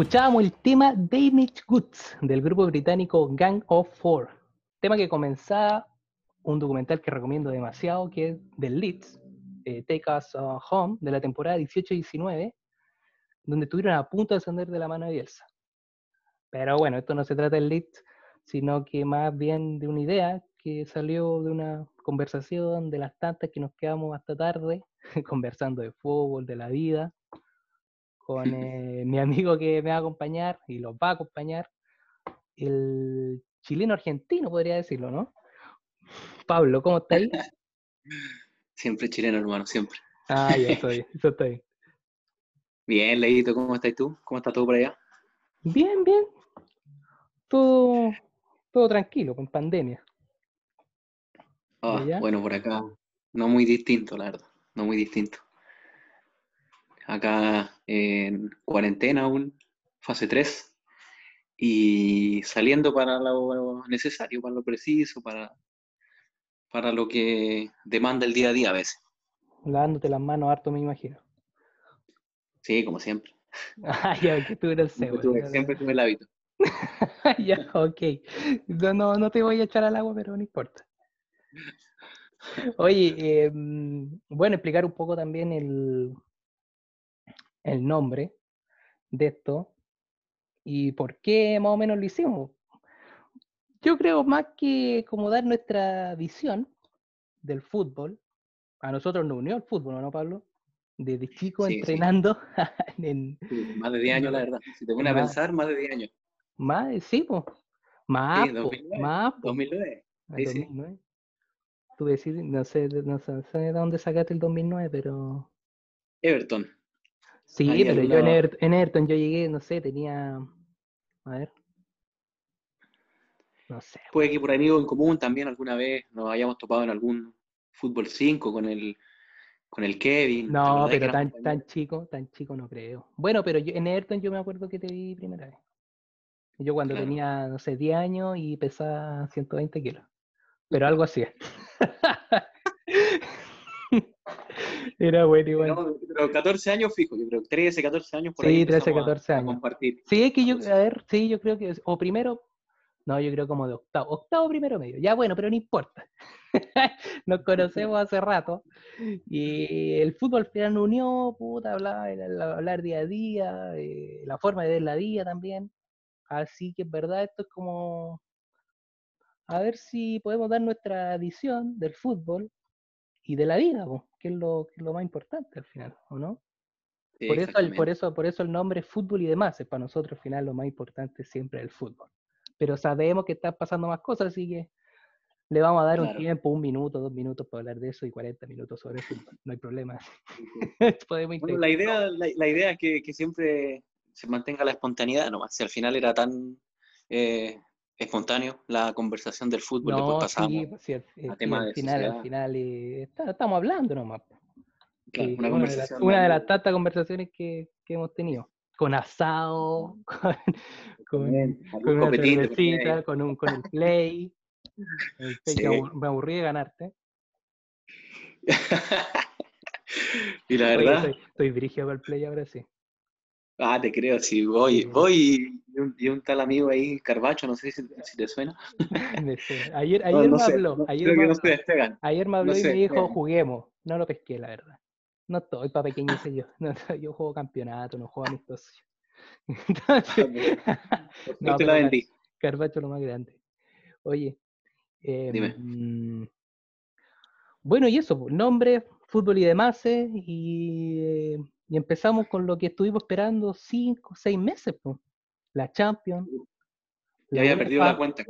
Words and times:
Escuchábamos 0.00 0.44
el 0.44 0.52
tema 0.54 0.94
Damage 0.96 1.60
Goods 1.68 2.16
del 2.22 2.40
grupo 2.40 2.64
británico 2.64 3.28
Gang 3.32 3.62
of 3.66 3.86
Four, 3.98 4.30
tema 4.80 4.96
que 4.96 5.10
comenzaba 5.10 5.86
un 6.42 6.58
documental 6.58 7.02
que 7.02 7.10
recomiendo 7.10 7.50
demasiado, 7.50 8.08
que 8.08 8.28
es 8.28 8.38
del 8.56 8.80
Leeds, 8.80 9.20
eh, 9.66 9.82
Take 9.82 10.04
Us 10.10 10.34
Home, 10.70 10.96
de 11.02 11.10
la 11.10 11.20
temporada 11.20 11.58
18-19, 11.58 12.54
donde 13.44 13.64
estuvieron 13.64 13.92
a 13.92 14.08
punto 14.08 14.32
de 14.32 14.38
ascender 14.38 14.70
de 14.70 14.78
la 14.78 14.88
mano 14.88 15.04
de 15.04 15.12
Bielsa. 15.12 15.44
Pero 16.48 16.78
bueno, 16.78 16.96
esto 16.96 17.14
no 17.14 17.22
se 17.22 17.36
trata 17.36 17.56
del 17.56 17.68
Leeds, 17.68 18.02
sino 18.46 18.86
que 18.86 19.04
más 19.04 19.36
bien 19.36 19.78
de 19.78 19.86
una 19.86 20.00
idea 20.00 20.42
que 20.56 20.86
salió 20.86 21.42
de 21.42 21.50
una 21.50 21.86
conversación 22.02 22.90
de 22.90 23.00
las 23.00 23.18
tantas 23.18 23.50
que 23.50 23.60
nos 23.60 23.74
quedamos 23.74 24.16
hasta 24.16 24.34
tarde, 24.34 24.82
conversando 25.28 25.82
de 25.82 25.92
fútbol, 25.92 26.46
de 26.46 26.56
la 26.56 26.68
vida, 26.68 27.12
con 28.24 28.52
eh, 28.52 29.04
mi 29.06 29.18
amigo 29.18 29.58
que 29.58 29.82
me 29.82 29.90
va 29.90 29.96
a 29.96 30.00
acompañar 30.00 30.60
y 30.68 30.78
los 30.78 30.94
va 30.94 31.10
a 31.10 31.12
acompañar, 31.12 31.70
el 32.56 33.42
chileno 33.62 33.94
argentino, 33.94 34.50
podría 34.50 34.76
decirlo, 34.76 35.10
¿no? 35.10 35.34
Pablo, 36.46 36.82
¿cómo 36.82 36.98
está 36.98 37.16
ahí? 37.16 37.30
Siempre 38.74 39.10
chileno, 39.10 39.38
hermano, 39.38 39.66
siempre. 39.66 39.98
Ah, 40.28 40.56
ya 40.56 40.68
estoy, 40.70 41.04
eso 41.14 41.28
estoy. 41.28 41.62
Bien, 42.86 43.20
Leito, 43.20 43.54
¿cómo 43.54 43.74
estás 43.74 43.94
tú? 43.94 44.16
¿Cómo 44.24 44.38
está 44.38 44.50
todo 44.52 44.66
por 44.66 44.74
allá? 44.74 44.98
Bien, 45.62 46.02
bien. 46.02 46.24
Todo, 47.46 48.10
todo 48.72 48.88
tranquilo, 48.88 49.36
con 49.36 49.46
pandemia. 49.46 50.02
Ah, 51.82 52.04
bueno, 52.20 52.42
por 52.42 52.54
acá 52.54 52.82
no 53.32 53.48
muy 53.48 53.64
distinto, 53.64 54.16
la 54.16 54.24
verdad, 54.24 54.46
no 54.74 54.84
muy 54.84 54.96
distinto. 54.96 55.38
Acá 57.10 57.74
en 57.88 58.50
cuarentena 58.64 59.22
aún, 59.22 59.52
fase 60.00 60.28
3, 60.28 60.72
y 61.56 62.40
saliendo 62.44 62.94
para 62.94 63.18
lo 63.18 63.82
necesario, 63.88 64.40
para 64.40 64.54
lo 64.54 64.62
preciso, 64.62 65.20
para, 65.20 65.52
para 66.70 66.92
lo 66.92 67.08
que 67.08 67.68
demanda 67.84 68.26
el 68.26 68.32
día 68.32 68.50
a 68.50 68.52
día 68.52 68.70
a 68.70 68.74
veces. 68.74 69.02
Lavándote 69.64 70.08
las 70.08 70.20
manos 70.20 70.50
harto, 70.50 70.70
me 70.70 70.78
imagino. 70.78 71.18
Sí, 72.60 72.84
como 72.84 73.00
siempre. 73.00 73.34
Ah, 73.82 74.16
ya, 74.22 74.44
que 74.44 74.54
tú 74.54 74.68
eres 74.68 74.92
siempre, 74.92 75.20
tuve, 75.20 75.50
siempre 75.50 75.74
tuve 75.74 75.90
el 75.90 75.98
hábito. 75.98 76.26
ya, 77.38 77.68
ok. 77.74 78.02
No, 78.68 78.94
no, 78.94 79.14
no 79.16 79.30
te 79.32 79.42
voy 79.42 79.60
a 79.60 79.64
echar 79.64 79.82
al 79.82 79.96
agua, 79.96 80.14
pero 80.14 80.36
no 80.36 80.42
importa. 80.42 80.86
Oye, 82.76 83.46
em, 83.46 84.20
bueno, 84.28 84.54
explicar 84.54 84.84
un 84.84 84.92
poco 84.92 85.16
también 85.16 85.50
el, 85.50 86.14
el 87.62 87.86
nombre 87.86 88.34
de 89.10 89.26
esto 89.26 89.72
y 90.64 90.92
por 90.92 91.16
qué 91.16 91.58
más 91.60 91.70
o 91.70 91.76
menos 91.76 91.98
lo 91.98 92.04
hicimos. 92.04 92.50
Yo 93.82 93.96
creo 93.96 94.22
más 94.24 94.46
que 94.56 95.04
como 95.08 95.30
dar 95.30 95.44
nuestra 95.44 96.14
visión 96.14 96.68
del 97.40 97.62
fútbol, 97.62 98.18
a 98.80 98.92
nosotros 98.92 99.24
nos 99.24 99.38
unió 99.38 99.56
el 99.56 99.62
fútbol, 99.62 100.00
¿no, 100.00 100.10
Pablo? 100.10 100.44
Desde 100.96 101.28
chico 101.28 101.66
entrenando. 101.66 102.38
en, 102.98 103.38
más 103.76 103.92
de 103.92 103.98
10 103.98 104.16
años, 104.16 104.32
la 104.32 104.38
verdad. 104.40 104.60
Si 104.78 104.84
te 104.84 104.92
pones 104.92 105.12
a 105.12 105.16
pensar, 105.16 105.52
más 105.52 105.68
de 105.68 105.76
10 105.76 105.92
años. 105.92 106.10
Más, 106.56 107.02
sí, 107.04 107.22
pues. 107.22 107.44
Más, 108.06 108.48
sí, 108.48 108.54
2009, 108.54 109.02
más. 109.02 109.34
2009. 109.40 110.04
Sí, 110.36 110.44
2009. 110.44 110.98
Tú 111.96 112.04
decís, 112.06 112.34
no 112.34 112.64
sé, 112.64 112.88
no 112.88 113.18
sé, 113.18 113.58
de 113.58 113.72
dónde 113.72 113.98
sacaste 113.98 114.34
el 114.34 114.40
2009, 114.40 114.90
pero... 114.90 115.50
Everton. 116.22 116.66
Sí, 117.50 117.82
pero 117.84 118.02
yo 118.04 118.18
en, 118.18 118.74
Everton 118.74 119.08
yo 119.08 119.16
llegué, 119.16 119.48
no 119.48 119.60
sé, 119.60 119.80
tenía... 119.80 120.36
A 121.24 121.30
ver. 121.30 121.52
No 123.68 123.80
sé. 123.80 124.00
Puede 124.12 124.30
que 124.30 124.38
por 124.38 124.52
amigo 124.52 124.78
en 124.78 124.86
común 124.86 125.18
también 125.18 125.48
alguna 125.48 125.74
vez 125.74 126.04
nos 126.12 126.30
hayamos 126.30 126.56
topado 126.58 126.84
en 126.84 126.90
algún 126.90 127.34
fútbol 127.72 128.06
5 128.06 128.52
con 128.52 128.66
el 128.66 128.96
con 129.68 129.84
el 129.84 129.98
Kevin. 129.98 130.50
No, 130.50 130.86
pero 130.90 131.12
tan, 131.12 131.30
tan 131.42 131.64
chico, 131.66 132.06
tan 132.06 132.28
chico 132.30 132.56
no 132.56 132.68
creo. 132.68 133.06
Bueno, 133.16 133.44
pero 133.44 133.58
yo, 133.58 133.74
en 133.74 133.86
Everton 133.86 134.20
yo 134.20 134.30
me 134.30 134.38
acuerdo 134.38 134.68
que 134.68 134.78
te 134.78 134.88
vi 134.88 135.14
primera 135.14 135.46
vez. 135.46 135.56
Yo 136.58 136.74
cuando 136.74 136.94
tenía, 136.94 137.48
no 137.48 137.58
sé, 137.58 137.76
10 137.76 137.96
años 137.96 138.36
y 138.36 138.56
pesaba 138.56 139.26
120 139.28 139.82
kilos. 139.82 140.04
Pero 140.68 140.86
algo 140.86 141.02
así. 141.02 141.24
Era 145.02 145.24
bueno 145.24 145.48
igual. 145.48 145.96
pero 146.06 146.30
14 146.30 146.72
años 146.72 146.92
fijo, 146.94 147.16
yo 147.16 147.26
creo, 147.26 147.42
13, 147.42 147.82
14 147.82 148.16
años 148.18 148.34
por 148.34 148.44
sí, 148.44 148.50
ahí. 148.50 148.60
Sí, 148.60 148.66
13, 148.66 148.92
14 148.92 149.32
años. 149.32 149.46
compartir. 149.46 150.02
Sí, 150.06 150.22
es 150.24 150.32
que 150.34 150.44
yo, 150.44 150.56
a 150.56 150.74
ver, 150.74 151.02
sí, 151.08 151.26
yo 151.26 151.40
creo 151.40 151.56
que, 151.56 151.74
o 151.84 151.96
primero, 151.96 152.42
no, 153.06 153.18
yo 153.18 153.32
creo 153.32 153.48
como 153.48 153.66
de 153.66 153.74
octavo, 153.74 154.10
octavo 154.10 154.46
primero 154.50 154.78
medio, 154.78 154.98
ya 154.98 155.14
bueno, 155.14 155.34
pero 155.34 155.48
no 155.48 155.56
importa. 155.56 156.04
Nos 157.26 157.40
conocemos 157.44 157.98
hace 157.98 158.20
rato 158.20 158.62
y 159.24 159.94
el 159.94 160.14
fútbol 160.16 160.44
final 160.46 160.74
nos 160.74 160.84
unió, 160.84 161.34
puta, 161.38 161.72
hablar, 161.72 162.20
hablar 162.42 162.82
día 162.82 162.98
a 162.98 163.06
día, 163.06 163.72
eh, 163.76 164.20
la 164.26 164.36
forma 164.36 164.64
de 164.64 164.70
ver 164.70 164.82
la 164.82 164.96
vida 164.96 165.24
también. 165.24 165.70
Así 166.28 166.74
que 166.74 166.82
es 166.82 166.90
verdad, 166.90 167.22
esto 167.22 167.42
es 167.42 167.48
como 167.48 168.20
a 169.46 169.60
ver 169.60 169.76
si 169.76 170.20
podemos 170.20 170.50
dar 170.50 170.60
nuestra 170.60 171.16
visión 171.16 171.78
del 171.78 171.94
fútbol 171.94 172.50
y 173.30 173.36
de 173.36 173.46
la 173.46 173.58
vida, 173.58 173.86
que, 174.18 174.26
es 174.26 174.34
lo, 174.34 174.66
que 174.66 174.80
es 174.80 174.84
lo 174.84 174.92
más 174.92 175.04
importante 175.04 175.60
al 175.60 175.64
final, 175.64 175.96
¿o 176.08 176.18
no? 176.18 176.42
por, 177.28 177.38
eso 177.38 177.58
el, 177.60 177.74
por, 177.76 177.88
eso, 177.88 178.12
por 178.12 178.26
eso 178.26 178.42
el 178.42 178.50
nombre 178.50 178.82
fútbol 178.82 179.22
y 179.22 179.26
demás, 179.26 179.60
es 179.60 179.68
para 179.68 179.84
nosotros 179.84 180.18
al 180.18 180.22
final 180.22 180.46
lo 180.46 180.52
más 180.52 180.66
importante 180.66 181.22
siempre 181.22 181.60
el 181.60 181.70
fútbol. 181.70 182.08
Pero 182.58 182.76
sabemos 182.76 183.24
que 183.24 183.34
están 183.34 183.54
pasando 183.56 183.86
más 183.86 184.00
cosas, 184.00 184.28
así 184.28 184.48
que 184.48 184.68
le 185.48 185.60
vamos 185.60 185.80
a 185.80 185.86
dar 185.86 186.00
un 186.00 186.16
tiempo, 186.16 186.48
un 186.48 186.60
minuto, 186.60 186.98
dos 186.98 187.12
minutos 187.12 187.46
para 187.46 187.60
hablar 187.60 187.78
de 187.78 187.90
eso 187.90 188.04
y 188.04 188.10
40 188.10 188.44
minutos 188.48 188.80
sobre 188.80 188.98
el 188.98 189.04
fútbol. 189.04 189.38
No 189.44 189.52
hay 189.52 189.58
problema. 189.58 189.96
bueno, 191.08 191.56
la 191.56 191.68
idea, 191.68 192.08
la, 192.10 192.48
idea 192.48 192.70
es 192.72 192.78
que, 192.78 193.00
que, 193.00 193.12
siempre 193.12 193.84
se 194.12 194.26
mantenga 194.26 194.64
la 194.64 194.72
espontaneidad 194.72 195.30
nomás. 195.30 195.54
Si 195.54 195.62
al 195.62 195.68
final 195.68 195.94
era 195.94 196.12
tan 196.12 196.58
eh, 197.08 197.60
espontáneo 198.00 198.64
la 198.66 198.92
conversación 198.94 199.50
del 199.50 199.60
fútbol, 199.60 199.94
después 199.94 200.16
pasamos 200.20 200.50
sí, 200.50 200.66
pues, 200.66 200.82
sí, 200.82 200.94
al, 200.94 201.04
final, 201.36 202.04
al 202.04 202.22
final 202.22 202.56
eh, 202.56 203.02
estamos 203.02 203.56
hablando 203.56 203.94
nomás. 203.94 204.22
Claro, 205.12 205.30
una, 205.38 205.48
una, 205.48 205.66
de 205.66 205.76
las, 205.76 205.90
una, 205.92 206.22
de 206.22 206.28
las, 206.28 206.46
tantas 206.46 206.72
conversaciones 206.72 207.30
que, 207.30 207.68
que, 207.84 207.94
hemos 207.94 208.12
tenido. 208.14 208.48
Con 208.76 208.94
asado, 208.94 209.98
con, 210.06 210.36
con, 211.10 211.30
con 211.82 211.98
una 211.98 212.10
cervecita, 212.10 213.02
con, 213.02 213.20
un, 213.20 213.36
con 213.36 213.50
el 213.50 213.62
play. 213.62 214.32
El 215.18 215.36
play 215.44 215.56
sí. 215.56 215.66
Me 215.94 216.06
aburrí 216.06 216.36
de 216.36 216.42
ganarte. 216.42 216.94
y 220.48 220.56
la 220.56 220.68
verdad. 220.68 221.04
Oye, 221.04 221.10
estoy, 221.10 221.26
estoy 221.26 221.50
dirigido 221.50 221.88
para 221.88 221.96
el 221.96 222.00
play 222.00 222.24
ahora 222.24 222.46
sí. 222.46 222.64
Ah, 223.60 223.78
te 223.80 223.92
creo, 223.92 224.18
sí, 224.18 224.44
voy, 224.46 224.84
voy 224.86 225.62
y 225.74 225.78
un, 225.78 225.94
y 225.98 226.08
un 226.08 226.22
tal 226.22 226.40
amigo 226.40 226.70
ahí, 226.70 226.98
Carbacho, 227.00 227.46
no 227.46 227.54
sé 227.54 227.70
si, 227.70 227.82
si 228.02 228.16
te 228.16 228.26
suena. 228.26 228.56
ayer 229.74 230.04
ayer 230.06 230.12
no, 230.12 230.22
no 230.24 230.36
me 230.38 230.38
sé, 230.38 230.52
habló, 230.52 230.76
no, 230.76 230.84
ayer, 230.88 231.16
me 231.16 231.24
habló, 231.24 231.40
ayer 232.00 232.28
me 232.28 232.36
habló 232.38 232.56
y 232.56 232.62
me 232.62 232.72
dijo, 232.72 233.08
juguemos. 233.08 233.66
No 233.84 233.98
lo 233.98 234.06
pesqué, 234.06 234.38
la 234.38 234.48
verdad. 234.48 234.78
No 235.28 235.38
estoy 235.38 235.68
para 235.68 235.84
pequeñice 235.84 236.34
yo. 236.34 236.44
No, 236.58 236.74
no, 236.88 236.94
yo 236.96 237.12
juego 237.12 237.32
campeonato, 237.34 237.98
no 237.98 238.08
juego 238.08 238.26
amistoso. 238.26 238.70
Entonces, 239.46 240.58
Por 241.24 241.36
no, 241.40 241.48
suerte 241.48 241.64
la 241.64 241.74
vendí. 241.74 242.06
Carbacho 242.38 242.80
lo 242.80 242.88
más 242.88 243.00
grande. 243.00 243.38
Oye, 244.02 244.36
eh, 245.02 245.30
Dime. 245.32 245.54
mm, 245.58 246.24
bueno, 247.62 247.88
y 247.88 247.98
eso, 247.98 248.18
pues, 248.18 248.32
nombre, 248.32 248.86
fútbol 249.06 249.38
y 249.38 249.44
demás, 249.44 249.84
eh, 249.86 250.10
y, 250.14 251.00
eh, 251.02 251.38
y 251.70 251.76
empezamos 251.76 252.26
con 252.26 252.46
lo 252.46 252.58
que 252.58 252.66
estuvimos 252.66 253.04
esperando 253.04 253.54
cinco, 253.54 254.14
seis 254.16 254.36
meses, 254.36 254.74
pues. 254.82 254.98
La 255.52 255.70
Champions. 255.70 256.28
Ya 257.30 257.42
había 257.42 257.56
perdido 257.56 257.84
la 257.84 257.96
cuenta. 257.96 258.24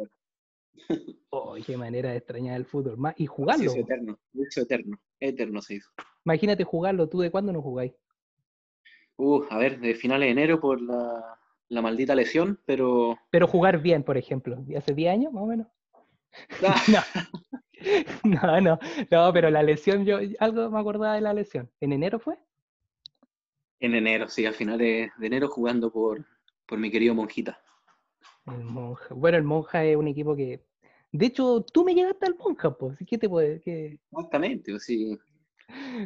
Oh, 1.32 1.54
qué 1.64 1.76
manera 1.76 2.10
de 2.10 2.16
extrañar 2.16 2.56
el 2.56 2.64
fútbol. 2.64 2.98
Y 3.16 3.26
jugarlo. 3.26 3.66
hizo 3.66 3.78
eterno, 3.78 4.18
eterno, 4.32 5.00
eterno 5.20 5.62
se 5.62 5.74
hizo. 5.74 5.90
Imagínate 6.24 6.64
jugarlo. 6.64 7.08
¿Tú 7.08 7.20
de 7.20 7.30
cuándo 7.30 7.52
no 7.52 7.62
jugáis? 7.62 7.92
Uh, 9.16 9.44
a 9.48 9.58
ver, 9.58 9.78
de 9.78 9.94
finales 9.94 10.26
de 10.26 10.30
enero 10.32 10.58
por 10.58 10.80
la, 10.80 11.38
la 11.68 11.82
maldita 11.82 12.16
lesión, 12.16 12.58
pero 12.66 13.16
Pero 13.30 13.46
jugar 13.46 13.80
bien, 13.80 14.02
por 14.02 14.16
ejemplo. 14.16 14.56
¿de 14.56 14.76
¿Hace 14.76 14.92
10 14.92 15.12
años 15.12 15.32
más 15.32 15.44
o 15.44 15.46
menos? 15.46 15.66
Ah, 16.66 16.82
No. 16.88 17.00
no, 18.24 18.60
no, 18.60 18.78
no, 19.10 19.32
pero 19.32 19.50
la 19.50 19.62
lesión, 19.62 20.04
yo 20.04 20.18
algo 20.40 20.70
me 20.70 20.80
acordaba 20.80 21.14
de 21.14 21.20
la 21.20 21.32
lesión. 21.32 21.70
¿En 21.80 21.92
enero 21.92 22.18
fue? 22.18 22.38
En 23.80 23.94
enero, 23.94 24.28
sí, 24.28 24.46
a 24.46 24.52
finales 24.52 25.10
de 25.16 25.26
enero 25.26 25.48
jugando 25.48 25.90
por, 25.90 26.24
por 26.66 26.78
mi 26.78 26.90
querido 26.90 27.14
Monjita. 27.14 27.60
El 28.46 28.64
Monja. 28.64 29.14
Bueno, 29.14 29.38
el 29.38 29.44
Monja 29.44 29.84
es 29.84 29.96
un 29.96 30.08
equipo 30.08 30.36
que. 30.36 30.64
De 31.12 31.26
hecho, 31.26 31.62
tú 31.72 31.84
me 31.84 31.94
llegaste 31.94 32.26
al 32.26 32.36
Monja, 32.36 32.76
pues. 32.76 32.98
¿Qué 33.06 33.18
te 33.18 33.28
puede.? 33.28 33.60
qué- 33.60 33.98
Exactamente, 34.12 34.70
pues 34.72 34.84
sí. 34.84 35.18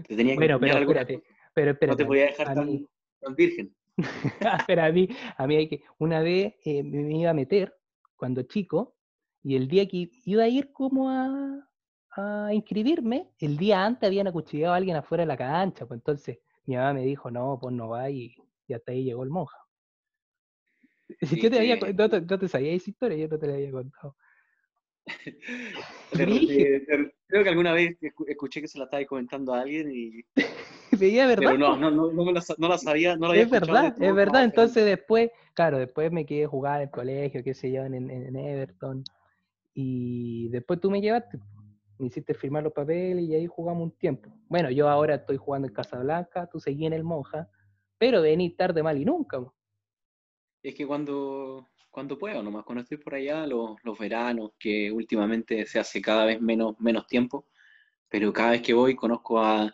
Te 0.07 0.17
tenía 0.17 0.35
que 0.35 0.39
Bueno, 0.39 0.61
pero 0.61 0.77
algunas 0.77 1.03
espérate. 1.03 1.27
Pero 1.55 1.71
espérate. 1.73 1.93
No 1.93 1.97
te 1.97 2.07
podía 2.07 2.25
dejar 2.27 2.49
a 2.51 2.55
tan, 2.55 2.67
mí- 2.67 2.87
tan 3.21 3.35
virgen. 3.35 3.75
Pero 4.67 4.83
a 4.83 4.91
mí, 4.91 5.09
a 5.37 5.47
mí 5.47 5.55
hay 5.57 5.69
que, 5.69 5.83
una 5.99 6.21
vez 6.21 6.55
eh, 6.65 6.83
me 6.83 7.05
me 7.05 7.17
iba 7.17 7.31
a 7.31 7.35
meter 7.35 7.77
cuando 8.17 8.43
chico, 8.43 8.97
y 9.43 9.55
el 9.55 9.69
día 9.69 9.87
que 9.87 10.11
iba 10.25 10.43
a 10.43 10.49
ir 10.49 10.73
como 10.73 11.11
a, 11.11 11.69
a 12.17 12.53
inscribirme, 12.53 13.31
el 13.39 13.57
día 13.57 13.85
antes 13.85 14.07
habían 14.09 14.27
acuchillado 14.27 14.75
a 14.75 14.77
alguien 14.77 14.97
afuera 14.97 15.23
de 15.23 15.29
la 15.29 15.37
cancha, 15.37 15.87
pues 15.87 15.99
entonces 15.99 16.39
mi 16.67 16.77
mamá 16.77 16.95
me 16.95 17.03
dijo, 17.03 17.31
no, 17.31 17.59
pues 17.61 17.75
no 17.75 17.89
va, 17.89 18.11
y, 18.11 18.35
y 18.67 18.73
hasta 18.75 18.93
ahí 18.93 19.05
llegó 19.05 19.23
el 19.23 19.31
monja. 19.31 19.59
Si 21.21 21.27
Sí, 21.37 21.41
yo 21.43 21.51
te 21.51 21.59
había, 21.59 21.79
con- 21.79 21.95
no, 21.97 22.09
te, 22.09 22.21
no 22.21 22.39
te 22.39 22.49
sabía 22.49 22.73
esa 22.73 22.91
historia, 22.91 23.19
yo 23.19 23.29
no 23.29 23.39
te 23.39 23.47
la 23.47 23.55
había 23.55 23.71
contado. 23.71 24.17
Creo 27.27 27.43
que 27.43 27.49
alguna 27.49 27.73
vez 27.73 27.99
escu- 28.01 28.29
escuché 28.29 28.61
que 28.61 28.69
se 28.69 28.79
la 28.79 28.85
estaba 28.85 29.05
comentando 29.07 29.53
a 29.55 29.61
alguien, 29.63 29.91
y, 29.93 30.23
Veía, 30.99 31.27
¿verdad? 31.27 31.47
pero 31.47 31.59
no, 31.59 31.77
no, 31.77 31.91
no, 31.91 32.13
no, 32.13 32.25
me 32.25 32.33
la, 32.33 32.43
no 32.59 32.69
la 32.69 32.79
sabía, 32.79 33.17
no 33.17 33.27
la 33.27 33.31
había 33.33 33.43
Es 33.43 33.51
verdad, 33.51 33.95
tu 33.97 34.05
es 34.05 34.15
verdad. 34.15 34.45
Entonces 34.45 34.85
después, 34.85 35.31
claro, 35.55 35.79
después 35.79 36.13
me 36.13 36.25
quedé 36.25 36.47
jugar 36.47 36.77
en 36.81 36.89
el 36.89 36.91
colegio, 36.91 37.43
qué 37.43 37.55
sé 37.55 37.73
yo, 37.73 37.85
en, 37.85 37.95
en- 37.95 38.11
en 38.11 38.37
Everton. 38.37 39.03
Y 39.75 40.49
después 40.51 40.81
tú 40.81 40.91
me 40.91 41.01
llevaste, 41.01 41.39
me 41.99 42.07
hiciste 42.07 42.35
firmar 42.35 42.63
los 42.63 42.73
papeles 42.73 43.25
y 43.25 43.35
ahí 43.35 43.47
jugamos 43.47 43.85
un 43.85 43.91
tiempo. 43.93 44.31
Bueno, 44.49 44.71
yo 44.71 44.89
ahora 44.89 45.17
estoy 45.17 45.37
jugando 45.37 45.69
en 45.69 45.75
Casablanca, 45.75 46.49
tú 46.51 46.59
seguí 46.61 46.87
en 46.87 46.93
el 46.93 47.05
Monja, 47.05 47.49
pero 47.99 48.23
vení 48.23 48.51
tarde 48.51 48.83
mal 48.83 48.99
y 48.99 49.05
nunca. 49.05 49.45
Es 50.63 50.75
que 50.75 50.87
cuando, 50.87 51.69
cuando 51.91 52.19
puedo, 52.19 52.43
nomás, 52.43 52.65
cuando 52.65 52.83
estoy 52.83 52.99
por 52.99 53.15
allá, 53.15 53.47
los, 53.47 53.77
los 53.83 53.99
veranos, 53.99 54.53
que 54.59 54.91
últimamente 54.91 55.67
se 55.67 55.79
hace 55.79 56.01
cada 56.01 56.25
vez 56.25 56.41
menos, 56.41 56.79
menos 56.81 57.07
tiempo, 57.07 57.47
pero 58.09 58.33
cada 58.33 58.53
vez 58.53 58.63
que 58.63 58.75
voy 58.75 58.97
conozco 58.97 59.39
a, 59.39 59.71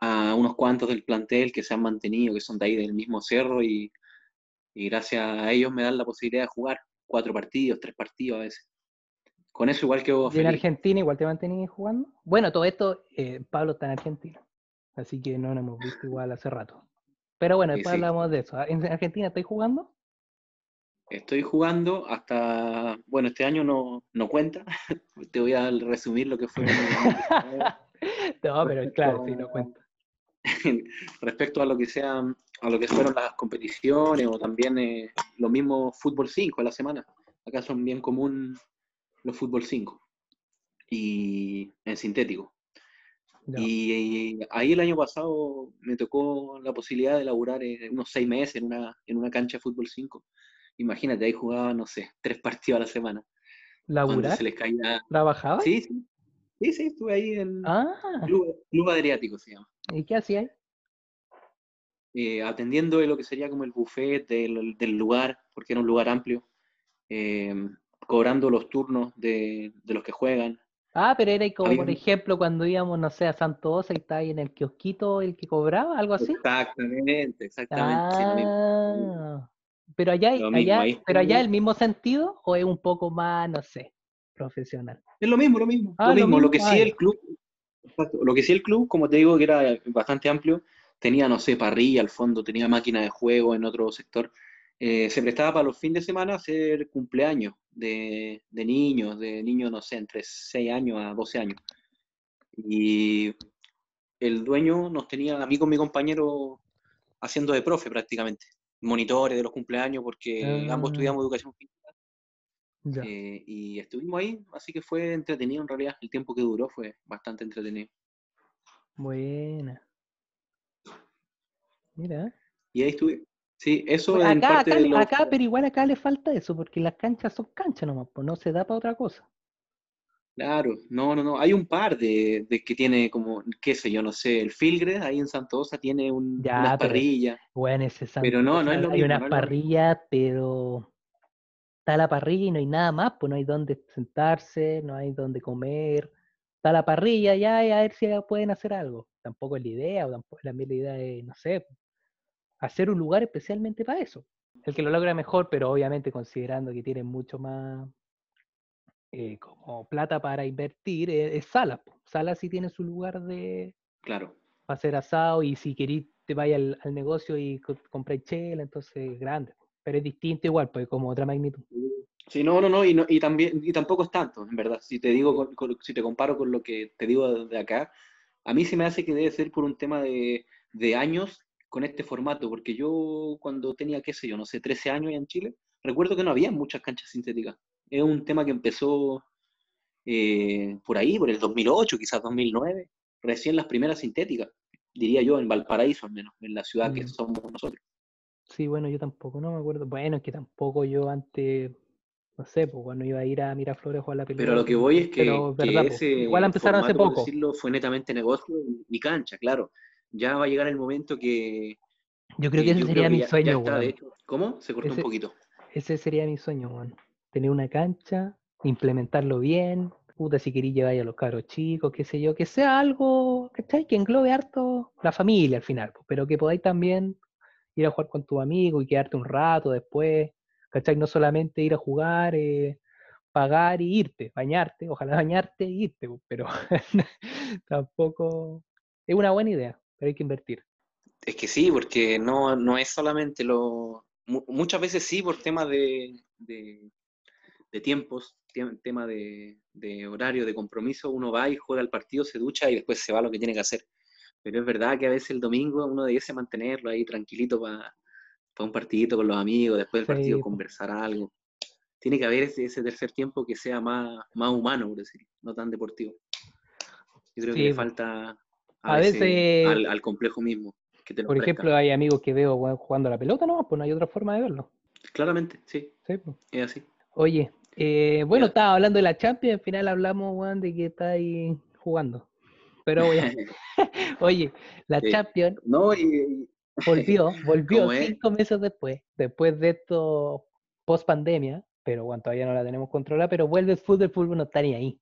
a 0.00 0.34
unos 0.34 0.54
cuantos 0.56 0.88
del 0.88 1.04
plantel 1.04 1.52
que 1.52 1.62
se 1.62 1.74
han 1.74 1.82
mantenido, 1.82 2.34
que 2.34 2.40
son 2.40 2.58
de 2.58 2.66
ahí 2.66 2.76
del 2.76 2.94
mismo 2.94 3.20
cerro, 3.20 3.62
y, 3.62 3.92
y 4.74 4.88
gracias 4.88 5.22
a 5.22 5.52
ellos 5.52 5.72
me 5.72 5.82
dan 5.82 5.98
la 5.98 6.04
posibilidad 6.04 6.44
de 6.44 6.48
jugar 6.48 6.80
cuatro 7.06 7.32
partidos, 7.32 7.80
tres 7.80 7.94
partidos 7.94 8.38
a 8.38 8.42
veces. 8.42 8.68
Con 9.56 9.70
eso 9.70 9.86
igual 9.86 10.02
quedo 10.02 10.24
Y 10.24 10.26
en 10.26 10.32
feliz. 10.32 10.48
Argentina 10.48 11.00
igual 11.00 11.16
te 11.16 11.24
mantenías 11.24 11.70
jugando. 11.70 12.10
Bueno, 12.24 12.52
todo 12.52 12.66
esto, 12.66 13.06
eh, 13.16 13.42
Pablo 13.48 13.72
está 13.72 13.86
en 13.86 13.92
Argentina, 13.92 14.46
así 14.96 15.22
que 15.22 15.38
no 15.38 15.54
nos 15.54 15.64
hemos 15.64 15.78
visto 15.78 16.06
igual 16.06 16.30
hace 16.32 16.50
rato. 16.50 16.86
Pero 17.38 17.56
bueno, 17.56 17.72
después 17.72 17.92
sí. 17.92 17.96
hablamos 17.96 18.30
de 18.30 18.40
eso. 18.40 18.58
¿En 18.68 18.84
Argentina 18.84 19.28
estáis 19.28 19.46
jugando? 19.46 19.94
Estoy 21.08 21.40
jugando 21.40 22.06
hasta, 22.06 22.98
bueno, 23.06 23.28
este 23.28 23.46
año 23.46 23.64
no, 23.64 24.04
no 24.12 24.28
cuenta, 24.28 24.62
te 25.32 25.40
voy 25.40 25.54
a 25.54 25.70
resumir 25.70 26.26
lo 26.26 26.36
que 26.36 26.48
fue 26.48 26.66
no, 28.42 28.66
pero 28.66 28.92
claro, 28.92 29.24
sí, 29.24 29.36
no 29.36 29.48
cuenta. 29.48 29.80
respecto 31.22 31.62
a 31.62 31.66
lo 31.66 31.78
que 31.78 31.86
sean, 31.86 32.36
a 32.60 32.68
lo 32.68 32.78
que 32.78 32.88
fueron 32.88 33.14
las 33.14 33.32
competiciones 33.32 34.26
o 34.26 34.38
también 34.38 34.76
eh, 34.76 35.12
lo 35.38 35.48
mismo 35.48 35.92
fútbol 35.92 36.28
5 36.28 36.60
a 36.60 36.64
la 36.64 36.72
semana. 36.72 37.06
Acá 37.46 37.62
son 37.62 37.82
bien 37.82 38.02
común 38.02 38.54
los 39.26 39.36
fútbol 39.36 39.64
5 39.64 40.00
y 40.88 41.74
en 41.84 41.96
sintético. 41.96 42.54
Ya. 43.46 43.58
Y, 43.60 44.40
ahí 44.50 44.72
el 44.72 44.80
año 44.80 44.96
pasado 44.96 45.72
me 45.80 45.96
tocó 45.96 46.60
la 46.62 46.72
posibilidad 46.72 47.18
de 47.18 47.24
laburar 47.24 47.60
unos 47.90 48.10
seis 48.10 48.26
meses 48.26 48.56
en 48.56 48.64
una, 48.64 48.96
en 49.06 49.16
una 49.16 49.30
cancha 49.30 49.58
de 49.58 49.62
fútbol 49.62 49.86
5. 49.88 50.24
Imagínate, 50.78 51.24
ahí 51.24 51.32
jugaba, 51.32 51.74
no 51.74 51.86
sé, 51.86 52.10
tres 52.20 52.38
partidos 52.42 52.76
a 52.76 52.80
la 52.80 52.86
semana. 52.86 53.22
¿Laburar? 53.88 54.36
se 54.36 54.44
les 54.44 54.54
caía. 54.54 55.00
¿Trabajabas? 55.08 55.64
Sí, 55.64 55.80
sí. 55.82 56.06
Sí, 56.58 56.72
sí, 56.72 56.86
estuve 56.86 57.12
ahí 57.12 57.32
en 57.34 57.62
Ah, 57.66 57.94
Club, 58.24 58.64
Club 58.70 58.88
Adriático, 58.88 59.38
se 59.38 59.52
llama. 59.52 59.68
¿y 59.92 60.04
qué 60.04 60.16
hacías? 60.16 60.50
eh, 62.14 62.42
atendiendo 62.42 62.98
lo 63.02 63.14
que 63.14 63.24
sería 63.24 63.50
como 63.50 63.64
el 63.64 63.72
buffet 63.72 64.26
del, 64.26 64.74
del 64.78 64.92
lugar, 64.92 65.38
porque 65.52 65.74
era 65.74 65.80
un 65.80 65.86
lugar 65.86 66.08
amplio, 66.08 66.48
eh, 67.10 67.54
cobrando 68.06 68.50
los 68.50 68.68
turnos 68.68 69.12
de, 69.16 69.72
de 69.84 69.94
los 69.94 70.02
que 70.02 70.12
juegan. 70.12 70.58
Ah, 70.98 71.14
pero 71.16 71.30
era 71.30 71.44
como, 71.50 71.68
Había 71.68 71.82
por 71.82 71.90
ejemplo, 71.90 72.38
cuando 72.38 72.64
íbamos, 72.64 72.98
no 72.98 73.10
sé, 73.10 73.26
a 73.26 73.34
Santo 73.34 73.70
Osa 73.70 73.92
y 73.92 73.98
estaba 73.98 74.20
ahí 74.20 74.30
en 74.30 74.38
el 74.38 74.52
kiosquito 74.52 75.20
el 75.20 75.36
que 75.36 75.46
cobraba, 75.46 75.98
algo 75.98 76.14
así. 76.14 76.32
Exactamente, 76.32 77.44
exactamente. 77.44 78.02
sí. 78.16 78.22
Ah, 78.46 79.50
pero 79.94 80.12
allá, 80.12 80.32
mismo, 80.32 80.56
allá, 80.56 80.98
pero 81.06 81.20
allá 81.20 81.40
el 81.40 81.48
mismo 81.50 81.74
sentido 81.74 82.40
o 82.44 82.56
es 82.56 82.64
un 82.64 82.78
poco 82.78 83.10
más, 83.10 83.48
no 83.50 83.62
sé, 83.62 83.92
profesional. 84.34 85.02
Es 85.20 85.28
lo 85.28 85.36
mismo, 85.36 85.58
lo 85.58 85.66
mismo. 85.66 85.94
Ah, 85.98 86.08
lo 86.08 86.20
lo 86.20 86.26
mismo. 86.26 86.40
Lo 86.40 86.50
que 86.50 86.58
ah, 86.62 86.70
sí 86.70 86.78
ya. 86.78 86.82
el 86.84 86.96
club, 86.96 87.14
lo 88.22 88.34
que 88.34 88.42
sí 88.42 88.52
el 88.52 88.62
club, 88.62 88.88
como 88.88 89.08
te 89.08 89.16
digo, 89.16 89.36
que 89.36 89.44
era 89.44 89.78
bastante 89.86 90.30
amplio, 90.30 90.62
tenía, 90.98 91.28
no 91.28 91.38
sé, 91.38 91.56
parrilla 91.56 92.00
al 92.00 92.08
fondo, 92.08 92.42
tenía 92.42 92.68
máquina 92.68 93.02
de 93.02 93.10
juego 93.10 93.54
en 93.54 93.64
otro 93.64 93.92
sector. 93.92 94.32
Eh, 94.78 95.08
se 95.10 95.22
prestaba 95.22 95.54
para 95.54 95.64
los 95.64 95.78
fines 95.78 96.02
de 96.02 96.06
semana 96.06 96.34
hacer 96.34 96.88
cumpleaños 96.90 97.54
de, 97.70 98.42
de 98.50 98.64
niños, 98.64 99.18
de 99.18 99.42
niños, 99.42 99.70
no 99.70 99.80
sé, 99.80 99.96
entre 99.96 100.22
6 100.22 100.70
años 100.72 100.98
a 101.00 101.14
12 101.14 101.38
años. 101.38 101.56
Y 102.56 103.34
el 104.20 104.44
dueño 104.44 104.88
nos 104.90 105.08
tenía, 105.08 105.42
a 105.42 105.46
mí 105.46 105.58
con 105.58 105.68
mi 105.68 105.76
compañero, 105.76 106.60
haciendo 107.20 107.52
de 107.52 107.62
profe 107.62 107.90
prácticamente, 107.90 108.46
monitores 108.80 109.36
de 109.36 109.42
los 109.42 109.52
cumpleaños, 109.52 110.02
porque 110.02 110.44
ambos 110.70 110.90
Ah. 110.90 110.92
estudiamos 110.92 111.22
educación 111.22 111.52
física. 111.54 111.76
Eh, 113.04 113.42
y 113.46 113.78
estuvimos 113.80 114.20
ahí, 114.20 114.44
así 114.52 114.72
que 114.72 114.80
fue 114.80 115.12
entretenido 115.12 115.60
en 115.60 115.68
realidad. 115.68 115.96
El 116.00 116.08
tiempo 116.08 116.34
que 116.34 116.42
duró 116.42 116.68
fue 116.68 116.94
bastante 117.04 117.42
entretenido. 117.42 117.88
Buena. 118.94 119.82
Mira. 121.94 122.34
Y 122.72 122.82
ahí 122.82 122.90
estuve. 122.90 123.24
Sí, 123.58 123.84
eso 123.88 124.14
Pues 124.14 124.26
en 124.26 124.40
parte 124.40 124.70
acá, 124.72 124.80
de 124.80 124.88
los... 124.88 125.00
acá, 125.00 125.26
pero 125.30 125.42
igual 125.42 125.64
acá 125.64 125.86
le 125.86 125.96
falta 125.96 126.32
eso, 126.32 126.54
porque 126.54 126.78
las 126.80 126.94
canchas 126.94 127.32
son 127.34 127.46
canchas 127.54 127.86
nomás, 127.86 128.08
pues 128.12 128.26
no 128.26 128.36
se 128.36 128.52
da 128.52 128.66
para 128.66 128.78
otra 128.78 128.94
cosa. 128.94 129.26
Claro, 130.34 130.74
no, 130.90 131.16
no, 131.16 131.24
no. 131.24 131.38
Hay 131.38 131.54
un 131.54 131.64
par 131.66 131.96
de, 131.96 132.46
de 132.50 132.62
que 132.62 132.74
tiene 132.74 133.08
como, 133.08 133.42
qué 133.62 133.74
sé 133.74 133.90
yo, 133.90 134.02
no 134.02 134.12
sé, 134.12 134.40
el 134.42 134.50
Filgre 134.50 134.98
ahí 134.98 135.18
en 135.18 135.26
Santosa 135.26 135.78
tiene 135.78 136.12
un, 136.12 136.42
Ya, 136.42 136.60
unas 136.60 136.76
pero- 136.76 136.90
parrillas. 136.90 137.38
Bueno, 137.54 137.84
ese 137.84 138.06
Pero 138.20 138.42
no, 138.42 138.62
no 138.62 138.70
es 138.72 138.80
lo 138.82 138.90
hay 138.90 139.00
mismo, 139.00 139.06
unas 139.06 139.20
no 139.20 139.26
es 139.26 139.30
parrillas, 139.30 139.98
pero 140.10 140.92
está 141.78 141.96
la 141.96 142.08
parrilla 142.08 142.44
y 142.44 142.50
no 142.50 142.58
hay 142.58 142.66
nada 142.66 142.92
más, 142.92 143.12
pues 143.18 143.30
no 143.30 143.36
hay 143.36 143.44
donde 143.44 143.82
sentarse, 143.94 144.82
no 144.84 144.94
hay 144.94 145.12
donde 145.12 145.40
comer. 145.40 146.12
Está 146.56 146.72
la 146.72 146.84
parrilla 146.84 147.34
ya 147.34 147.64
y 147.64 147.70
a 147.70 147.80
ver 147.80 147.94
si 147.94 148.06
pueden 148.28 148.50
hacer 148.50 148.74
algo. 148.74 149.08
Tampoco 149.22 149.56
es 149.56 149.62
la 149.62 149.68
idea, 149.70 150.06
o 150.06 150.10
tampoco 150.10 150.40
también 150.42 150.68
la 150.68 150.74
idea 150.74 150.92
de, 150.92 151.22
no 151.22 151.34
sé, 151.34 151.66
hacer 152.58 152.90
un 152.90 152.98
lugar 152.98 153.22
especialmente 153.22 153.84
para 153.84 154.00
eso. 154.00 154.24
El 154.64 154.74
que 154.74 154.82
lo 154.82 154.90
logra 154.90 155.14
mejor, 155.14 155.48
pero 155.50 155.70
obviamente 155.70 156.10
considerando 156.10 156.72
que 156.72 156.82
tiene 156.82 157.02
mucho 157.04 157.38
más 157.38 157.88
eh, 159.12 159.38
como 159.38 159.88
plata 159.88 160.20
para 160.20 160.44
invertir, 160.44 161.10
eh, 161.10 161.36
es 161.36 161.46
Sala. 161.46 161.82
Sala 162.04 162.34
sí 162.34 162.48
tiene 162.48 162.68
su 162.68 162.82
lugar 162.82 163.20
de, 163.22 163.74
Claro. 164.00 164.34
para 164.66 164.76
hacer 164.76 164.96
asado 164.96 165.42
y 165.42 165.56
si 165.56 165.74
querís 165.74 166.06
te 166.24 166.34
vaya 166.34 166.56
al, 166.56 166.78
al 166.82 166.94
negocio 166.94 167.36
y 167.36 167.60
co- 167.60 167.76
compráis 167.90 168.24
chela, 168.24 168.62
entonces 168.62 169.12
es 169.12 169.20
grande. 169.20 169.54
Pero 169.82 169.98
es 169.98 170.04
distinto 170.04 170.46
igual, 170.48 170.70
pues 170.70 170.88
como 170.88 171.08
otra 171.08 171.24
magnitud. 171.24 171.62
Sí, 172.28 172.42
no, 172.42 172.60
no, 172.60 172.68
no, 172.68 172.84
y, 172.84 172.92
no, 172.92 173.06
y 173.08 173.20
también, 173.20 173.60
y 173.62 173.72
tampoco 173.72 174.02
es 174.02 174.10
tanto, 174.10 174.42
en 174.42 174.56
verdad. 174.56 174.80
Si 174.80 174.98
te 174.98 175.10
digo, 175.10 175.34
con- 175.36 175.54
con- 175.54 175.78
si 175.80 175.94
te 175.94 176.02
comparo 176.02 176.36
con 176.36 176.50
lo 176.50 176.60
que 176.62 176.92
te 176.96 177.06
digo 177.06 177.44
de 177.46 177.58
acá, 177.58 177.92
a 178.44 178.52
mí 178.52 178.64
se 178.64 178.76
me 178.76 178.84
hace 178.84 179.04
que 179.04 179.14
debe 179.14 179.30
ser 179.30 179.52
por 179.52 179.62
un 179.62 179.76
tema 179.78 180.02
de, 180.02 180.44
de 180.72 180.96
años 180.96 181.45
con 181.68 181.84
este 181.84 182.04
formato, 182.04 182.48
porque 182.48 182.74
yo 182.74 183.36
cuando 183.40 183.74
tenía, 183.74 184.00
qué 184.00 184.12
sé 184.12 184.28
yo, 184.28 184.36
no 184.36 184.44
sé, 184.44 184.60
13 184.60 184.90
años 184.90 185.08
allá 185.08 185.18
en 185.18 185.26
Chile, 185.26 185.54
recuerdo 185.82 186.16
que 186.16 186.24
no 186.24 186.30
había 186.30 186.50
muchas 186.50 186.80
canchas 186.82 187.10
sintéticas. 187.10 187.56
Es 187.90 188.02
un 188.02 188.24
tema 188.24 188.44
que 188.44 188.50
empezó 188.50 189.22
eh, 190.04 190.78
por 190.84 190.98
ahí, 190.98 191.18
por 191.18 191.30
el 191.30 191.38
2008, 191.38 191.98
quizás 191.98 192.22
2009, 192.22 192.88
recién 193.22 193.56
las 193.56 193.66
primeras 193.66 193.98
sintéticas, 194.00 194.48
diría 194.94 195.22
yo, 195.22 195.38
en 195.38 195.48
Valparaíso 195.48 196.06
al 196.06 196.12
menos, 196.12 196.32
en 196.40 196.54
la 196.54 196.64
ciudad 196.64 196.92
que 196.94 197.04
Mm. 197.04 197.08
somos 197.08 197.42
nosotros. 197.52 197.80
Sí, 198.48 198.68
bueno, 198.68 198.88
yo 198.88 198.98
tampoco, 198.98 199.40
no 199.40 199.50
me 199.52 199.58
acuerdo. 199.58 199.86
Bueno, 199.86 200.18
es 200.18 200.22
que 200.22 200.30
tampoco 200.30 200.84
yo 200.84 201.08
antes, 201.08 201.72
no 202.38 202.44
sé, 202.44 202.68
pues 202.68 202.84
cuando 202.84 203.04
iba 203.04 203.18
a 203.18 203.24
ir 203.24 203.42
a 203.42 203.52
Miraflores 203.56 203.98
a 203.98 204.02
jugar 204.04 204.18
la 204.18 204.24
pelota. 204.24 204.42
Pero 204.42 204.52
a 204.52 204.56
lo 204.56 204.64
que 204.64 204.76
voy 204.76 204.98
es 204.98 205.08
que, 205.08 205.22
pero 205.22 205.50
es 205.50 205.56
que 205.56 205.66
verdad, 205.66 205.88
po, 205.88 205.94
ese 205.94 206.06
igual 206.10 206.44
empezaron 206.44 206.84
hace 206.84 206.94
por 206.94 207.08
poco. 207.08 207.20
decirlo, 207.24 207.52
fue 207.54 207.72
netamente 207.72 208.14
negocio 208.14 208.54
y 208.88 209.00
cancha, 209.00 209.36
claro. 209.38 209.72
Ya 210.12 210.36
va 210.36 210.44
a 210.44 210.48
llegar 210.48 210.66
el 210.68 210.76
momento 210.76 211.18
que... 211.18 211.78
Yo 212.38 212.50
creo 212.50 212.64
que 212.64 212.70
eh, 212.70 212.72
ese 212.72 212.80
yo 212.80 212.86
sería 212.86 213.04
que 213.04 213.10
mi 213.10 213.18
ya- 213.18 213.24
ya 213.24 213.30
sueño, 213.30 213.58
está, 213.58 213.72
de 213.74 213.78
weón. 213.78 213.90
hecho. 213.90 214.12
¿Cómo? 214.26 214.60
Se 214.60 214.74
cortó 214.74 214.88
Ese- 214.92 215.00
un 215.00 215.02
poquito. 215.04 215.32
Ese 215.72 215.96
sería 215.98 216.24
mi 216.26 216.36
sueño, 216.36 216.68
weón. 216.68 216.96
Tener 217.32 217.50
una 217.50 217.68
cancha, 217.68 218.36
implementarlo 218.64 219.38
bien. 219.40 219.92
Puta, 220.16 220.38
si 220.38 220.50
queréis 220.52 220.74
llevar 220.74 220.98
a 220.98 221.04
los 221.04 221.14
cabros 221.14 221.46
chicos, 221.46 221.92
qué 221.92 222.02
sé 222.04 222.18
yo, 222.20 222.34
que 222.34 222.46
sea 222.46 222.78
algo, 222.80 223.50
¿cachai? 223.52 223.86
Que 223.86 223.96
englobe 223.96 224.32
harto 224.32 224.92
la 225.02 225.12
familia 225.12 225.58
al 225.58 225.62
final, 225.62 225.92
pero 226.06 226.26
que 226.26 226.38
podáis 226.38 226.62
también 226.62 227.18
ir 227.74 227.84
a 227.86 227.90
jugar 227.90 228.08
con 228.08 228.24
tus 228.24 228.40
amigos 228.40 228.82
y 228.82 228.86
quedarte 228.86 229.18
un 229.18 229.26
rato 229.26 229.70
después, 229.72 230.30
¿cachai? 230.70 230.96
No 230.96 231.06
solamente 231.06 231.60
ir 231.60 231.74
a 231.74 231.76
jugar, 231.76 232.34
eh, 232.34 232.78
pagar 233.30 233.82
y 233.82 233.98
irte, 233.98 234.32
bañarte, 234.34 234.88
ojalá 234.88 235.16
bañarte 235.16 235.64
y 235.66 235.84
irte, 235.84 236.08
pero 236.26 236.46
tampoco 237.68 238.62
es 239.06 239.14
una 239.14 239.30
buena 239.32 239.50
idea, 239.50 239.78
pero 239.98 240.08
hay 240.08 240.14
que 240.14 240.22
invertir. 240.22 240.62
Es 241.24 241.36
que 241.36 241.48
sí, 241.48 241.70
porque 241.70 242.18
no, 242.18 242.56
no 242.56 242.78
es 242.78 242.90
solamente 242.90 243.44
lo... 243.44 244.04
Muchas 244.26 244.80
veces 244.80 245.04
sí, 245.04 245.22
por 245.22 245.38
temas 245.38 245.68
de, 245.68 246.16
de, 246.38 246.90
tiempos, 247.80 248.36
tema 248.82 249.06
de, 249.06 249.60
de, 249.72 250.08
horario, 250.08 250.44
de 250.44 250.54
compromiso, 250.54 251.10
uno 251.10 251.30
va 251.30 251.48
y 251.48 251.56
juega 251.56 251.82
el 251.82 251.90
partido, 251.90 252.24
se 252.24 252.38
ducha 252.38 252.70
y 252.70 252.74
después 252.76 252.98
se 252.98 253.12
va 253.12 253.20
a 253.20 253.22
lo 253.22 253.30
que 253.30 253.38
tiene 253.38 253.54
que 253.54 253.60
hacer. 253.60 253.86
Pero 254.42 254.58
es 254.60 254.66
verdad 254.66 254.98
que 254.98 255.06
a 255.06 255.10
veces 255.10 255.30
el 255.30 255.40
domingo 255.40 255.84
uno 255.86 256.04
debiese 256.04 256.32
mantenerlo 256.32 256.90
ahí 256.90 257.04
tranquilito 257.04 257.60
para 257.60 257.94
un 258.58 258.72
partidito 258.72 259.16
con 259.16 259.28
los 259.28 259.36
amigos, 259.36 259.78
después 259.78 260.00
del 260.00 260.16
partido 260.16 260.40
conversar 260.40 260.90
algo. 260.90 261.32
Tiene 262.00 262.18
que 262.18 262.24
haber 262.24 262.44
ese, 262.44 262.64
ese, 262.64 262.82
tercer 262.82 263.12
tiempo 263.12 263.44
que 263.44 263.54
sea 263.54 263.80
más, 263.80 264.24
más 264.34 264.50
humano, 264.50 264.88
por 264.88 264.96
decir, 264.96 265.22
no 265.42 265.54
tan 265.54 265.70
deportivo. 265.70 266.14
Yo 267.36 267.42
creo 267.42 267.54
que 267.54 267.62
le 267.62 267.74
falta 267.74 268.36
a, 268.86 268.98
veces, 268.98 269.66
al, 269.66 270.00
complejo 270.00 270.40
mismo. 270.40 270.74
por 271.26 271.36
ejemplo, 271.36 271.74
hay 271.74 271.90
amigos 271.90 272.20
que 272.20 272.32
veo 272.32 272.76
jugando 272.76 273.08
a 273.08 273.10
la 273.10 273.18
pelota, 273.18 273.46
¿no? 273.46 273.66
Pues 273.68 273.78
no 273.78 273.84
hay 273.84 273.92
otra 273.92 274.06
forma 274.06 274.34
de 274.34 274.42
verlo. 274.42 274.70
Claramente, 275.12 275.60
sí. 275.64 275.92
Pues. 276.06 276.20
Es 276.52 276.64
así. 276.64 276.82
Oye, 277.14 277.50
eh, 277.76 278.24
bueno, 278.26 278.46
estaba 278.46 278.74
hablando 278.74 278.98
de 278.98 279.02
la 279.02 279.16
Champions, 279.16 279.58
al 279.58 279.64
final 279.64 279.88
hablamos, 279.88 280.34
Juan, 280.34 280.60
de 280.60 280.74
que 280.74 280.86
está 280.86 281.10
ahí 281.10 281.56
jugando. 281.78 282.26
Pero 282.84 283.04
oye, 284.20 284.52
la 284.88 285.00
Champions 285.00 285.58
no, 285.64 285.90
volvió, 286.86 287.32
volvió 287.44 287.90
cinco 287.90 288.30
meses 288.30 288.60
después, 288.60 289.00
después 289.16 289.58
de 289.60 289.70
esto 289.70 290.46
post 290.84 291.06
pandemia, 291.06 291.64
pero 291.82 292.04
bueno, 292.04 292.22
todavía 292.22 292.46
no 292.46 292.54
la 292.54 292.64
tenemos 292.64 292.88
controlada, 292.90 293.28
pero 293.28 293.46
vuelve 293.46 293.72
el 293.72 293.78
fútbol, 293.78 294.04
el 294.04 294.10
fútbol 294.10 294.38
no 294.38 294.44
está 294.44 294.62
ni 294.62 294.74
ahí. 294.74 295.00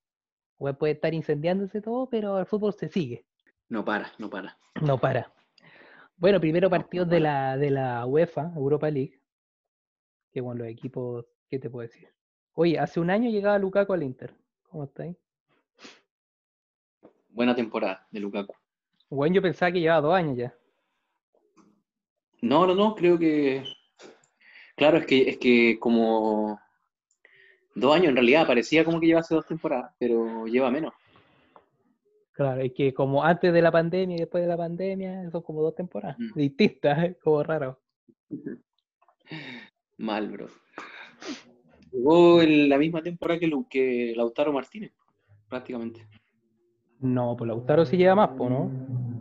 puede 0.57 0.93
estar 0.93 1.15
incendiándose 1.15 1.81
todo, 1.81 2.09
pero 2.09 2.39
el 2.39 2.47
fútbol 2.47 2.73
se 2.75 2.89
sigue. 2.89 3.25
No 3.75 3.85
para, 3.85 4.13
no 4.19 4.31
para. 4.31 4.57
No 4.83 4.99
para. 4.99 5.33
Bueno, 6.17 6.41
primero 6.41 6.71
partidos 6.71 7.09
de 7.09 7.19
la, 7.19 7.57
de 7.57 7.71
la 7.71 8.07
UEFA, 8.07 8.53
Europa 8.55 8.89
League. 8.89 9.21
Que 10.31 10.41
bueno, 10.41 10.63
los 10.63 10.73
equipos, 10.73 11.27
¿qué 11.51 11.59
te 11.59 11.69
puedo 11.69 11.89
decir? 11.89 12.09
Oye, 12.53 12.79
hace 12.79 13.01
un 13.01 13.11
año 13.11 13.29
llegaba 13.31 13.59
Lukaku 13.59 13.93
al 13.93 14.05
Inter. 14.05 14.33
¿Cómo 14.71 14.85
está 14.85 15.03
ahí? 15.03 15.17
Buena 17.31 17.53
temporada 17.57 18.07
de 18.13 18.21
Lukaku. 18.21 18.55
Bueno, 19.11 19.35
yo 19.35 19.43
pensaba 19.43 19.73
que 19.73 19.81
llevaba 19.81 20.03
dos 20.03 20.15
años 20.15 20.37
ya. 20.37 20.55
No, 22.43 22.69
no, 22.69 22.77
no, 22.77 22.95
creo 22.95 23.19
que. 23.19 23.65
Claro, 24.77 24.99
es 24.99 25.07
que, 25.07 25.31
es 25.31 25.39
que 25.39 25.81
como 25.81 26.61
dos 27.75 27.93
años 27.93 28.11
en 28.11 28.15
realidad, 28.15 28.47
parecía 28.47 28.85
como 28.85 29.01
que 29.01 29.09
lleva 29.09 29.19
hace 29.19 29.35
dos 29.35 29.49
temporadas, 29.49 29.93
pero 29.99 30.47
lleva 30.47 30.71
menos. 30.71 30.95
Claro, 32.35 32.63
es 32.63 32.73
que 32.73 32.93
como 32.93 33.23
antes 33.23 33.53
de 33.53 33.63
la 33.63 33.71
pandemia 33.71 34.17
y 34.17 34.21
después 34.21 34.43
de 34.43 34.49
la 34.49 34.57
pandemia, 34.57 35.31
son 35.31 35.43
como 35.43 35.63
dos 35.63 35.75
temporadas 35.77 36.17
distintas, 36.35 37.17
como 37.23 37.45
raro. 37.45 37.81
Mal, 39.99 40.29
bro. 40.29 40.49
Llegó 41.93 42.43
en 42.43 42.69
la 42.69 42.77
misma 42.77 43.03
temporada 43.03 43.39
que, 43.39 43.49
que 43.71 44.15
Lautaro 44.17 44.53
Martínez, 44.53 44.93
prácticamente. 45.49 46.09
No, 46.99 47.37
pues 47.37 47.47
Lautaro 47.47 47.87
sí 47.87 47.97
lleva 47.97 48.17
más, 48.17 48.35
¿no? 48.35 48.69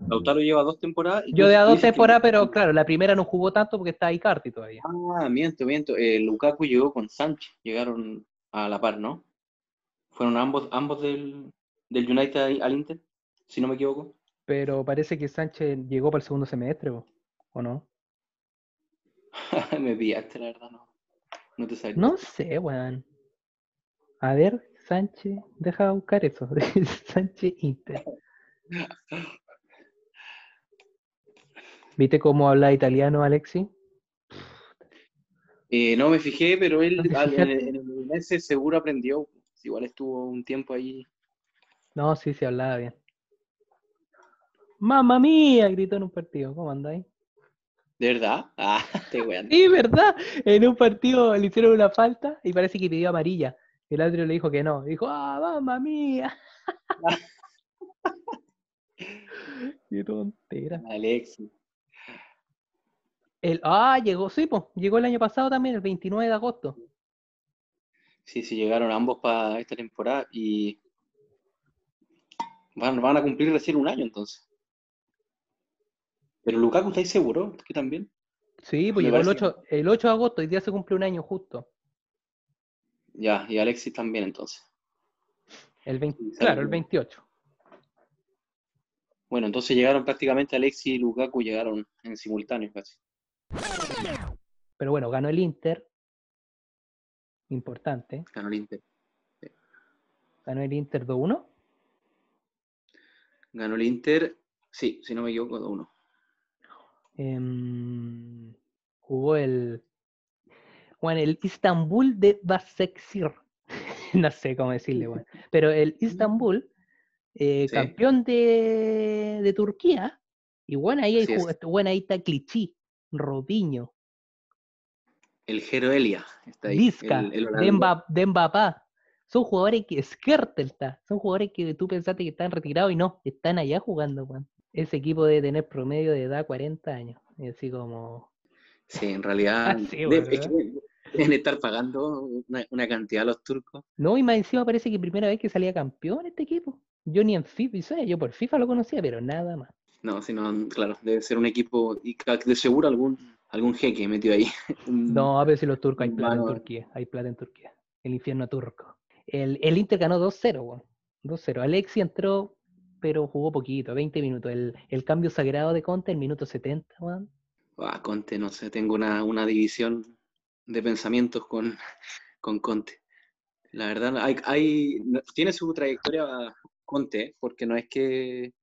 Lautaro 0.08 0.40
lleva 0.40 0.64
dos 0.64 0.80
temporadas. 0.80 1.24
Yo 1.32 1.48
de 1.48 1.56
a 1.56 1.66
dos 1.66 1.82
temporadas, 1.82 2.24
pero 2.24 2.50
claro, 2.50 2.74
la 2.74 2.84
primera 2.84 3.14
no 3.14 3.26
jugó 3.26 3.54
tanto 3.54 3.78
porque 3.78 3.92
estaba 3.92 4.12
Icardi 4.12 4.50
todavía. 4.50 4.82
Ah, 5.20 5.30
miento, 5.30 5.66
miento. 5.66 5.96
Eh, 5.96 6.20
Lukaku 6.20 6.66
llegó 6.66 6.92
con 6.92 7.08
Sánchez, 7.10 7.54
llegaron 7.62 8.26
a 8.52 8.68
la 8.68 8.82
par, 8.82 8.98
¿no? 9.00 9.24
Fueron 10.10 10.38
ambos, 10.38 10.68
ambos 10.72 11.02
del, 11.04 11.52
del 11.94 12.10
United 12.10 12.62
al 12.62 12.74
Inter, 12.74 13.00
si 13.48 13.62
no 13.62 13.68
me 13.68 13.76
equivoco. 13.76 14.16
Pero 14.46 14.84
parece 14.84 15.18
que 15.18 15.28
Sánchez 15.28 15.80
llegó 15.88 16.12
para 16.12 16.22
el 16.22 16.26
segundo 16.26 16.46
semestre, 16.46 16.90
¿o 16.90 17.62
no? 17.62 17.88
me 19.80 19.96
pillaste, 19.96 20.40
la 20.40 20.46
verdad, 20.48 20.72
no. 20.72 20.88
No 21.58 21.68
te 21.68 21.76
sabía. 21.76 21.96
No 21.96 22.18
sé, 22.18 22.58
weón. 22.58 23.06
A 24.20 24.34
ver, 24.34 24.70
Sánchez, 24.88 25.40
deja 25.60 25.92
buscar 25.92 26.26
eso. 26.26 26.50
Sánchez 27.06 27.54
Inter. 27.60 28.04
¿Viste 31.96 32.18
cómo 32.18 32.50
habla 32.50 32.74
italiano, 32.74 33.24
Alexi? 33.24 33.70
Eh, 35.70 35.96
no 35.96 36.10
me 36.10 36.20
fijé, 36.20 36.58
pero 36.58 36.82
él 36.82 37.00
en, 37.38 37.50
el 37.50 38.10
ese 38.14 38.40
seguro 38.40 38.78
aprendió. 38.78 39.28
Igual 39.64 39.86
estuvo 39.86 40.26
un 40.26 40.44
tiempo 40.44 40.74
ahí. 40.74 41.06
No, 41.96 42.16
sí, 42.16 42.34
se 42.34 42.46
hablaba 42.46 42.78
bien. 42.78 42.96
¡Mamma 44.80 45.20
mía! 45.20 45.70
gritó 45.70 45.96
en 45.96 46.04
un 46.04 46.10
partido. 46.10 46.54
¿Cómo 46.54 46.72
andáis? 46.72 47.06
¿De 48.00 48.14
verdad? 48.14 48.46
Ah, 48.58 48.84
te 49.12 49.38
a... 49.38 49.48
Sí, 49.48 49.68
¿verdad? 49.68 50.16
En 50.44 50.68
un 50.68 50.76
partido 50.76 51.36
le 51.38 51.48
hicieron 51.48 51.72
una 51.72 51.90
falta 51.90 52.40
y 52.44 52.52
parece 52.52 52.80
que 52.80 52.90
pidió 52.90 53.10
amarilla. 53.10 53.56
El 53.90 54.02
árbitro 54.02 54.26
le 54.26 54.34
dijo 54.34 54.52
que 54.52 54.64
no. 54.64 54.84
Dijo, 54.84 55.08
¡ah, 55.08 55.40
mamma 55.40 55.80
mía! 55.80 56.38
Qué 59.90 60.04
tontera. 60.04 60.82
Alexi. 60.90 61.52
El, 63.42 63.60
ah, 63.64 64.00
llegó, 64.04 64.30
sí, 64.30 64.48
pues, 64.48 64.64
llegó 64.76 64.98
el 64.98 65.06
año 65.06 65.20
pasado 65.20 65.50
también, 65.50 65.76
el 65.76 65.82
29 65.82 66.28
de 66.28 66.34
agosto. 66.34 66.78
Sí, 68.24 68.42
sí, 68.42 68.56
llegaron 68.56 68.90
ambos 68.92 69.20
para 69.22 69.60
esta 69.60 69.76
temporada 69.76 70.28
y 70.32 70.80
van, 72.76 73.02
van 73.02 73.18
a 73.18 73.24
cumplir 73.24 73.52
recién 73.52 73.78
un 73.78 73.88
año 73.88 74.04
entonces. 74.04 74.48
Pero 76.44 76.60
Lukaku, 76.60 76.90
¿estáis 76.90 77.10
seguro 77.10 77.56
que 77.66 77.74
también? 77.74 78.12
Sí, 78.62 78.92
pues 78.92 79.06
llegó 79.06 79.18
el 79.18 79.28
8, 79.28 79.64
el 79.70 79.88
8 79.88 80.08
de 80.08 80.14
agosto, 80.14 80.42
y 80.42 80.48
día 80.48 80.62
se 80.62 80.72
cumple 80.72 80.96
un 80.96 81.04
año 81.04 81.22
justo. 81.22 81.70
Ya, 83.14 83.46
y 83.50 83.58
Alexis 83.58 83.94
también 83.94 84.26
entonces. 84.26 84.64
El 85.86 86.00
20, 86.00 86.38
claro, 86.38 86.62
el 86.62 86.68
28. 86.68 87.28
Bueno, 89.30 89.48
entonces 89.48 89.76
llegaron 89.76 90.06
prácticamente 90.06 90.56
Alexis 90.56 90.94
y 90.94 90.98
Lukaku 91.00 91.42
llegaron 91.42 91.86
en 92.04 92.18
simultáneo 92.18 92.72
casi. 92.72 92.96
Pero 94.78 94.92
bueno, 94.92 95.10
ganó 95.10 95.30
el 95.30 95.40
Inter. 95.40 95.88
Importante. 97.50 98.24
Ganó 98.34 98.48
el 98.50 98.54
Inter. 98.56 98.82
Ganó 100.46 100.62
el 100.62 100.74
Inter 100.74 101.06
2-1. 101.06 101.46
Ganó 103.54 103.76
el 103.76 103.84
Inter, 103.84 104.38
sí, 104.72 105.00
si 105.04 105.14
no 105.14 105.22
me 105.22 105.30
equivoco, 105.30 105.60
2-1. 105.60 105.90
Em, 107.16 108.54
jugó 109.00 109.36
el. 109.36 109.84
Bueno, 111.00 111.20
el 111.22 111.40
Istanbul 111.42 112.20
de 112.20 112.40
Basaksehir. 112.44 113.32
no 114.14 114.32
sé 114.32 114.56
cómo 114.56 114.72
decirle, 114.72 115.08
bueno. 115.08 115.26
Pero 115.52 115.72
el 115.72 115.96
Istanbul, 116.00 116.68
eh, 117.36 117.68
campeón 117.72 118.24
de, 118.24 119.40
de, 119.44 119.54
Turquía. 119.54 120.20
Y 120.66 120.76
bueno, 120.76 121.04
ahí, 121.04 121.18
hay, 121.18 121.28
bueno, 121.62 121.90
ahí 121.90 122.00
está 122.00 122.20
Clichy, 122.20 122.76
Robinho. 123.12 123.94
El 125.46 125.62
Elia 125.72 126.26
está 126.46 126.70
ahí. 126.70 126.78
Vizca, 126.78 127.22
de, 127.22 127.72
Mbappé. 127.72 128.83
Son 129.34 129.44
jugadores 129.46 129.88
que 129.88 129.98
está. 129.98 131.02
Son 131.08 131.18
jugadores 131.18 131.52
que 131.52 131.74
tú 131.74 131.88
pensaste 131.88 132.24
que 132.24 132.30
están 132.30 132.52
retirados 132.52 132.92
y 132.92 132.96
no, 132.96 133.20
están 133.24 133.58
allá 133.58 133.80
jugando, 133.80 134.28
Ese 134.72 134.98
equipo 134.98 135.26
debe 135.26 135.42
tener 135.42 135.68
promedio 135.68 136.12
de 136.12 136.22
edad 136.22 136.46
40 136.46 136.92
años. 136.92 137.20
Y 137.40 137.48
así 137.48 137.72
como. 137.72 138.32
Sí, 138.88 139.08
en 139.08 139.24
realidad. 139.24 139.76
deben 139.92 141.34
estar 141.34 141.60
pagando 141.60 142.30
una, 142.70 142.88
cantidad 142.88 143.24
a 143.24 143.26
los 143.26 143.44
turcos. 143.44 143.84
No, 143.98 144.20
y 144.20 144.22
más 144.22 144.38
encima 144.38 144.64
parece 144.66 144.92
que 144.92 145.00
primera 145.00 145.28
vez 145.28 145.40
que 145.40 145.50
salía 145.50 145.74
campeón 145.74 146.28
este 146.28 146.44
equipo. 146.44 146.80
Yo 147.04 147.24
ni 147.24 147.36
en 147.36 147.44
FIFA, 147.44 148.04
yo 148.04 148.20
por 148.20 148.34
FIFA 148.34 148.60
lo 148.60 148.68
conocía, 148.68 149.02
pero 149.02 149.20
nada 149.20 149.58
más. 149.58 149.70
No, 150.04 150.22
sino, 150.22 150.70
claro, 150.70 150.96
debe 151.02 151.24
ser 151.24 151.40
un 151.40 151.48
equipo 151.48 152.00
y 152.04 152.16
de 152.46 152.56
seguro 152.56 152.88
algún 152.88 153.18
algún 153.50 153.74
jeque 153.74 154.08
metido 154.08 154.36
ahí. 154.36 154.46
no, 154.88 155.40
a 155.40 155.44
ver 155.44 155.58
si 155.58 155.66
los 155.66 155.82
turcos 155.82 156.04
hay 156.04 156.12
plata 156.12 156.36
en 156.36 156.46
Turquía, 156.46 156.88
hay 156.94 157.08
plata 157.08 157.30
en 157.30 157.36
Turquía. 157.36 157.74
El 158.04 158.14
infierno 158.14 158.48
turco. 158.48 158.98
El, 159.28 159.60
el 159.62 159.78
Inter 159.78 160.00
ganó 160.00 160.20
2-0, 160.20 160.84
2-0. 161.24 161.62
Alexi 161.62 162.02
entró, 162.02 162.56
pero 163.00 163.28
jugó 163.28 163.52
poquito, 163.52 163.94
20 163.94 164.22
minutos. 164.22 164.52
El, 164.52 164.76
el 164.90 165.04
cambio 165.04 165.30
sagrado 165.30 165.74
de 165.74 165.82
Conte, 165.82 166.12
el 166.12 166.18
minuto 166.18 166.46
70, 166.46 166.96
weón. 167.00 167.30
Ah, 167.78 168.02
Conte, 168.02 168.38
no 168.38 168.50
sé, 168.50 168.70
tengo 168.70 168.96
una, 168.96 169.24
una 169.24 169.46
división 169.46 170.18
de 170.66 170.84
pensamientos 170.84 171.46
con, 171.48 171.78
con 172.40 172.60
Conte. 172.60 173.00
La 173.72 173.88
verdad, 173.88 174.18
hay, 174.18 174.36
hay, 174.44 174.98
tiene 175.34 175.52
su 175.52 175.74
trayectoria 175.74 176.26
Conte, 176.86 177.36
porque 177.40 177.66
no 177.66 177.76
es 177.76 177.88
que 177.90 178.54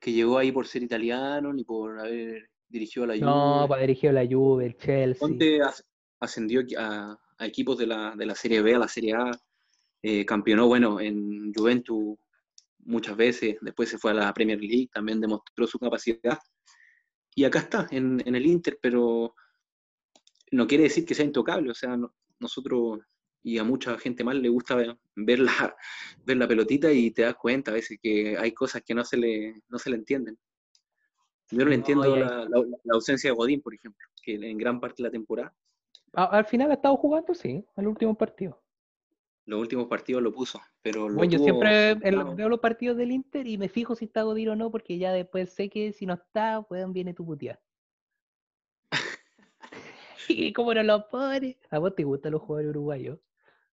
que 0.00 0.12
llegó 0.12 0.38
ahí 0.38 0.52
por 0.52 0.66
ser 0.66 0.82
italiano 0.82 1.52
ni 1.52 1.64
por 1.64 1.98
haber 1.98 2.50
dirigido 2.68 3.06
la 3.06 3.14
Juve. 3.14 3.26
No, 3.26 3.66
para 3.68 3.82
dirigió 3.82 4.12
la 4.12 4.26
Juve, 4.26 4.66
el 4.66 4.76
Chelsea. 4.76 5.18
Conte 5.18 5.60
ascendió 6.20 6.62
a, 6.78 7.18
equipos 7.40 7.78
de 7.78 7.86
la, 7.86 8.14
de 8.16 8.26
la, 8.26 8.34
Serie 8.34 8.62
B 8.62 8.74
a 8.74 8.78
la 8.78 8.88
Serie 8.88 9.14
A, 9.14 9.30
eh, 10.02 10.24
campeonó, 10.24 10.66
bueno, 10.66 11.00
en 11.00 11.52
Juventus 11.54 12.18
muchas 12.80 13.16
veces, 13.16 13.56
después 13.60 13.88
se 13.88 13.98
fue 13.98 14.12
a 14.12 14.14
la 14.14 14.34
Premier 14.34 14.58
League, 14.60 14.88
también 14.92 15.20
demostró 15.20 15.66
su 15.66 15.78
capacidad. 15.78 16.38
y 17.34 17.44
acá 17.44 17.60
está, 17.60 17.86
en, 17.90 18.22
en, 18.26 18.34
el 18.34 18.46
Inter, 18.46 18.78
pero 18.80 19.34
no 20.50 20.66
quiere 20.66 20.84
decir 20.84 21.04
que 21.04 21.14
sea 21.14 21.24
intocable, 21.24 21.70
o 21.70 21.74
sea, 21.74 21.96
nosotros 22.40 23.00
y 23.42 23.58
a 23.58 23.64
mucha 23.64 23.96
gente 23.98 24.24
más 24.24 24.34
le 24.34 24.48
gusta 24.48 24.74
ver 24.74 25.38
la, 25.38 25.76
ver 26.24 26.36
la 26.36 26.48
pelotita 26.48 26.92
y 26.92 27.10
te 27.10 27.22
das 27.22 27.36
cuenta 27.36 27.70
a 27.70 27.74
veces 27.74 27.98
que 28.02 28.36
hay 28.36 28.52
cosas 28.52 28.82
que 28.84 28.94
no 28.94 29.04
se 29.04 29.16
le, 29.16 29.62
no 29.68 29.78
se 29.78 29.90
le 29.90 29.96
entienden. 29.96 30.38
Yo 31.50 31.60
no 31.60 31.70
le 31.70 31.76
entiendo 31.76 32.14
la, 32.14 32.44
la, 32.44 32.92
ausencia 32.92 33.30
de 33.30 33.36
Godín, 33.36 33.62
por 33.62 33.74
ejemplo, 33.74 34.06
que 34.22 34.34
en 34.34 34.58
gran 34.58 34.80
parte 34.80 35.02
de 35.02 35.08
la 35.08 35.12
temporada. 35.12 35.54
al 36.12 36.44
final 36.44 36.70
ha 36.70 36.74
estado 36.74 36.96
jugando, 36.98 37.32
sí, 37.32 37.64
el 37.76 37.86
último 37.86 38.14
partido. 38.16 38.60
Los 39.48 39.60
últimos 39.60 39.86
partidos 39.86 40.22
lo 40.22 40.30
puso, 40.30 40.60
pero 40.82 41.08
bueno, 41.08 41.24
yo 41.24 41.38
siempre 41.38 41.94
veo 41.94 42.50
los 42.50 42.60
partidos 42.60 42.98
del 42.98 43.10
Inter 43.12 43.46
y 43.46 43.56
me 43.56 43.70
fijo 43.70 43.96
si 43.96 44.04
está 44.04 44.20
Godín 44.20 44.50
o 44.50 44.56
no, 44.56 44.70
porque 44.70 44.98
ya 44.98 45.10
después 45.10 45.50
sé 45.54 45.70
que 45.70 45.94
si 45.94 46.04
no 46.04 46.12
está, 46.12 46.60
pues 46.68 46.84
viene 46.92 47.14
tu 47.14 47.24
putear. 47.24 47.58
y 50.28 50.52
como 50.52 50.74
no 50.74 50.82
lo 50.82 51.08
pone. 51.08 51.58
¿A 51.70 51.78
vos 51.78 51.94
te 51.94 52.04
gustan 52.04 52.32
los 52.32 52.42
jugadores 52.42 52.68
uruguayos? 52.68 53.20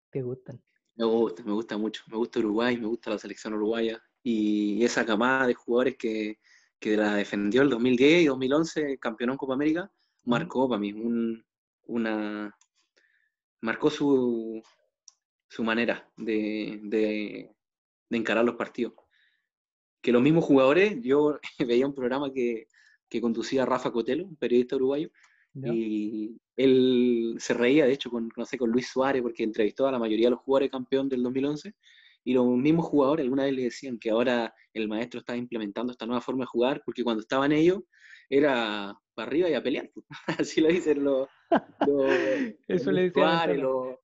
¿Te 0.08 0.22
gustan? 0.22 0.62
Me 0.94 1.04
gusta, 1.04 1.42
me 1.42 1.52
gusta 1.52 1.76
mucho. 1.76 2.04
Me 2.06 2.16
gusta 2.16 2.38
Uruguay, 2.38 2.78
me 2.78 2.86
gusta 2.86 3.10
la 3.10 3.18
selección 3.18 3.52
uruguaya. 3.52 4.02
Y 4.22 4.82
esa 4.82 5.04
camada 5.04 5.46
de 5.46 5.52
jugadores 5.52 5.98
que, 5.98 6.38
que 6.78 6.96
la 6.96 7.16
defendió 7.16 7.60
el 7.60 7.68
2010 7.68 8.22
y 8.22 8.26
2011, 8.28 8.98
campeón 8.98 9.32
en 9.32 9.36
Copa 9.36 9.52
América, 9.52 9.92
marcó 10.24 10.70
para 10.70 10.80
mí 10.80 10.94
un, 10.94 11.44
una. 11.84 12.56
marcó 13.60 13.90
su, 13.90 14.62
su 15.48 15.64
manera 15.64 16.10
de, 16.16 16.80
de, 16.82 17.54
encarar 18.10 18.44
los 18.44 18.56
partidos. 18.56 18.94
Que 20.00 20.12
los 20.12 20.22
mismos 20.22 20.44
jugadores, 20.44 21.00
yo 21.02 21.38
veía 21.66 21.86
un 21.86 21.94
programa 21.94 22.32
que, 22.32 22.68
que 23.08 23.20
conducía 23.20 23.66
Rafa 23.66 23.90
Cotelo, 23.90 24.24
un 24.24 24.36
periodista 24.36 24.76
uruguayo, 24.76 25.10
y 25.58 26.38
él 26.54 27.36
se 27.38 27.54
reía, 27.54 27.86
de 27.86 27.94
hecho, 27.94 28.10
con, 28.10 28.28
no 28.36 28.44
sé, 28.44 28.58
con 28.58 28.70
Luis 28.70 28.88
Suárez, 28.88 29.22
porque 29.22 29.42
entrevistó 29.42 29.86
a 29.86 29.92
la 29.92 29.98
mayoría 29.98 30.26
de 30.26 30.32
los 30.32 30.40
jugadores 30.40 30.70
campeón 30.70 31.08
del 31.08 31.22
2011, 31.22 31.74
y 32.24 32.34
los 32.34 32.46
mismos 32.46 32.86
jugadores 32.86 33.22
alguna 33.22 33.44
vez 33.44 33.54
le 33.54 33.62
decían 33.62 33.98
que 33.98 34.10
ahora 34.10 34.54
el 34.74 34.88
maestro 34.88 35.20
estaba 35.20 35.38
implementando 35.38 35.92
esta 35.92 36.06
nueva 36.06 36.20
forma 36.20 36.42
de 36.42 36.48
jugar, 36.48 36.82
porque 36.84 37.04
cuando 37.04 37.22
estaban 37.22 37.52
ellos 37.52 37.84
era 38.28 38.98
para 39.14 39.28
arriba 39.28 39.48
y 39.48 39.54
a 39.54 39.62
pelear. 39.62 39.90
Pues. 39.94 40.06
Así 40.50 40.60
lo 40.60 40.68
dicen 40.68 41.04
los... 41.04 41.28
Eso 42.68 42.90
le 42.90 43.10
decían. 43.10 43.96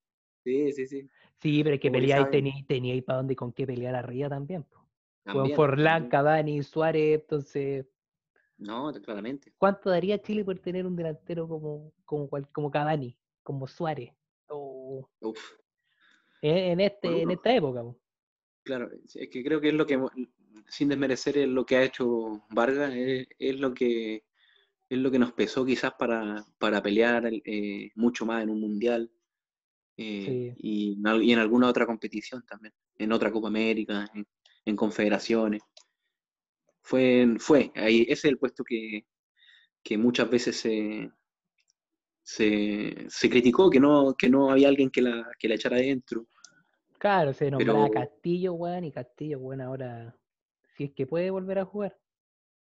Sí, 0.45 0.73
sí, 0.73 0.87
sí. 0.87 1.11
Sí, 1.43 1.63
pero 1.65 1.75
es 1.75 1.81
que 1.81 1.91
pelear 1.91 2.31
tenía, 2.31 2.55
tenía 2.67 2.95
ahí 2.95 3.03
para 3.03 3.19
dónde 3.19 3.35
con 3.37 3.53
qué 3.53 3.67
pelear 3.67 3.97
arriba 3.97 4.29
también. 4.29 4.65
Con 5.25 5.51
Forlán, 5.51 6.09
Cavani, 6.09 6.63
Suárez, 6.63 7.21
entonces 7.21 7.87
no, 8.63 8.93
claramente. 8.93 9.53
¿Cuánto 9.59 9.91
daría 9.91 10.23
Chile 10.23 10.45
por 10.45 10.59
tener 10.61 10.87
un 10.87 10.95
delantero 10.95 11.49
como, 11.49 11.93
como, 12.05 12.29
como 12.53 12.71
Cavani, 12.71 13.17
como 13.43 13.67
Suárez? 13.67 14.13
En, 16.43 16.81
este, 16.81 17.23
en 17.23 17.31
esta 17.33 17.55
época. 17.55 17.85
Claro, 18.63 18.89
es 18.93 19.29
que 19.29 19.43
creo 19.43 19.61
que 19.61 19.69
es 19.69 19.75
lo 19.75 19.85
que, 19.85 20.01
sin 20.69 20.89
desmerecer 20.89 21.37
lo 21.49 21.67
que 21.67 21.77
ha 21.77 21.83
hecho 21.83 22.45
Vargas, 22.51 22.93
es, 22.95 23.59
lo 23.59 23.75
que 23.75 24.25
es 24.89 24.99
lo 24.99 25.11
que 25.11 25.19
nos 25.19 25.33
pesó 25.33 25.65
quizás 25.65 25.95
para, 25.95 26.47
para 26.59 26.81
pelear 26.81 27.29
eh, 27.33 27.91
mucho 27.97 28.25
más 28.27 28.45
en 28.45 28.51
un 28.51 28.61
mundial 28.61 29.11
eh, 29.97 30.55
y, 30.59 30.99
en 31.03 31.39
alguna 31.39 31.69
otra 31.69 31.87
competición 31.87 32.45
también, 32.47 32.73
en 32.99 33.13
otra 33.13 33.31
Copa 33.31 33.49
América, 33.49 34.11
en 34.65 34.77
confederaciones 34.77 35.63
fue, 36.83 37.37
fue 37.39 37.73
ahí, 37.77 38.03
ese 38.03 38.13
es 38.13 38.25
el 38.25 38.39
puesto 38.39 38.65
que, 38.65 39.07
muchas 39.97 40.29
veces 40.29 40.57
se, 40.57 41.11
se, 42.23 43.31
criticó, 43.31 43.71
que 43.71 43.81
no, 43.81 44.15
que 44.17 44.29
no 44.29 44.51
había 44.51 44.69
alguien 44.69 44.91
que 44.91 45.03
la, 45.03 45.31
que 45.39 45.49
la 45.49 45.55
echara 45.55 45.77
adentro. 45.77 46.27
Claro, 46.99 47.33
se 47.33 47.51
nombraba 47.51 47.91
Castillo, 47.91 48.55
weón, 48.55 48.85
y 48.85 48.93
Castillo, 48.93 49.39
weón, 49.39 49.61
ahora, 49.61 50.17
si 50.77 50.85
es 50.85 50.93
que 50.93 51.07
puede 51.07 51.31
volver 51.31 51.61
a 51.61 51.65
jugar. 51.65 51.99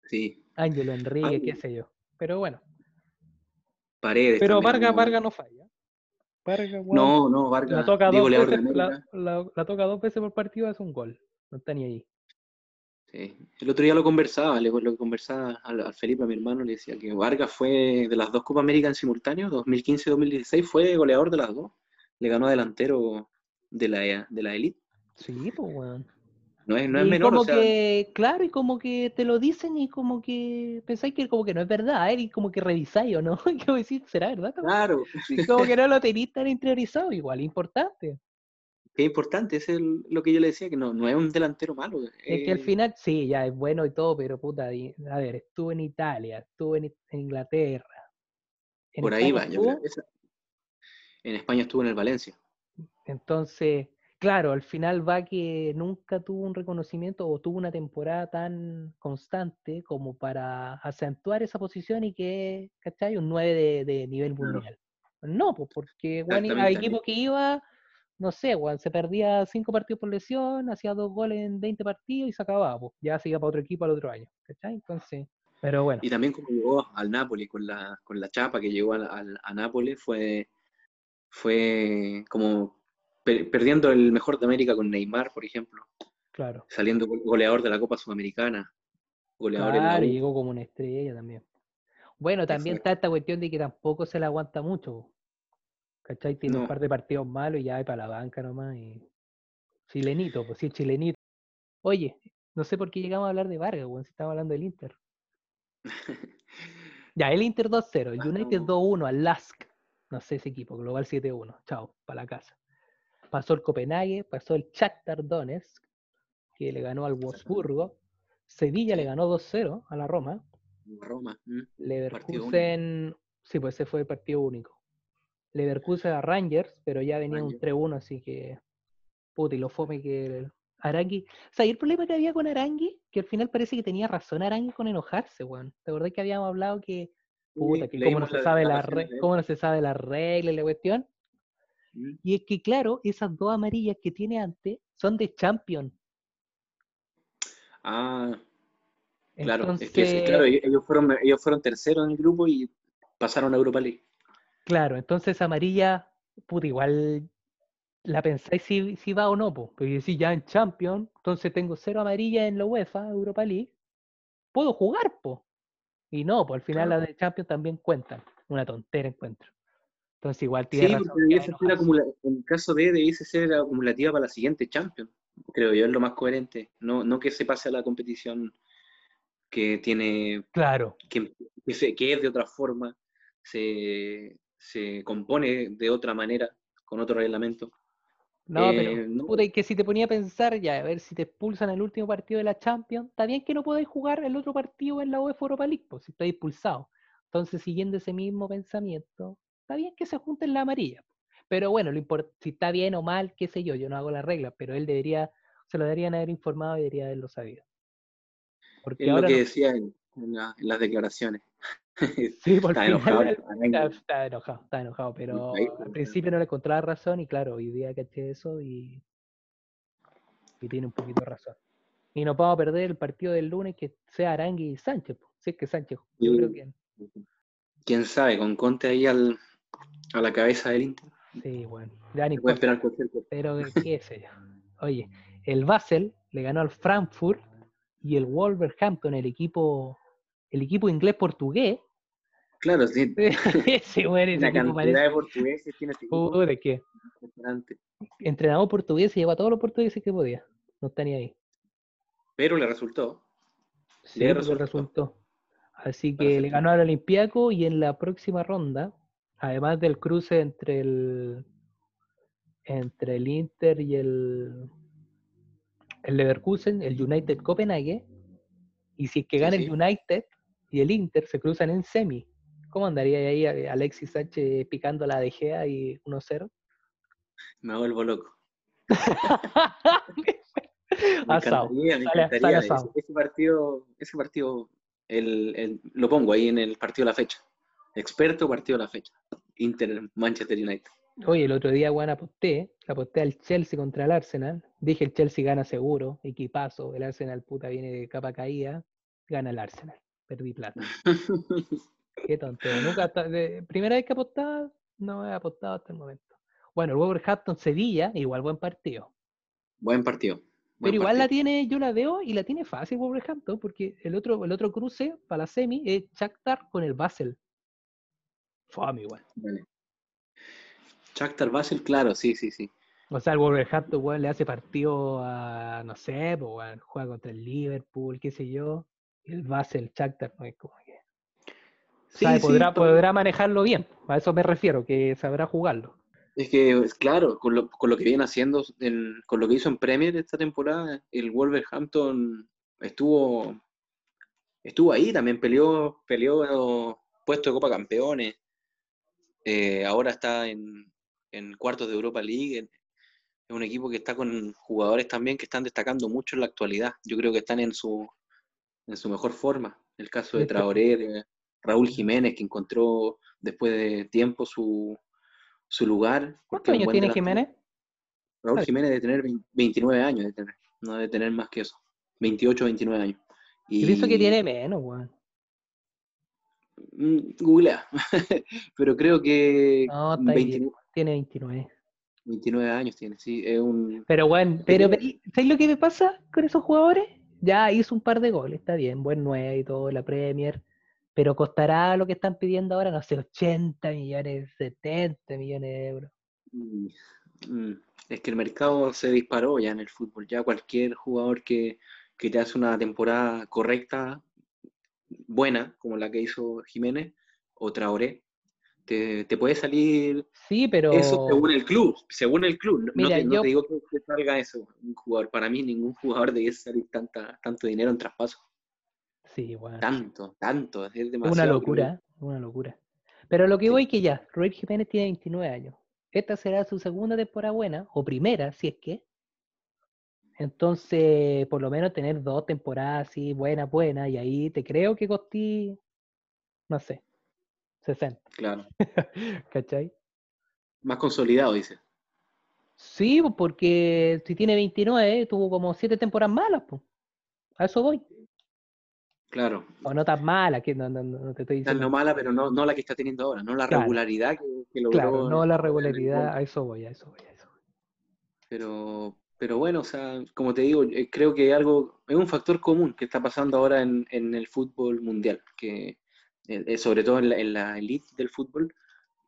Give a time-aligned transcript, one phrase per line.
[0.03, 0.43] Sí.
[0.55, 1.89] Ángelo Enrique, qué sé yo.
[2.17, 2.61] Pero bueno.
[3.99, 4.39] Paredes.
[4.39, 5.64] Pero Vargas, Vargas no falla.
[6.85, 7.79] No, no, Vargas.
[7.79, 8.59] La toca, dos veces,
[9.13, 11.19] la, toca dos veces por partido, es un gol.
[11.51, 12.05] No está ni ahí.
[13.11, 16.97] El otro día lo conversaba, le, lo conversaba al, Felipe, a mi hermano, le decía
[16.97, 21.31] que Vargas fue de las dos Copas América en simultáneo, 2015 y 2016, fue goleador
[21.31, 21.71] de las dos.
[22.19, 23.29] Le ganó delantero
[23.69, 24.79] de la, de la elite.
[25.15, 26.05] Sí, pues, weón.
[26.65, 27.31] No es, no es menor.
[27.31, 31.45] Como que, claro, y como que te lo dicen y como que pensáis que como
[31.45, 32.15] que no es verdad, ¿eh?
[32.19, 33.39] y como que revisáis o no.
[33.67, 34.03] ¿Qué decir?
[34.07, 34.53] ¿Será verdad?
[34.55, 35.03] Claro.
[35.47, 38.19] Como que no lo tenéis tan interiorizado, igual, importante
[38.95, 39.67] es importante, es
[40.09, 41.99] lo que yo le decía, que no, no es un delantero malo.
[42.25, 45.71] Es que al final, sí, ya es bueno y todo, pero puta, a ver, estuvo
[45.73, 47.85] en Italia, estuvo en, Inglaterra.
[48.95, 49.63] por ahí va, yo
[51.23, 52.37] En España estuvo en el Valencia.
[53.05, 53.87] Entonces,
[54.19, 59.83] claro, al final va que nunca tuvo un reconocimiento o tuvo una temporada tan constante
[59.83, 63.17] como para acentuar esa posición y que, ¿cachai?
[63.17, 64.77] Un 9 de, nivel mundial.
[65.21, 67.61] No, pues porque bueno, hay equipos que iba
[68.17, 72.29] no sé, Juan, se perdía cinco partidos por lesión, hacía dos goles en 20 partidos
[72.29, 72.93] y se acababa, pues.
[73.01, 74.73] ya se iba para otro equipo al otro año, ¿cachai?
[74.75, 75.27] Entonces,
[75.61, 75.99] pero bueno.
[76.01, 79.53] Y también como llegó al Napoli, con la, con la chapa que llegó al, a
[79.53, 80.47] Nápoles, fue,
[81.29, 82.77] fue como
[83.25, 85.83] perdiendo el mejor de América con Neymar, por ejemplo.
[86.31, 86.65] Claro.
[86.69, 88.71] Saliendo goleador de la Copa Sudamericana.
[89.37, 91.43] Goleador claro, y llegó como una estrella también.
[92.17, 95.09] Bueno, también está esta cuestión de que tampoco se le aguanta mucho.
[96.03, 96.35] ¿Cachai?
[96.35, 98.75] Tiene un par de partidos malos y ya hay para la banca nomás.
[98.75, 99.09] Y...
[99.87, 101.17] Chilenito, pues sí, chilenito.
[101.81, 102.17] Oye,
[102.53, 104.95] no sé por qué llegamos a hablar de Vargas, weón, si estamos hablando del Inter.
[107.15, 109.63] ya, el Inter 2-0, el United 2-1 al Lask.
[110.11, 111.63] No sé ese equipo, Global 7-1.
[111.65, 112.57] Chao, para la casa.
[113.29, 115.83] Pasó el Copenhague, pasó el Shakhtar Donetsk,
[116.53, 117.97] que le ganó al Wolfsburgo.
[118.45, 120.43] Sevilla le ganó 2-0 a la Roma.
[120.99, 121.39] Roma.
[121.77, 124.79] Leverkusen, sí, pues ese fue el partido único.
[125.53, 128.59] Leverkusen a Rangers, pero ya venía un 3-1, así que.
[129.33, 131.25] Puta, y lo fome que Arangui.
[131.27, 134.07] O sea, y el problema que había con Arangui, que al final parece que tenía
[134.07, 135.73] razón Arangui con enojarse, weón.
[135.83, 137.11] ¿Te acordás que habíamos hablado que.
[137.53, 138.85] Puta, que cómo no, se sabe la
[139.21, 141.07] cómo no se sabe la regla y la cuestión.
[141.95, 142.15] Mm.
[142.23, 145.91] Y es que, claro, esas dos amarillas que tiene antes son de Champion.
[147.83, 148.31] Ah,
[149.35, 149.75] claro.
[149.79, 152.69] Es que, claro, ellos fueron, ellos fueron terceros en el grupo y
[153.17, 154.03] pasaron a Europa League.
[154.65, 156.09] Claro, entonces amarilla,
[156.45, 157.29] puta, igual
[158.03, 159.69] la pensáis si, si va o no, pues.
[159.75, 163.71] Pero si ya en Champions, entonces tengo cero amarilla en la UEFA, Europa League,
[164.51, 165.45] puedo jugar, po.
[166.09, 167.01] Y no, pues al final Claro.
[167.01, 168.23] las de Champions también cuentan.
[168.47, 169.51] Una tontera encuentro.
[170.25, 171.15] Entonces igual Sí, tiene porque razón.
[171.15, 175.11] que debiese ser acumula- en el caso de debiese ser acumulativa para la siguiente Champions.
[175.53, 176.71] Creo yo, es lo más coherente.
[176.79, 178.51] No, no que se pase a la competición
[179.51, 180.97] que tiene, Claro.
[181.07, 181.31] que,
[181.63, 182.97] que, se- que es de otra forma,
[183.43, 186.49] se, se compone de otra manera,
[186.85, 187.71] con otro reglamento.
[188.47, 189.27] No, Eh, pero no.
[189.27, 191.83] puta, y que si te ponía a pensar, ya, a ver si te expulsan el
[191.83, 195.11] último partido de la Champions, está bien que no podáis jugar el otro partido en
[195.11, 196.89] la UEFA Europa League, pues, si estáis expulsado.
[197.25, 201.03] Entonces, siguiendo ese mismo pensamiento, está bien que se junten la amarilla.
[201.47, 202.01] Pero bueno, lo
[202.39, 204.85] si está bien o mal, qué sé yo, yo no hago las reglas, pero él
[204.85, 205.31] debería,
[205.67, 207.63] se lo deberían haber informado y debería haberlo sabido.
[208.83, 211.41] Porque Es lo que no- decía en, en la- en las declaraciones.
[212.39, 213.23] sí, por Está enojado.
[213.23, 217.71] está, está enojado, está enojado, pero al principio no le encontraba razón y claro, hoy
[217.71, 219.01] día caché eso y,
[220.61, 221.55] y tiene un poquito de razón.
[222.13, 225.49] Y no vamos a perder el partido del lunes que sea Arangui y Sánchez, si
[225.51, 226.67] es que Sánchez, yo creo que
[227.85, 229.37] Quién sabe, con Conte ahí al,
[230.13, 231.09] a la cabeza del Inter.
[231.43, 233.27] sí, bueno, ya ni Se puede esperar cualquier cosa.
[233.29, 234.29] pero qué sé yo.
[234.81, 235.09] Oye,
[235.43, 237.41] el Basel le ganó al Frankfurt
[238.01, 239.97] y el Wolverhampton, el equipo,
[240.51, 241.79] el equipo inglés-portugués,
[242.59, 247.77] Claro, sí, bueno, ese la cantidad parece de portugueses tiene este impresionante.
[248.19, 250.43] entrenador portugués se llevó a todos los portugueses que podía,
[250.81, 251.35] no está ni ahí.
[252.35, 253.23] Pero le resultó.
[254.03, 254.57] Sí, Le resultó.
[254.59, 255.17] resultó.
[255.75, 258.93] Así Para que le ganó al Olympiaco y en la próxima ronda,
[259.47, 261.45] además del cruce entre el
[262.65, 264.69] entre el Inter y el
[266.03, 268.05] el Leverkusen, el United Copenhague,
[268.97, 269.63] y si es que gana sí.
[269.65, 270.25] el United
[270.71, 272.27] y el Inter se cruzan en semi.
[272.69, 276.49] ¿Cómo andaría ahí eh, Alexis Sánchez picando la De Gea y 1-0?
[277.61, 278.35] Me vuelvo loco.
[281.27, 281.69] Asado.
[281.69, 282.29] Sale-
[282.95, 284.69] Ese, partido, ese partido
[285.07, 287.37] el, el- lo pongo ahí en el partido de la fecha.
[287.95, 289.13] Experto partido de la fecha.
[289.57, 290.91] Inter Manchester United.
[291.25, 294.61] Oye, el otro día, bueno, aposté, aposté al Chelsea contra el Arsenal.
[294.79, 296.93] Dije el Chelsea gana seguro, equipazo.
[296.93, 298.83] El Arsenal puta viene de capa caída,
[299.27, 299.97] gana el Arsenal.
[300.27, 300.81] Perdí plata.
[302.27, 302.67] Qué tonto.
[302.83, 306.35] Nunca, hasta- de- primera vez que apostaba, no he apostado hasta el momento.
[306.73, 309.13] Bueno, el Wolverhampton Sevilla, igual buen partido.
[309.79, 310.35] Buen partido.
[310.79, 314.15] buen Pero igual la tiene, yo la veo y la tiene fácil Wolverhampton, porque el
[314.15, 317.37] otro, el otro cruce para la semi es Shakhtar con el Basel.
[318.69, 319.23] Fome igual.
[319.35, 319.63] Vale.
[321.15, 322.69] Shakhtar Basel, claro, sí, sí, sí.
[323.09, 327.31] O sea, el Wolverhampton, weón, le hace partido a, no sé, pues, weón, juega contra
[327.31, 328.85] el Liverpool, qué sé yo.
[329.23, 330.93] Y el Basel, Shakhtar, no es como que...
[332.09, 335.97] Sí, sí, podrá, todo- podrá manejarlo bien, a eso me refiero, que sabrá jugarlo.
[336.35, 339.55] Es que, es claro, con lo, con lo que viene haciendo, en- con lo que
[339.55, 342.49] hizo en Premier esta temporada, el Wolverhampton
[342.79, 343.55] estuvo,
[344.63, 348.35] estuvo ahí, también peleó, peleó puesto de Copa Campeones.
[349.45, 350.91] Eh, ahora está en,
[351.31, 352.57] en cuartos de Europa League.
[353.47, 356.93] Es un equipo que está con jugadores también que están destacando mucho en la actualidad.
[357.03, 358.07] Yo creo que están en su,
[358.87, 359.79] en su mejor forma.
[359.97, 361.23] El caso de Este- Traoré, de
[361.61, 364.97] Raúl Jiménez, que encontró después de tiempo su,
[365.67, 366.41] su lugar.
[366.47, 367.11] ¿Cuántos años tiene.
[367.11, 367.49] Jiménez?
[368.43, 368.65] Raúl Ay.
[368.65, 371.75] Jiménez debe tener 20 29 años, de tener, no debe tener más que eso.
[372.19, 373.19] 28, 29 años.
[373.69, 375.11] Y Yo pienso que tiene menos, weón.
[376.91, 377.85] Mm, Googlea.
[378.77, 381.67] Pero creo que No, está ahí 29, bien, tiene 29.
[382.25, 383.43] 29 años tiene, sí.
[383.45, 384.27] Es un, Pero,
[384.65, 384.89] tiene- pero,
[385.33, 387.05] ¿sabes lo que me pasa con esos jugadores?
[387.41, 390.61] Ya hizo un par de goles, está bien, buen 9 y todo, la Premier.
[391.13, 396.11] Pero costará lo que están pidiendo ahora, no sé, 80 millones, 70 millones de euros.
[396.51, 396.87] Mm,
[397.47, 397.73] mm,
[398.09, 400.27] Es que el mercado se disparó ya en el fútbol.
[400.27, 401.79] Ya cualquier jugador que,
[402.17, 404.21] que te hace una temporada correcta,
[405.27, 407.13] buena, como la que hizo Jiménez
[407.55, 408.23] o Traoré,
[408.85, 410.91] te, te puede salir Sí, pero.
[410.91, 411.95] eso según el club.
[412.09, 412.91] Según el club.
[412.95, 414.67] No, te, no yo- te digo que, salga eso.
[414.83, 418.37] Un jugador, para mí, ningún jugador debe salir tanta, tanto dinero en traspaso.
[419.33, 419.79] Sí, weón.
[419.79, 420.85] Tanto, tanto.
[420.85, 421.31] Es demasiado.
[421.33, 422.77] una locura, una locura.
[423.27, 423.69] Pero lo que Sí.
[423.71, 425.75] voy que ya, Roy Jiménez tiene 29 años.
[426.11, 429.03] Esta será su segunda temporada buena, o primera, si es que.
[430.37, 435.07] Entonces, por lo menos tener dos temporadas así, buenas, buenas, y ahí te creo que
[435.07, 435.79] costí,
[436.67, 437.03] no sé,
[437.79, 438.35] 60, yo.
[438.35, 438.67] Claro.
[439.49, 439.93] ¿cachai?
[440.81, 441.79] Más consolidado, dice.
[442.75, 446.81] Sí, porque si tiene 29, tuvo como siete temporadas malas, pues.
[447.57, 448.01] A eso voy.
[449.29, 449.65] Claro.
[449.83, 451.81] O no tan malas, que no, no, no te estoy diciendo.
[451.81, 453.43] no mala, pero no, no la que está teniendo ahora.
[453.43, 453.83] No la Claro.
[453.83, 454.99] regularidad que, que logró.
[454.99, 457.61] Claro, no la regularidad, a eso voy, a eso voy, a eso voy.
[458.49, 462.59] Pero, pero bueno, o sea, como te digo, eh, creo que algo, es un factor
[462.59, 465.97] común que está pasando ahora en, el fútbol mundial, que
[466.47, 468.73] eh, sobre todo en la, en la elite del fútbol,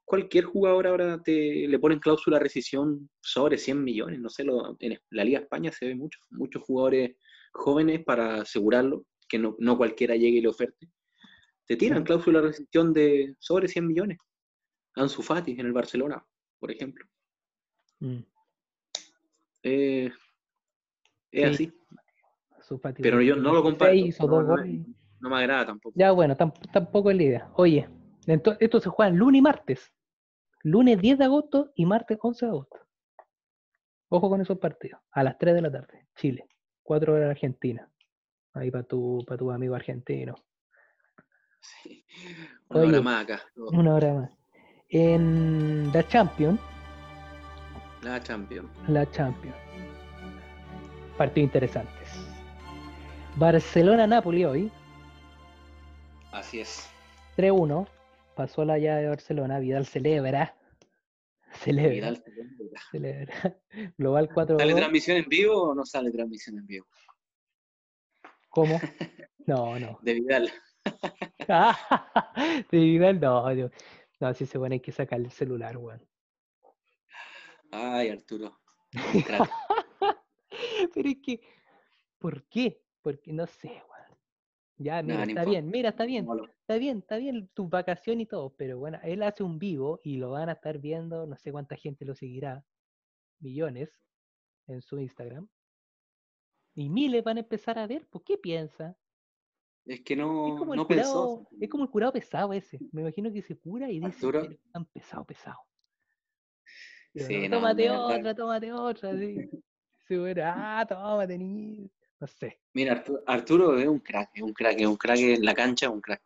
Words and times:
cualquier 0.06 0.46
jugador 0.46 0.88
ahora 0.88 1.22
te, 1.22 1.68
le 1.68 1.80
ponen 1.80 2.00
cláusula 2.00 2.38
de 2.38 2.44
rescisión 2.44 3.10
sobre 3.22 3.58
100 3.58 3.84
millones, 3.84 4.20
no 4.20 4.30
sé, 4.30 4.46
lo, 4.46 4.78
en 4.80 4.98
la 5.10 5.24
Liga 5.26 5.40
España 5.40 5.72
se 5.72 5.88
ve 5.88 5.96
mucho, 5.96 6.20
muchos 6.30 6.64
jugadores 6.64 7.18
jóvenes 7.52 8.04
para 8.06 8.42
asegurarlo, 8.42 9.06
que 9.28 9.38
no, 9.38 9.58
no 9.60 9.78
cualquiera 9.78 10.16
llegue 10.16 10.38
y 10.38 10.42
le 10.42 10.48
oferte. 10.48 10.90
Te 11.66 11.76
tiran 11.76 12.06
cláusula 12.06 12.40
de 12.40 12.48
rescisión 12.48 12.94
de 12.94 13.36
sobre 13.40 13.68
100 13.68 13.86
millones. 13.86 14.18
Ansu 14.96 15.22
Fati 15.22 15.52
en 15.52 15.66
el 15.66 15.74
Barcelona, 15.74 16.26
por 16.60 16.72
ejemplo. 16.72 17.06
Mm. 18.00 18.20
Eh, 19.68 20.12
es 21.32 21.52
así. 21.52 21.74
Pero 23.02 23.22
yo 23.22 23.36
no 23.36 23.54
lo 23.54 23.64
comparto. 23.64 23.96
No, 25.20 25.30
me 25.30 25.38
agrada 25.38 25.68
tampoco. 25.68 25.94
Ya, 25.98 26.12
bueno, 26.12 26.38
tampoco 26.38 27.12
es 27.12 27.18
la 27.18 27.24
idea. 27.24 27.52
Oye, 27.56 27.90
esto 28.60 28.80
se 28.80 28.90
juega 28.90 29.12
lunes 29.12 29.40
y 29.40 29.42
martes. 29.42 29.94
Lunes 30.64 31.00
10 31.00 31.18
de 31.18 31.26
agosto 31.26 31.72
y 31.76 31.86
martes 31.86 32.18
11 32.22 32.46
de 32.46 32.50
agosto. 32.50 32.78
Ojo 34.10 34.30
con 34.30 34.42
esos 34.42 34.58
partidos. 34.60 35.02
A 35.12 35.24
las 35.24 35.38
3 35.38 35.56
de 35.56 35.62
la 35.62 35.72
tarde. 35.72 36.08
Chile. 36.16 36.48
4 36.84 37.14
horas 37.14 37.32
Argentina. 37.32 37.90
Ahí 38.54 38.72
para 38.72 38.84
tu, 38.84 39.24
para 39.28 39.38
tu 39.38 39.52
amigo 39.52 39.76
argentino. 39.76 40.36
Sí. 41.60 42.06
Una 42.70 42.82
hora 42.82 43.02
más 43.02 43.24
acá. 43.24 43.42
Una 43.56 43.96
hora 43.96 44.14
más. 44.14 44.32
En 44.90 45.92
la 45.92 46.08
Champions. 46.08 46.60
La 48.02 48.22
Champions. 48.22 48.70
La 48.88 49.10
Champions. 49.12 49.56
Partidos 51.18 51.48
interesantes. 51.48 52.10
Barcelona-Napoli 53.36 54.46
hoy. 54.46 54.72
Así 56.32 56.60
es. 56.60 56.90
3-1 57.38 57.88
pasó 58.36 58.64
la 58.64 58.78
llave 58.78 59.02
de 59.02 59.10
Barcelona, 59.10 59.60
Vidal 59.60 59.86
celebra. 59.86 60.56
Celebra. 61.54 61.90
Vidal 61.90 62.24
celebra. 62.92 63.60
Global 63.98 64.30
4 64.34 64.60
¿Sale 64.60 64.76
transmisión 64.76 65.18
en 65.18 65.26
vivo 65.28 65.70
o 65.70 65.76
no 65.76 65.86
sale 65.86 66.12
transmisión 66.12 66.58
en 66.60 66.68
vivo? 66.68 66.88
¿Cómo? 68.50 68.80
No, 69.48 69.80
no. 69.80 69.98
De 70.02 70.14
Vidal. 70.14 70.52
de 72.70 72.78
Vidal, 72.78 73.18
no. 73.22 73.56
No, 73.56 73.72
no 74.20 74.34
si 74.34 74.46
se 74.46 74.60
pone 74.60 74.76
hay 74.76 74.80
que 74.82 74.92
sacar 74.92 75.22
el 75.22 75.32
celular, 75.32 75.78
weón. 75.78 76.06
Ay, 77.72 78.10
Arturo. 78.10 78.60
Pero 80.94 81.10
es 81.10 81.18
que, 81.22 81.42
¿por 82.18 82.44
qué? 82.46 82.82
Porque 83.02 83.34
no 83.34 83.46
sé, 83.48 83.68
weón. 83.68 84.18
Ya, 84.78 85.02
mira, 85.02 85.24
está 85.24 85.46
bien, 85.46 85.70
mira, 85.70 85.90
está 85.90 86.06
bien, 86.06 86.28
está 86.60 86.78
bien, 86.78 86.98
está 87.00 87.18
bien 87.18 87.50
tu 87.54 87.68
vacación 87.68 88.22
y 88.22 88.28
todo, 88.28 88.54
pero 88.56 88.78
bueno, 88.78 89.00
él 89.02 89.24
hace 89.24 89.42
un 89.42 89.58
vivo 89.58 90.00
y 90.04 90.18
lo 90.18 90.32
van 90.32 90.50
a 90.50 90.52
estar 90.52 90.78
viendo, 90.78 91.26
no 91.26 91.36
sé 91.36 91.52
cuánta 91.52 91.76
gente 91.76 92.06
lo 92.06 92.14
seguirá, 92.14 92.64
millones, 93.40 94.00
en 94.68 94.84
su 94.84 95.00
Instagram. 95.00 95.50
Y 96.76 96.90
miles 96.90 97.24
van 97.24 97.38
a 97.38 97.40
empezar 97.40 97.80
a 97.80 97.88
ver, 97.88 98.02
¿por 98.02 98.22
pues, 98.22 98.24
qué 98.26 98.38
piensa? 98.38 98.96
Es 99.86 100.02
que 100.02 100.16
no, 100.16 100.54
es 100.54 100.60
como 100.60 100.76
el 100.76 100.86
curado, 100.86 101.48
Es 101.60 101.70
como 101.70 101.84
el 101.86 101.90
curado 101.90 102.14
pesado 102.14 102.54
ese. 102.54 102.78
Me 102.92 103.02
imagino 103.02 103.32
que 103.32 103.42
se 103.42 103.58
cura 103.58 103.90
y 103.90 104.00
dice, 104.00 104.60
tan 104.72 104.86
pesado, 104.86 105.26
pesado. 105.26 105.58
Sí, 107.16 107.50
tómate 107.50 107.90
otra, 107.90 108.36
tómate 108.36 108.72
otra, 108.72 109.18
sí. 109.18 109.50
ah, 110.44 110.86
tómate, 110.88 111.38
niño. 111.38 111.90
No 112.20 112.28
sé. 112.28 112.60
Mira, 112.74 113.04
Arturo 113.28 113.78
es 113.78 113.88
un 113.88 114.00
crack, 114.00 114.32
es 114.34 114.42
un 114.42 114.54
crack, 114.54 114.80
es 114.80 114.88
un 114.88 114.98
crack 114.98 115.20
en 115.20 115.46
la 115.46 115.54
cancha, 115.54 115.86
es 115.86 115.92
un 115.92 116.02
crack. 116.02 116.22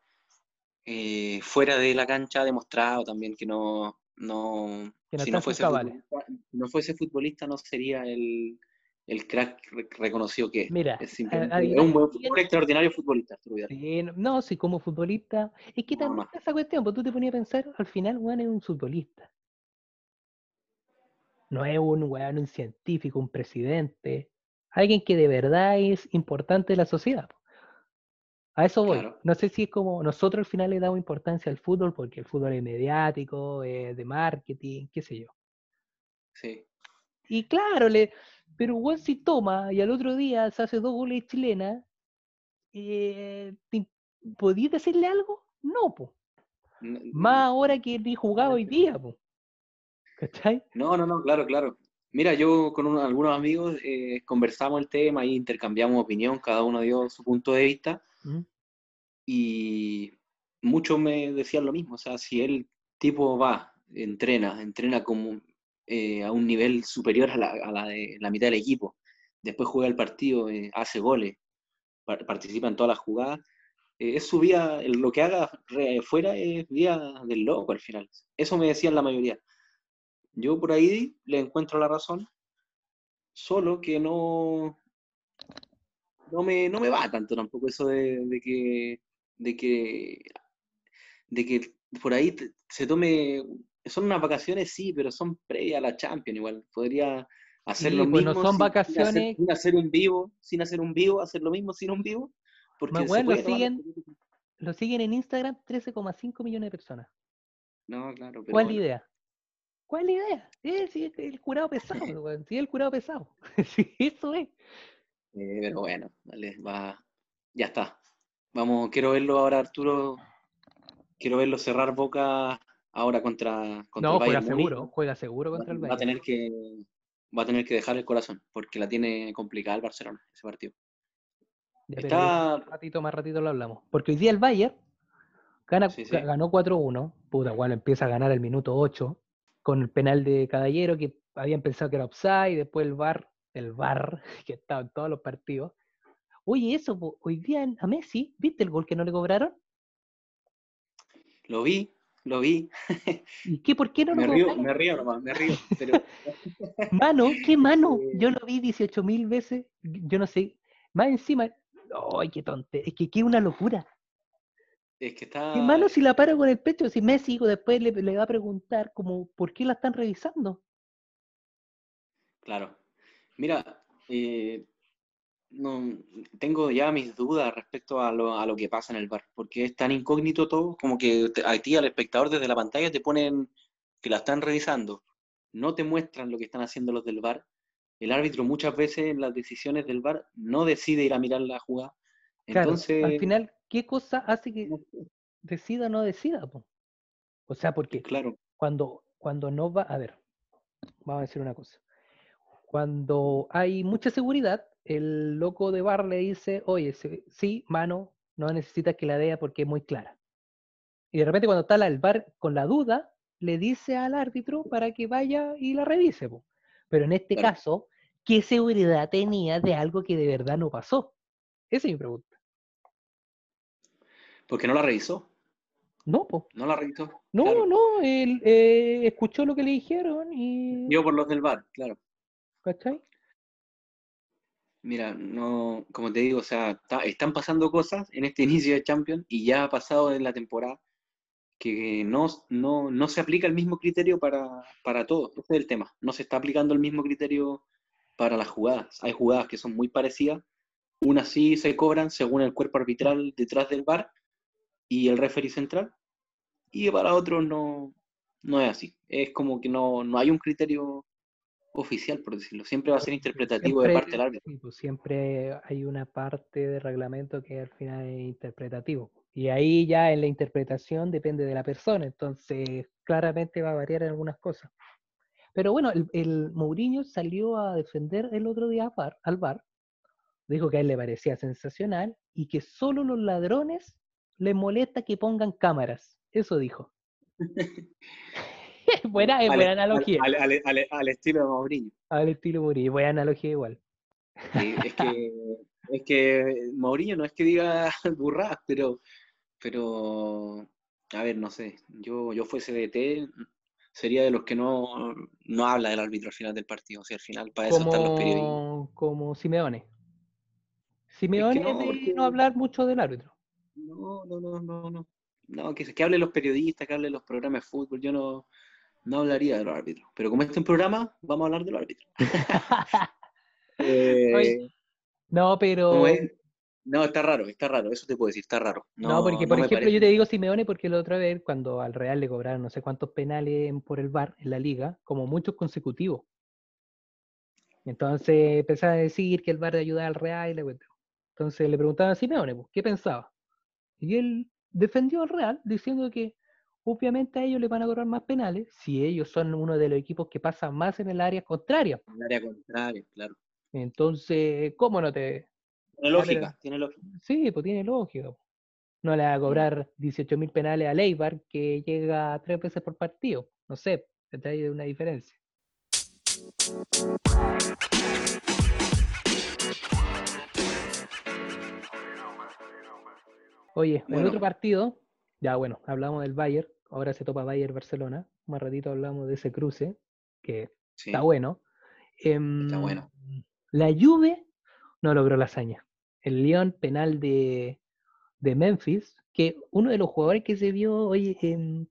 Eh, 0.86 1.40
fuera 1.44 1.78
de 1.78 1.94
la 1.94 2.08
cancha 2.08 2.42
ha 2.42 2.46
demostrado 2.46 3.04
también 3.04 3.36
que 3.36 3.46
no, 3.46 4.00
no, 4.18 4.92
si 5.18 5.30
no 5.30 5.42
fuese, 5.42 5.64
futbolista, 5.64 6.26
no 6.54 6.68
fuese 6.68 6.94
futbolista 6.96 7.46
no 7.46 7.58
sería 7.58 8.04
el, 8.04 8.58
el 9.06 9.28
crack 9.28 9.60
reconocido 10.00 10.50
que 10.50 10.64
es. 10.64 10.72
Mira, 10.72 10.98
es, 11.00 11.20
un, 11.20 11.94
buen, 11.94 12.10
extraordinario 12.38 12.90
futbolista. 12.92 13.38
Sí, 13.68 14.04
no, 14.16 14.42
sí, 14.42 14.58
como 14.58 14.80
futbolista. 14.80 15.52
Es 15.76 15.86
que 15.86 15.98
también 15.98 16.28
esa 16.34 16.54
cuestión, 16.54 16.84
pues 16.84 16.96
tú 16.96 17.04
te 17.04 17.12
ponías 17.12 17.34
a 17.34 17.38
pensar, 17.38 17.66
al 17.78 17.86
final 17.86 18.18
Juan 18.18 18.40
es 18.40 18.48
un 18.48 18.62
futbolista. 18.62 19.30
No 21.52 21.66
es 21.66 21.78
un 21.78 22.04
weón, 22.04 22.38
un 22.38 22.48
científico, 22.48 23.20
un 23.20 23.28
presidente, 23.28 24.32
alguien 24.70 25.02
que 25.02 25.18
de 25.18 25.28
verdad 25.28 25.78
es 25.78 26.08
importante 26.14 26.72
en 26.74 26.78
la 26.78 26.86
sociedad. 26.86 27.30
A 28.56 28.66
eso 28.66 28.86
voy. 28.86 29.06
No 29.24 29.36
sé 29.36 29.50
si 29.50 29.64
es 29.64 29.70
como 29.70 30.02
nosotros 30.02 30.48
al 30.48 30.50
final 30.50 30.70
le 30.70 30.80
damos 30.80 30.98
importancia 30.98 31.52
al 31.52 31.58
fútbol 31.58 31.94
porque 31.94 32.22
el 32.22 32.26
fútbol 32.26 32.54
es 32.54 32.64
mediático, 32.64 33.64
es 33.64 33.98
de 33.98 34.06
marketing, 34.06 34.88
qué 34.94 35.02
sé 35.02 35.20
yo. 35.20 35.28
Sí. 36.34 36.66
Y 37.28 37.44
claro, 37.44 37.90
le, 37.90 38.14
pero 38.56 38.78
igual 38.78 39.00
si 39.00 39.18
toma 39.18 39.74
y 39.74 39.82
al 39.82 39.92
otro 39.92 40.16
día 40.16 40.50
se 40.52 40.64
hace 40.64 40.80
dos 40.80 40.94
goles 40.94 41.28
chilenas, 41.28 41.84
eh, 42.72 43.54
¿podías 44.38 44.72
decirle 44.72 45.08
algo? 45.08 45.44
No, 45.62 45.94
po. 45.94 46.14
Más 46.80 47.48
ahora 47.48 47.78
que 47.78 48.00
ni 48.00 48.16
jugado 48.16 48.54
hoy 48.54 48.64
día, 48.64 48.98
po. 48.98 49.18
¿Cachai? 50.22 50.64
No, 50.76 50.96
no, 50.96 51.08
no, 51.08 51.20
claro, 51.24 51.48
claro. 51.48 51.80
Mira, 52.12 52.36
yo 52.36 52.72
con 52.74 52.96
algunos 53.00 53.36
amigos 53.36 53.76
eh, 53.84 54.22
conversamos 54.24 54.80
el 54.80 54.88
tema 54.88 55.26
y 55.26 55.34
intercambiamos 55.34 56.00
opinión, 56.00 56.38
cada 56.38 56.62
uno 56.62 56.82
dio 56.82 57.10
su 57.10 57.24
punto 57.24 57.54
de 57.54 57.64
vista. 57.64 58.04
Y 59.26 60.14
muchos 60.62 61.00
me 61.00 61.32
decían 61.32 61.66
lo 61.66 61.72
mismo, 61.74 61.96
o 61.96 61.98
sea, 61.98 62.20
si 62.20 62.44
el 62.44 62.70
tipo 63.00 63.36
va, 63.36 63.74
entrena, 63.96 64.62
entrena 64.62 65.04
como 65.04 65.42
eh, 65.88 66.24
a 66.24 66.32
un 66.32 66.46
nivel 66.46 66.84
superior 66.84 67.32
a 67.32 67.38
la, 67.38 67.88
de 67.88 68.18
la 68.20 68.30
mitad 68.30 68.46
del 68.46 68.60
equipo, 68.60 68.98
después 69.42 69.68
juega 69.70 69.88
el 69.88 69.96
partido, 69.96 70.52
eh, 70.52 70.70
hace 70.76 71.00
goles, 71.00 71.36
participa 72.06 72.68
en 72.68 72.76
todas 72.76 72.90
las 72.90 73.00
jugadas, 73.00 73.40
es 73.98 74.28
su 74.28 74.40
vida, 74.40 74.84
lo 74.84 75.12
que 75.12 75.24
haga 75.24 75.50
fuera 76.04 76.36
es 76.36 76.68
vida 76.68 77.24
del 77.26 77.44
loco 77.44 77.72
al 77.72 77.80
final. 77.80 78.08
Eso 78.38 78.56
me 78.60 78.68
decían 78.68 78.94
la 78.94 79.02
mayoría. 79.02 79.40
Yo 80.34 80.60
por 80.60 80.72
ahí 80.72 81.18
le 81.26 81.40
encuentro 81.40 81.80
la 81.80 81.88
razón, 81.88 82.28
solo 83.34 83.82
que 83.82 84.00
no, 84.00 84.78
no 86.32 86.44
me, 86.44 86.70
no 86.70 86.80
me 86.80 86.90
va 86.90 87.10
tanto 87.12 87.36
tampoco 87.36 87.68
eso 87.68 87.88
de, 87.88 88.40
que, 88.44 89.02
de 89.38 89.56
que, 89.56 90.22
de 91.28 91.46
que 91.46 91.76
por 92.02 92.14
ahí 92.14 92.36
se 92.70 92.88
tome, 92.88 93.44
son 93.86 94.06
unas 94.06 94.22
vacaciones 94.22 94.72
sí, 94.72 94.94
pero 94.94 95.12
son 95.12 95.38
previas 95.48 95.80
a 95.80 95.82
la 95.82 95.98
Champions 95.98 96.38
igual, 96.38 96.66
podría 96.74 97.28
hacer 97.66 97.94
lo 97.94 98.06
mismo. 98.06 98.34
son 98.34 98.52
sin, 98.52 98.58
vacaciones. 98.58 99.36
Sin 99.36 99.52
hacer, 99.52 99.76
un 99.76 99.92
vivo, 99.92 100.32
sin 100.40 100.62
hacer 100.62 100.80
un 100.82 100.94
vivo, 100.94 101.22
hacer 101.22 101.42
lo 101.42 101.52
mismo 101.52 101.74
sin 101.74 101.92
un 101.92 102.02
vivo. 102.02 102.34
Porque 102.80 103.06
lo, 103.06 103.36
siguen, 103.36 103.84
lo 104.58 104.74
siguen 104.74 105.02
en 105.02 105.14
Instagram 105.14 105.58
13,5 105.68 106.44
millones 106.44 106.68
de 106.68 106.72
personas. 106.72 107.08
No, 107.88 108.14
claro. 108.16 108.44
Pero 108.44 108.54
¿Cuál 108.54 108.72
idea? 108.72 109.08
¿Cuál 109.92 110.10
es 110.10 110.16
la 110.16 110.24
idea? 110.24 110.50
Sí, 110.88 111.04
es 111.04 111.20
el 111.20 111.42
curado 111.42 111.68
pesado, 111.68 112.00
sí, 112.48 112.58
el 112.58 112.70
curado 112.70 112.92
pesado. 112.92 113.28
sí, 113.66 113.94
eso 114.00 114.34
es. 114.34 114.48
Eh, 115.34 115.58
pero 115.60 115.82
bueno, 115.82 116.10
dale, 116.24 116.58
va. 116.60 116.98
Ya 117.54 117.66
está. 117.66 118.00
Vamos, 118.54 118.90
quiero 118.90 119.12
verlo 119.12 119.40
ahora, 119.40 119.60
Arturo. 119.60 120.16
Quiero 121.20 121.36
verlo 121.36 121.58
cerrar 121.58 121.94
boca 121.94 122.58
ahora 122.94 123.22
contra, 123.22 123.86
contra 123.90 124.12
no, 124.14 124.20
juega 124.20 124.42
seguro, 124.42 124.88
juega 124.94 125.14
seguro 125.14 125.52
contra 125.52 125.74
el 125.74 125.80
Bayern. 125.80 125.92
Va 125.92 125.96
a 125.96 125.98
tener 125.98 126.22
que 126.22 126.50
va 127.38 127.44
a 127.44 127.46
tener 127.46 127.66
que 127.66 127.74
dejar 127.74 127.98
el 127.98 128.06
corazón, 128.06 128.42
porque 128.54 128.80
la 128.80 128.88
tiene 128.88 129.34
complicada 129.34 129.76
el 129.76 129.82
Barcelona, 129.82 130.22
ese 130.34 130.44
partido. 130.44 130.72
Está... 131.90 132.60
ratito, 132.60 133.02
más 133.02 133.14
ratito 133.14 133.42
lo 133.42 133.50
hablamos. 133.50 133.84
Porque 133.90 134.14
hoy 134.14 134.18
día 134.18 134.32
el 134.32 134.38
Bayern 134.38 134.74
gana, 135.68 135.90
ganó 136.24 136.50
4-1. 136.50 137.12
Puta, 137.30 137.52
bueno, 137.52 137.74
empieza 137.74 138.06
a 138.06 138.10
ganar 138.10 138.32
el 138.32 138.40
minuto 138.40 138.74
8 138.74 139.18
con 139.62 139.82
el 139.82 139.90
penal 139.90 140.24
de 140.24 140.48
Caballero, 140.48 140.98
que 140.98 141.16
habían 141.36 141.62
pensado 141.62 141.90
que 141.90 141.98
era 141.98 142.06
offside, 142.06 142.58
después 142.58 142.86
el 142.86 142.94
VAR, 142.94 143.30
el 143.54 143.74
VAR, 143.74 144.22
que 144.46 144.54
estaba 144.54 144.82
en 144.82 144.90
todos 144.90 145.10
los 145.10 145.22
partidos. 145.22 145.74
Oye, 146.46 146.74
eso, 146.74 147.18
hoy 147.22 147.38
día 147.38 147.66
a 147.80 147.88
Messi, 147.88 148.36
¿viste 148.38 148.64
el 148.64 148.72
gol 148.72 148.86
que 148.86 148.96
no 148.96 149.04
le 149.04 149.12
cobraron? 149.12 149.54
Lo 151.46 151.64
vi, 151.64 151.94
lo 152.24 152.40
vi. 152.40 152.70
¿Y 153.46 153.60
qué? 153.60 153.76
¿Por 153.76 153.94
qué 153.94 154.06
no 154.06 154.16
me 154.16 154.26
lo 154.26 154.34
río, 154.34 154.56
Me 154.56 154.74
río 154.74 154.98
nomás, 154.98 155.22
me 155.22 155.34
río. 155.34 155.56
mano, 156.92 157.30
¿qué 157.46 157.58
mano? 157.58 158.00
Yo 158.16 158.32
lo 158.32 158.46
vi 158.46 158.60
18 158.60 159.04
mil 159.04 159.28
veces, 159.28 159.66
yo 159.82 160.18
no 160.18 160.26
sé. 160.26 160.58
Más 160.94 161.08
encima, 161.08 161.50
¡ay, 162.20 162.30
qué 162.30 162.42
tonte! 162.44 162.88
Es 162.88 162.96
que 162.96 163.10
qué 163.10 163.24
una 163.24 163.40
locura. 163.40 163.86
Es 165.02 165.16
que 165.16 165.26
está. 165.26 165.54
Qué 165.56 165.62
malo 165.62 165.90
si 165.90 166.00
la 166.00 166.16
para 166.16 166.38
con 166.38 166.48
el 166.48 166.60
pecho. 166.60 166.88
Si 166.88 167.02
Messi 167.02 167.40
después 167.40 167.82
le, 167.82 167.92
le 167.92 168.18
va 168.18 168.24
a 168.24 168.28
preguntar 168.28 168.94
como 168.94 169.26
por 169.36 169.52
qué 169.52 169.66
la 169.66 169.74
están 169.74 169.94
revisando. 169.94 170.62
Claro. 172.42 172.78
Mira, 173.36 173.84
eh, 174.10 174.64
no, 175.50 175.98
tengo 176.38 176.70
ya 176.70 176.92
mis 176.92 177.16
dudas 177.16 177.52
respecto 177.56 178.00
a 178.00 178.12
lo, 178.12 178.38
a 178.38 178.46
lo 178.46 178.56
que 178.56 178.70
pasa 178.70 178.94
en 178.94 179.00
el 179.00 179.08
bar, 179.08 179.26
porque 179.34 179.64
es 179.64 179.76
tan 179.76 179.92
incógnito 179.92 180.48
todo, 180.48 180.78
como 180.80 181.00
que 181.00 181.32
a 181.46 181.58
ti, 181.58 181.76
al 181.76 181.86
espectador, 181.86 182.30
desde 182.30 182.48
la 182.48 182.56
pantalla 182.56 182.92
te 182.92 183.00
ponen 183.00 183.50
que 184.02 184.10
la 184.12 184.18
están 184.18 184.42
revisando, 184.42 185.04
no 185.52 185.74
te 185.74 185.84
muestran 185.84 186.30
lo 186.30 186.38
que 186.38 186.46
están 186.46 186.62
haciendo 186.62 186.92
los 186.92 187.04
del 187.04 187.22
bar. 187.22 187.44
El 188.00 188.12
árbitro 188.12 188.44
muchas 188.44 188.76
veces 188.76 189.06
en 189.06 189.20
las 189.20 189.34
decisiones 189.34 189.88
del 189.88 190.02
bar 190.02 190.28
no 190.36 190.64
decide 190.64 191.04
ir 191.04 191.14
a 191.14 191.20
mirar 191.20 191.42
la 191.42 191.60
jugada. 191.60 191.96
Entonces, 192.46 193.04
al 193.04 193.20
final, 193.20 193.52
¿qué 193.72 193.86
cosa 193.86 194.18
hace 194.28 194.54
que 194.54 194.70
decida 195.42 195.86
o 195.86 195.90
no 195.90 196.02
decida? 196.02 196.42
O 197.48 197.56
sea, 197.56 197.74
porque 197.74 198.02
claro. 198.02 198.38
cuando, 198.58 199.04
cuando 199.18 199.50
no 199.50 199.72
va, 199.72 199.84
a 199.84 199.98
ver, 199.98 200.14
vamos 201.06 201.20
a 201.20 201.22
decir 201.22 201.42
una 201.42 201.56
cosa. 201.56 201.80
Cuando 202.66 203.48
hay 203.50 203.84
mucha 203.86 204.10
seguridad, 204.10 204.66
el 204.84 205.40
loco 205.40 205.72
de 205.72 205.82
bar 205.82 206.04
le 206.04 206.18
dice, 206.18 206.64
oye, 206.66 206.94
sí, 207.30 207.64
mano, 207.70 208.14
no 208.36 208.48
necesitas 208.48 208.96
que 208.96 209.06
la 209.06 209.18
vea 209.18 209.40
porque 209.40 209.62
es 209.62 209.68
muy 209.68 209.82
clara. 209.82 210.18
Y 211.14 211.20
de 211.20 211.26
repente 211.26 211.48
cuando 211.48 211.62
está 211.62 211.76
el 211.76 211.98
bar 211.98 212.34
con 212.40 212.54
la 212.54 212.66
duda, 212.66 213.14
le 213.40 213.58
dice 213.58 213.96
al 213.96 214.16
árbitro 214.16 214.64
para 214.64 214.92
que 214.92 215.08
vaya 215.08 215.54
y 215.58 215.74
la 215.74 215.86
revise. 215.86 216.30
Pero 216.90 217.06
en 217.06 217.14
este 217.14 217.38
caso, 217.38 217.88
¿qué 218.26 218.42
seguridad 218.42 219.10
tenía 219.10 219.62
de 219.62 219.76
algo 219.76 220.04
que 220.04 220.18
de 220.18 220.28
verdad 220.28 220.58
no 220.58 220.70
pasó? 220.70 221.14
Esa 221.70 221.88
es 221.88 221.94
mi 221.94 221.98
pregunta. 221.98 222.31
Porque 224.52 224.68
no 224.68 224.74
la 224.74 224.82
revisó. 224.82 225.32
No, 226.04 226.28
po. 226.28 226.50
No 226.56 226.66
la 226.66 226.76
revisó. 226.76 227.24
No, 227.32 227.66
no, 227.66 228.02
él 228.02 228.42
eh, 228.44 229.00
escuchó 229.06 229.46
lo 229.46 229.56
que 229.56 229.64
le 229.64 229.72
dijeron 229.72 230.28
y. 230.34 230.88
Vio 230.90 231.02
por 231.06 231.14
los 231.14 231.26
del 231.30 231.40
bar, 231.40 231.66
claro. 231.72 231.98
¿Cachai? 232.62 233.02
Mira, 234.82 235.14
no, 235.14 235.86
como 235.94 236.12
te 236.12 236.20
digo, 236.20 236.40
o 236.40 236.44
sea, 236.44 236.82
están 237.06 237.32
pasando 237.32 237.72
cosas 237.72 238.10
en 238.12 238.26
este 238.26 238.44
inicio 238.44 238.74
de 238.74 238.84
Champions 238.84 239.26
y 239.30 239.46
ya 239.46 239.64
ha 239.64 239.70
pasado 239.70 240.14
en 240.14 240.26
la 240.26 240.34
temporada 240.34 240.82
que 241.58 242.04
no, 242.04 242.28
no, 242.50 242.92
no 242.92 243.08
se 243.08 243.22
aplica 243.22 243.48
el 243.48 243.54
mismo 243.54 243.78
criterio 243.78 244.20
para, 244.20 244.66
para 244.84 245.06
todos. 245.06 245.32
Ese 245.38 245.54
es 245.54 245.62
el 245.62 245.68
tema. 245.68 245.96
No 246.02 246.12
se 246.12 246.24
está 246.24 246.36
aplicando 246.36 246.74
el 246.74 246.82
mismo 246.82 247.04
criterio 247.04 247.64
para 248.18 248.36
las 248.36 248.50
jugadas. 248.50 249.02
Hay 249.02 249.14
jugadas 249.14 249.48
que 249.48 249.56
son 249.56 249.78
muy 249.78 249.88
parecidas. 249.88 250.44
Unas 251.00 251.30
sí 251.30 251.56
se 251.56 251.78
cobran 251.78 252.12
según 252.12 252.42
el 252.42 252.54
cuerpo 252.54 252.80
arbitral 252.80 253.34
detrás 253.38 253.70
del 253.70 253.84
bar 253.84 254.12
y 254.92 255.08
el 255.08 255.18
referee 255.18 255.50
central. 255.50 255.94
Y 256.70 256.92
para 256.92 257.16
otros 257.16 257.46
no, 257.46 257.94
no 258.44 258.60
es 258.60 258.70
así. 258.70 258.94
Es 259.08 259.32
como 259.32 259.62
que 259.62 259.70
no, 259.70 260.04
no 260.04 260.18
hay 260.18 260.30
un 260.30 260.38
criterio 260.38 261.06
oficial, 261.72 262.20
por 262.20 262.36
decirlo. 262.36 262.66
Siempre 262.66 262.92
va 262.92 262.98
a 262.98 263.02
ser 263.02 263.14
interpretativo 263.14 263.84
de 263.84 263.94
parte 263.94 264.12
del 264.12 264.22
árbitro. 264.22 264.54
Pues 264.62 264.76
siempre 264.76 265.58
hay 265.64 265.86
una 265.86 266.06
parte 266.06 266.68
del 266.68 266.82
reglamento 266.82 267.42
que 267.42 267.62
al 267.62 267.70
final 267.70 268.06
es 268.06 268.20
interpretativo. 268.20 269.14
Y 269.34 269.48
ahí 269.48 269.88
ya 269.88 270.12
en 270.12 270.20
la 270.20 270.28
interpretación 270.28 271.10
depende 271.10 271.46
de 271.46 271.54
la 271.54 271.64
persona, 271.64 272.06
entonces 272.06 272.90
claramente 273.06 273.62
va 273.62 273.72
a 273.72 273.76
variar 273.76 274.04
en 274.04 274.10
algunas 274.10 274.38
cosas. 274.40 274.70
Pero 275.54 275.72
bueno, 275.72 275.90
el, 275.92 276.10
el 276.12 276.52
Mourinho 276.52 277.06
salió 277.06 277.56
a 277.56 277.78
defender 277.78 278.28
el 278.34 278.46
otro 278.46 278.68
día 278.68 278.84
al 278.84 278.94
bar, 278.98 279.18
al 279.24 279.38
bar, 279.38 279.64
dijo 280.50 280.70
que 280.70 280.78
a 280.78 280.80
él 280.82 280.88
le 280.88 280.98
parecía 280.98 281.38
sensacional 281.38 282.18
y 282.34 282.50
que 282.50 282.60
solo 282.60 283.06
los 283.06 283.20
ladrones 283.20 283.96
le 284.38 284.54
molesta 284.54 285.02
que 285.04 285.18
pongan 285.18 285.52
cámaras. 285.52 286.18
Eso 286.32 286.58
dijo. 286.58 286.92
buena, 289.04 289.44
es 289.44 289.48
buena 289.48 289.72
analogía. 289.72 290.20
Al, 290.24 291.08
estilo 291.08 291.42
de 291.42 291.48
Mourinho. 291.48 291.92
Al 292.10 292.30
estilo 292.30 292.62
Mourinho, 292.62 292.92
buena 292.92 293.10
analogía 293.10 293.52
igual. 293.52 293.80
es 294.54 294.94
que, 294.94 295.32
es 295.90 296.04
que 296.06 296.56
Mourinho 296.74 297.16
no 297.16 297.26
es 297.26 297.34
que 297.34 297.44
diga 297.44 297.92
burradas, 298.18 298.58
pero, 298.66 299.02
pero, 299.60 300.68
a 301.14 301.24
ver, 301.24 301.38
no 301.38 301.50
sé, 301.50 301.78
yo, 301.88 302.34
yo 302.34 302.46
fuese 302.46 302.74
de 302.74 302.88
T, 302.88 303.28
sería 303.92 304.24
de 304.24 304.32
los 304.32 304.44
que 304.44 304.56
no, 304.56 305.14
no 305.46 305.68
habla 305.68 305.90
del 305.90 306.00
árbitro 306.00 306.30
al 306.30 306.34
final 306.34 306.54
del 306.54 306.66
partido. 306.66 307.02
O 307.02 307.04
sea, 307.04 307.16
al 307.16 307.22
final 307.22 307.52
para 307.52 307.70
eso 307.70 307.80
están 307.80 308.04
los 308.04 308.18
periodistas. 308.18 308.94
Como 308.94 309.36
Simeone. 309.36 309.86
Simeone 311.08 311.60
es, 311.60 311.66
no, 311.66 311.78
de 311.78 312.14
no 312.16 312.24
hablar 312.24 312.56
mucho 312.56 312.86
del 312.86 313.00
árbitro. 313.00 313.31
No, 313.96 314.26
no, 314.26 314.40
no, 314.40 314.60
no, 314.60 314.92
no. 314.92 315.08
No, 315.48 315.76
que, 315.76 315.94
que 315.94 316.04
hable 316.04 316.18
los 316.18 316.30
periodistas, 316.30 316.88
que 316.88 316.94
hable 316.94 317.10
los 317.10 317.24
programas 317.24 317.64
de 317.64 317.68
fútbol. 317.68 318.00
Yo 318.00 318.12
no, 318.12 318.48
no 319.06 319.20
hablaría 319.20 319.58
de 319.58 319.64
los 319.64 319.76
árbitros. 319.76 320.08
Pero 320.16 320.30
como 320.30 320.42
este 320.44 320.54
es 320.54 320.58
un 320.58 320.64
programa, 320.64 321.16
vamos 321.22 321.46
a 321.46 321.48
hablar 321.48 321.66
de 321.66 321.72
los 321.72 321.82
árbitros. 321.82 322.10
Eh, 323.84 324.70
no, 325.30 325.58
pero. 325.58 326.06
No, 326.84 327.04
está 327.04 327.24
raro, 327.24 327.48
está 327.48 327.68
raro, 327.68 327.92
eso 327.92 328.06
te 328.06 328.16
puedo 328.16 328.28
decir, 328.28 328.42
está 328.42 328.60
raro. 328.60 328.86
No, 328.96 329.24
porque, 329.24 329.48
por 329.48 329.60
ejemplo, 329.60 329.90
yo 329.90 330.00
te 330.00 330.08
digo 330.08 330.26
Simeone 330.26 330.66
porque 330.66 330.88
la 330.88 330.98
otra 330.98 331.18
vez, 331.18 331.42
cuando 331.44 331.82
al 331.82 331.94
Real 331.94 332.20
le 332.20 332.30
cobraron 332.30 332.62
no 332.62 332.70
sé 332.70 332.82
cuántos 332.82 333.10
penales 333.10 333.74
por 333.84 334.00
el 334.00 334.10
VAR 334.10 334.36
en 334.38 334.52
la 334.52 334.60
liga, 334.60 335.00
como 335.04 335.26
muchos 335.26 335.56
consecutivos. 335.56 336.22
Entonces 337.86 338.60
empezaba 338.60 338.94
a 338.94 338.98
decir 338.98 339.42
que 339.42 339.52
el 339.52 339.58
VAR 339.58 339.76
ayudaba 339.76 340.08
al 340.08 340.16
Real 340.16 340.52
y 340.52 340.54
le 340.54 340.78
Entonces 341.36 341.70
le 341.70 341.78
preguntaban 341.78 342.12
a 342.12 342.16
Simeone, 342.16 342.56
pues, 342.56 342.68
¿qué 342.72 342.84
pensaba? 342.84 343.32
Y 344.02 344.18
él 344.18 344.52
defendió 344.72 345.22
al 345.22 345.30
Real 345.30 345.62
diciendo 345.64 346.10
que 346.10 346.36
obviamente 346.84 347.40
a 347.40 347.44
ellos 347.44 347.62
les 347.62 347.70
van 347.70 347.84
a 347.84 347.86
cobrar 347.86 348.08
más 348.08 348.24
penales 348.24 348.68
si 348.82 349.06
ellos 349.06 349.30
son 349.30 349.54
uno 349.54 349.78
de 349.78 349.90
los 349.90 350.00
equipos 350.00 350.28
que 350.28 350.40
pasan 350.40 350.74
más 350.74 351.00
en 351.00 351.10
el 351.10 351.22
área 351.22 351.44
contraria. 351.44 352.02
En 352.08 352.16
el 352.16 352.24
área 352.24 352.42
contraria, 352.42 353.04
claro. 353.14 353.36
Entonces, 353.72 354.74
¿cómo 354.76 355.00
no 355.00 355.14
te...? 355.14 355.48
Tiene 355.96 356.12
lógica, 356.18 356.58
tiene 356.60 356.78
lógica. 356.80 357.08
Sí, 357.22 357.52
pues 357.52 357.64
tiene 357.64 357.84
lógica. 357.84 358.36
No 359.04 359.16
le 359.16 359.24
va 359.24 359.36
a 359.36 359.40
cobrar 359.40 359.88
18.000 360.00 360.52
penales 360.52 360.88
a 360.88 360.96
Leibar 360.96 361.42
que 361.48 361.84
llega 361.84 362.42
tres 362.44 362.60
veces 362.60 362.82
por 362.82 362.98
partido. 362.98 363.50
No 363.70 363.76
sé, 363.76 364.08
hay 364.44 364.64
una 364.64 364.84
diferencia. 364.84 365.38
Oye, 373.76 374.04
en 374.08 374.26
otro 374.26 374.40
partido, 374.40 375.00
ya 375.40 375.56
bueno, 375.56 375.80
hablamos 375.86 376.22
del 376.22 376.34
Bayern, 376.34 376.68
ahora 376.90 377.14
se 377.14 377.26
topa 377.26 377.44
Bayern-Barcelona, 377.44 378.28
más 378.48 378.62
ratito 378.62 378.92
hablamos 378.92 379.28
de 379.28 379.36
ese 379.36 379.52
cruce, 379.52 379.98
que 380.42 380.70
está 380.96 381.22
bueno. 381.22 381.62
está 382.18 382.78
bueno. 382.78 383.12
Em, 383.26 383.44
la 383.72 383.88
Juve 383.88 384.46
no 385.02 385.14
logró 385.14 385.38
la 385.38 385.46
hazaña. 385.46 385.86
El 386.22 386.44
León 386.44 386.76
penal 386.80 387.20
de, 387.20 387.80
Memphis, 388.42 389.16
que 389.34 389.56
uno 389.72 389.90
de 389.90 389.98
los 389.98 390.10
jugadores 390.10 390.44
que 390.44 390.58
se 390.58 390.72
vio 390.72 390.94
hoy, 390.94 391.38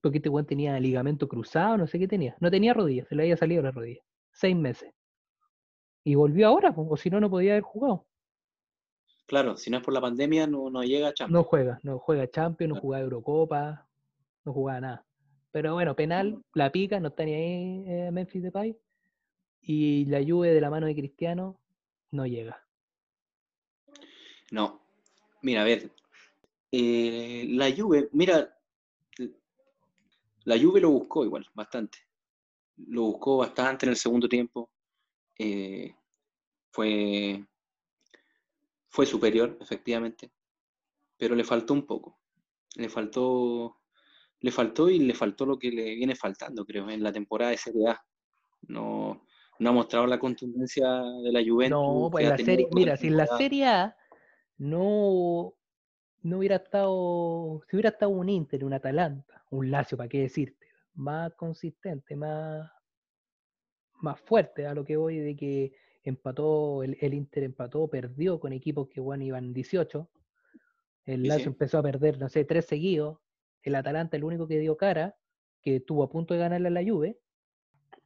porque 0.01 0.19
este 0.19 0.29
Juan 0.29 0.45
tenía 0.45 0.79
ligamento 0.79 1.27
cruzado, 1.27 1.77
no 1.77 1.87
sé 1.87 1.99
qué 1.99 2.07
tenía, 2.07 2.35
no 2.39 2.51
tenía 2.51 2.73
rodillas, 2.73 3.07
se 3.07 3.15
le 3.15 3.23
había 3.23 3.37
salido 3.37 3.63
la 3.63 3.71
rodilla, 3.71 4.01
seis 4.31 4.55
meses. 4.55 4.93
Y 6.03 6.15
volvió 6.15 6.47
ahora, 6.47 6.73
o 6.75 6.97
si 6.97 7.09
no, 7.09 7.19
no 7.19 7.29
podía 7.29 7.53
haber 7.53 7.63
jugado. 7.63 8.05
Claro, 9.25 9.55
si 9.57 9.69
no 9.69 9.77
es 9.77 9.83
por 9.83 9.93
la 9.93 10.01
pandemia, 10.01 10.47
no, 10.47 10.69
no 10.69 10.83
llega 10.83 11.09
a 11.09 11.13
Champions. 11.13 11.33
No 11.33 11.43
juega, 11.43 11.79
no 11.83 11.99
juega 11.99 12.29
Champions, 12.29 12.73
no 12.73 12.81
juega 12.81 13.03
Eurocopa, 13.03 13.87
no 14.43 14.53
juega 14.53 14.81
nada. 14.81 15.05
Pero 15.51 15.73
bueno, 15.73 15.95
penal, 15.95 16.43
la 16.53 16.71
pica, 16.71 16.99
no 16.99 17.09
está 17.09 17.25
ni 17.25 17.33
ahí 17.33 17.83
eh, 17.87 18.09
Memphis 18.11 18.43
Depay. 18.43 18.77
Y 19.61 20.05
la 20.05 20.21
lluvia 20.21 20.53
de 20.53 20.61
la 20.61 20.69
mano 20.69 20.87
de 20.87 20.95
Cristiano 20.95 21.59
no 22.11 22.25
llega. 22.25 22.65
No. 24.51 24.81
Mira, 25.41 25.61
a 25.61 25.65
ver. 25.65 25.91
Eh, 26.71 27.45
la 27.49 27.69
Juve, 27.75 28.09
mira, 28.13 28.57
la 30.45 30.57
Juve 30.57 30.79
lo 30.79 30.91
buscó 30.91 31.25
igual, 31.25 31.45
bastante. 31.53 31.97
Lo 32.87 33.03
buscó 33.03 33.37
bastante 33.37 33.85
en 33.85 33.91
el 33.91 33.97
segundo 33.97 34.29
tiempo. 34.29 34.71
Eh, 35.37 35.93
fue 36.71 37.43
fue 38.91 39.05
superior, 39.05 39.57
efectivamente, 39.61 40.31
pero 41.17 41.33
le 41.33 41.43
faltó 41.43 41.73
un 41.73 41.85
poco. 41.85 42.19
Le 42.75 42.89
faltó, 42.89 43.79
le 44.41 44.51
faltó 44.51 44.89
y 44.89 44.99
le 44.99 45.13
faltó 45.13 45.45
lo 45.45 45.57
que 45.57 45.71
le 45.71 45.95
viene 45.95 46.15
faltando, 46.15 46.65
creo, 46.65 46.89
en 46.89 47.01
la 47.01 47.11
temporada 47.11 47.51
de 47.51 47.57
Serie 47.57 47.87
A. 47.87 48.01
No, 48.67 49.25
no 49.59 49.69
ha 49.69 49.73
mostrado 49.73 50.05
la 50.07 50.19
contundencia 50.19 50.87
de 51.23 51.31
la 51.31 51.41
Juventus. 51.41 51.79
No, 51.79 52.09
pues 52.11 52.27
la 52.27 52.37
serie, 52.37 52.67
mira, 52.73 52.97
si 52.97 53.07
en 53.07 53.17
la 53.17 53.27
Serie 53.27 53.65
A 53.65 53.97
no, 54.57 55.53
no 56.23 56.37
hubiera 56.37 56.57
estado, 56.57 57.61
si 57.69 57.77
hubiera 57.77 57.89
estado 57.89 58.11
un 58.11 58.27
Inter, 58.27 58.65
un 58.65 58.73
Atalanta, 58.73 59.45
un 59.51 59.71
Lazio, 59.71 59.97
¿para 59.97 60.09
qué 60.09 60.19
decirte? 60.19 60.67
Más 60.95 61.33
consistente, 61.35 62.17
más, 62.17 62.69
más 64.01 64.19
fuerte 64.19 64.67
a 64.67 64.73
lo 64.73 64.83
que 64.83 64.97
voy 64.97 65.17
de 65.17 65.35
que 65.35 65.71
empató, 66.03 66.83
el, 66.83 67.13
Inter 67.13 67.43
empató, 67.43 67.87
perdió 67.87 68.39
con 68.39 68.53
equipos 68.53 68.87
que 68.89 68.99
bueno, 68.99 69.23
iban 69.23 69.53
18. 69.53 70.09
El 71.05 71.23
Lazio 71.23 71.47
empezó 71.47 71.79
a 71.79 71.83
perder, 71.83 72.19
no 72.19 72.29
sé, 72.29 72.45
tres 72.45 72.65
seguidos. 72.65 73.19
El 73.63 73.75
Atalanta, 73.75 74.17
el 74.17 74.23
único 74.23 74.47
que 74.47 74.59
dio 74.59 74.77
cara, 74.77 75.15
que 75.61 75.77
estuvo 75.77 76.03
a 76.03 76.09
punto 76.09 76.33
de 76.33 76.39
ganarle 76.39 76.67
a 76.67 76.71
la 76.71 76.83
Juve, 76.83 77.19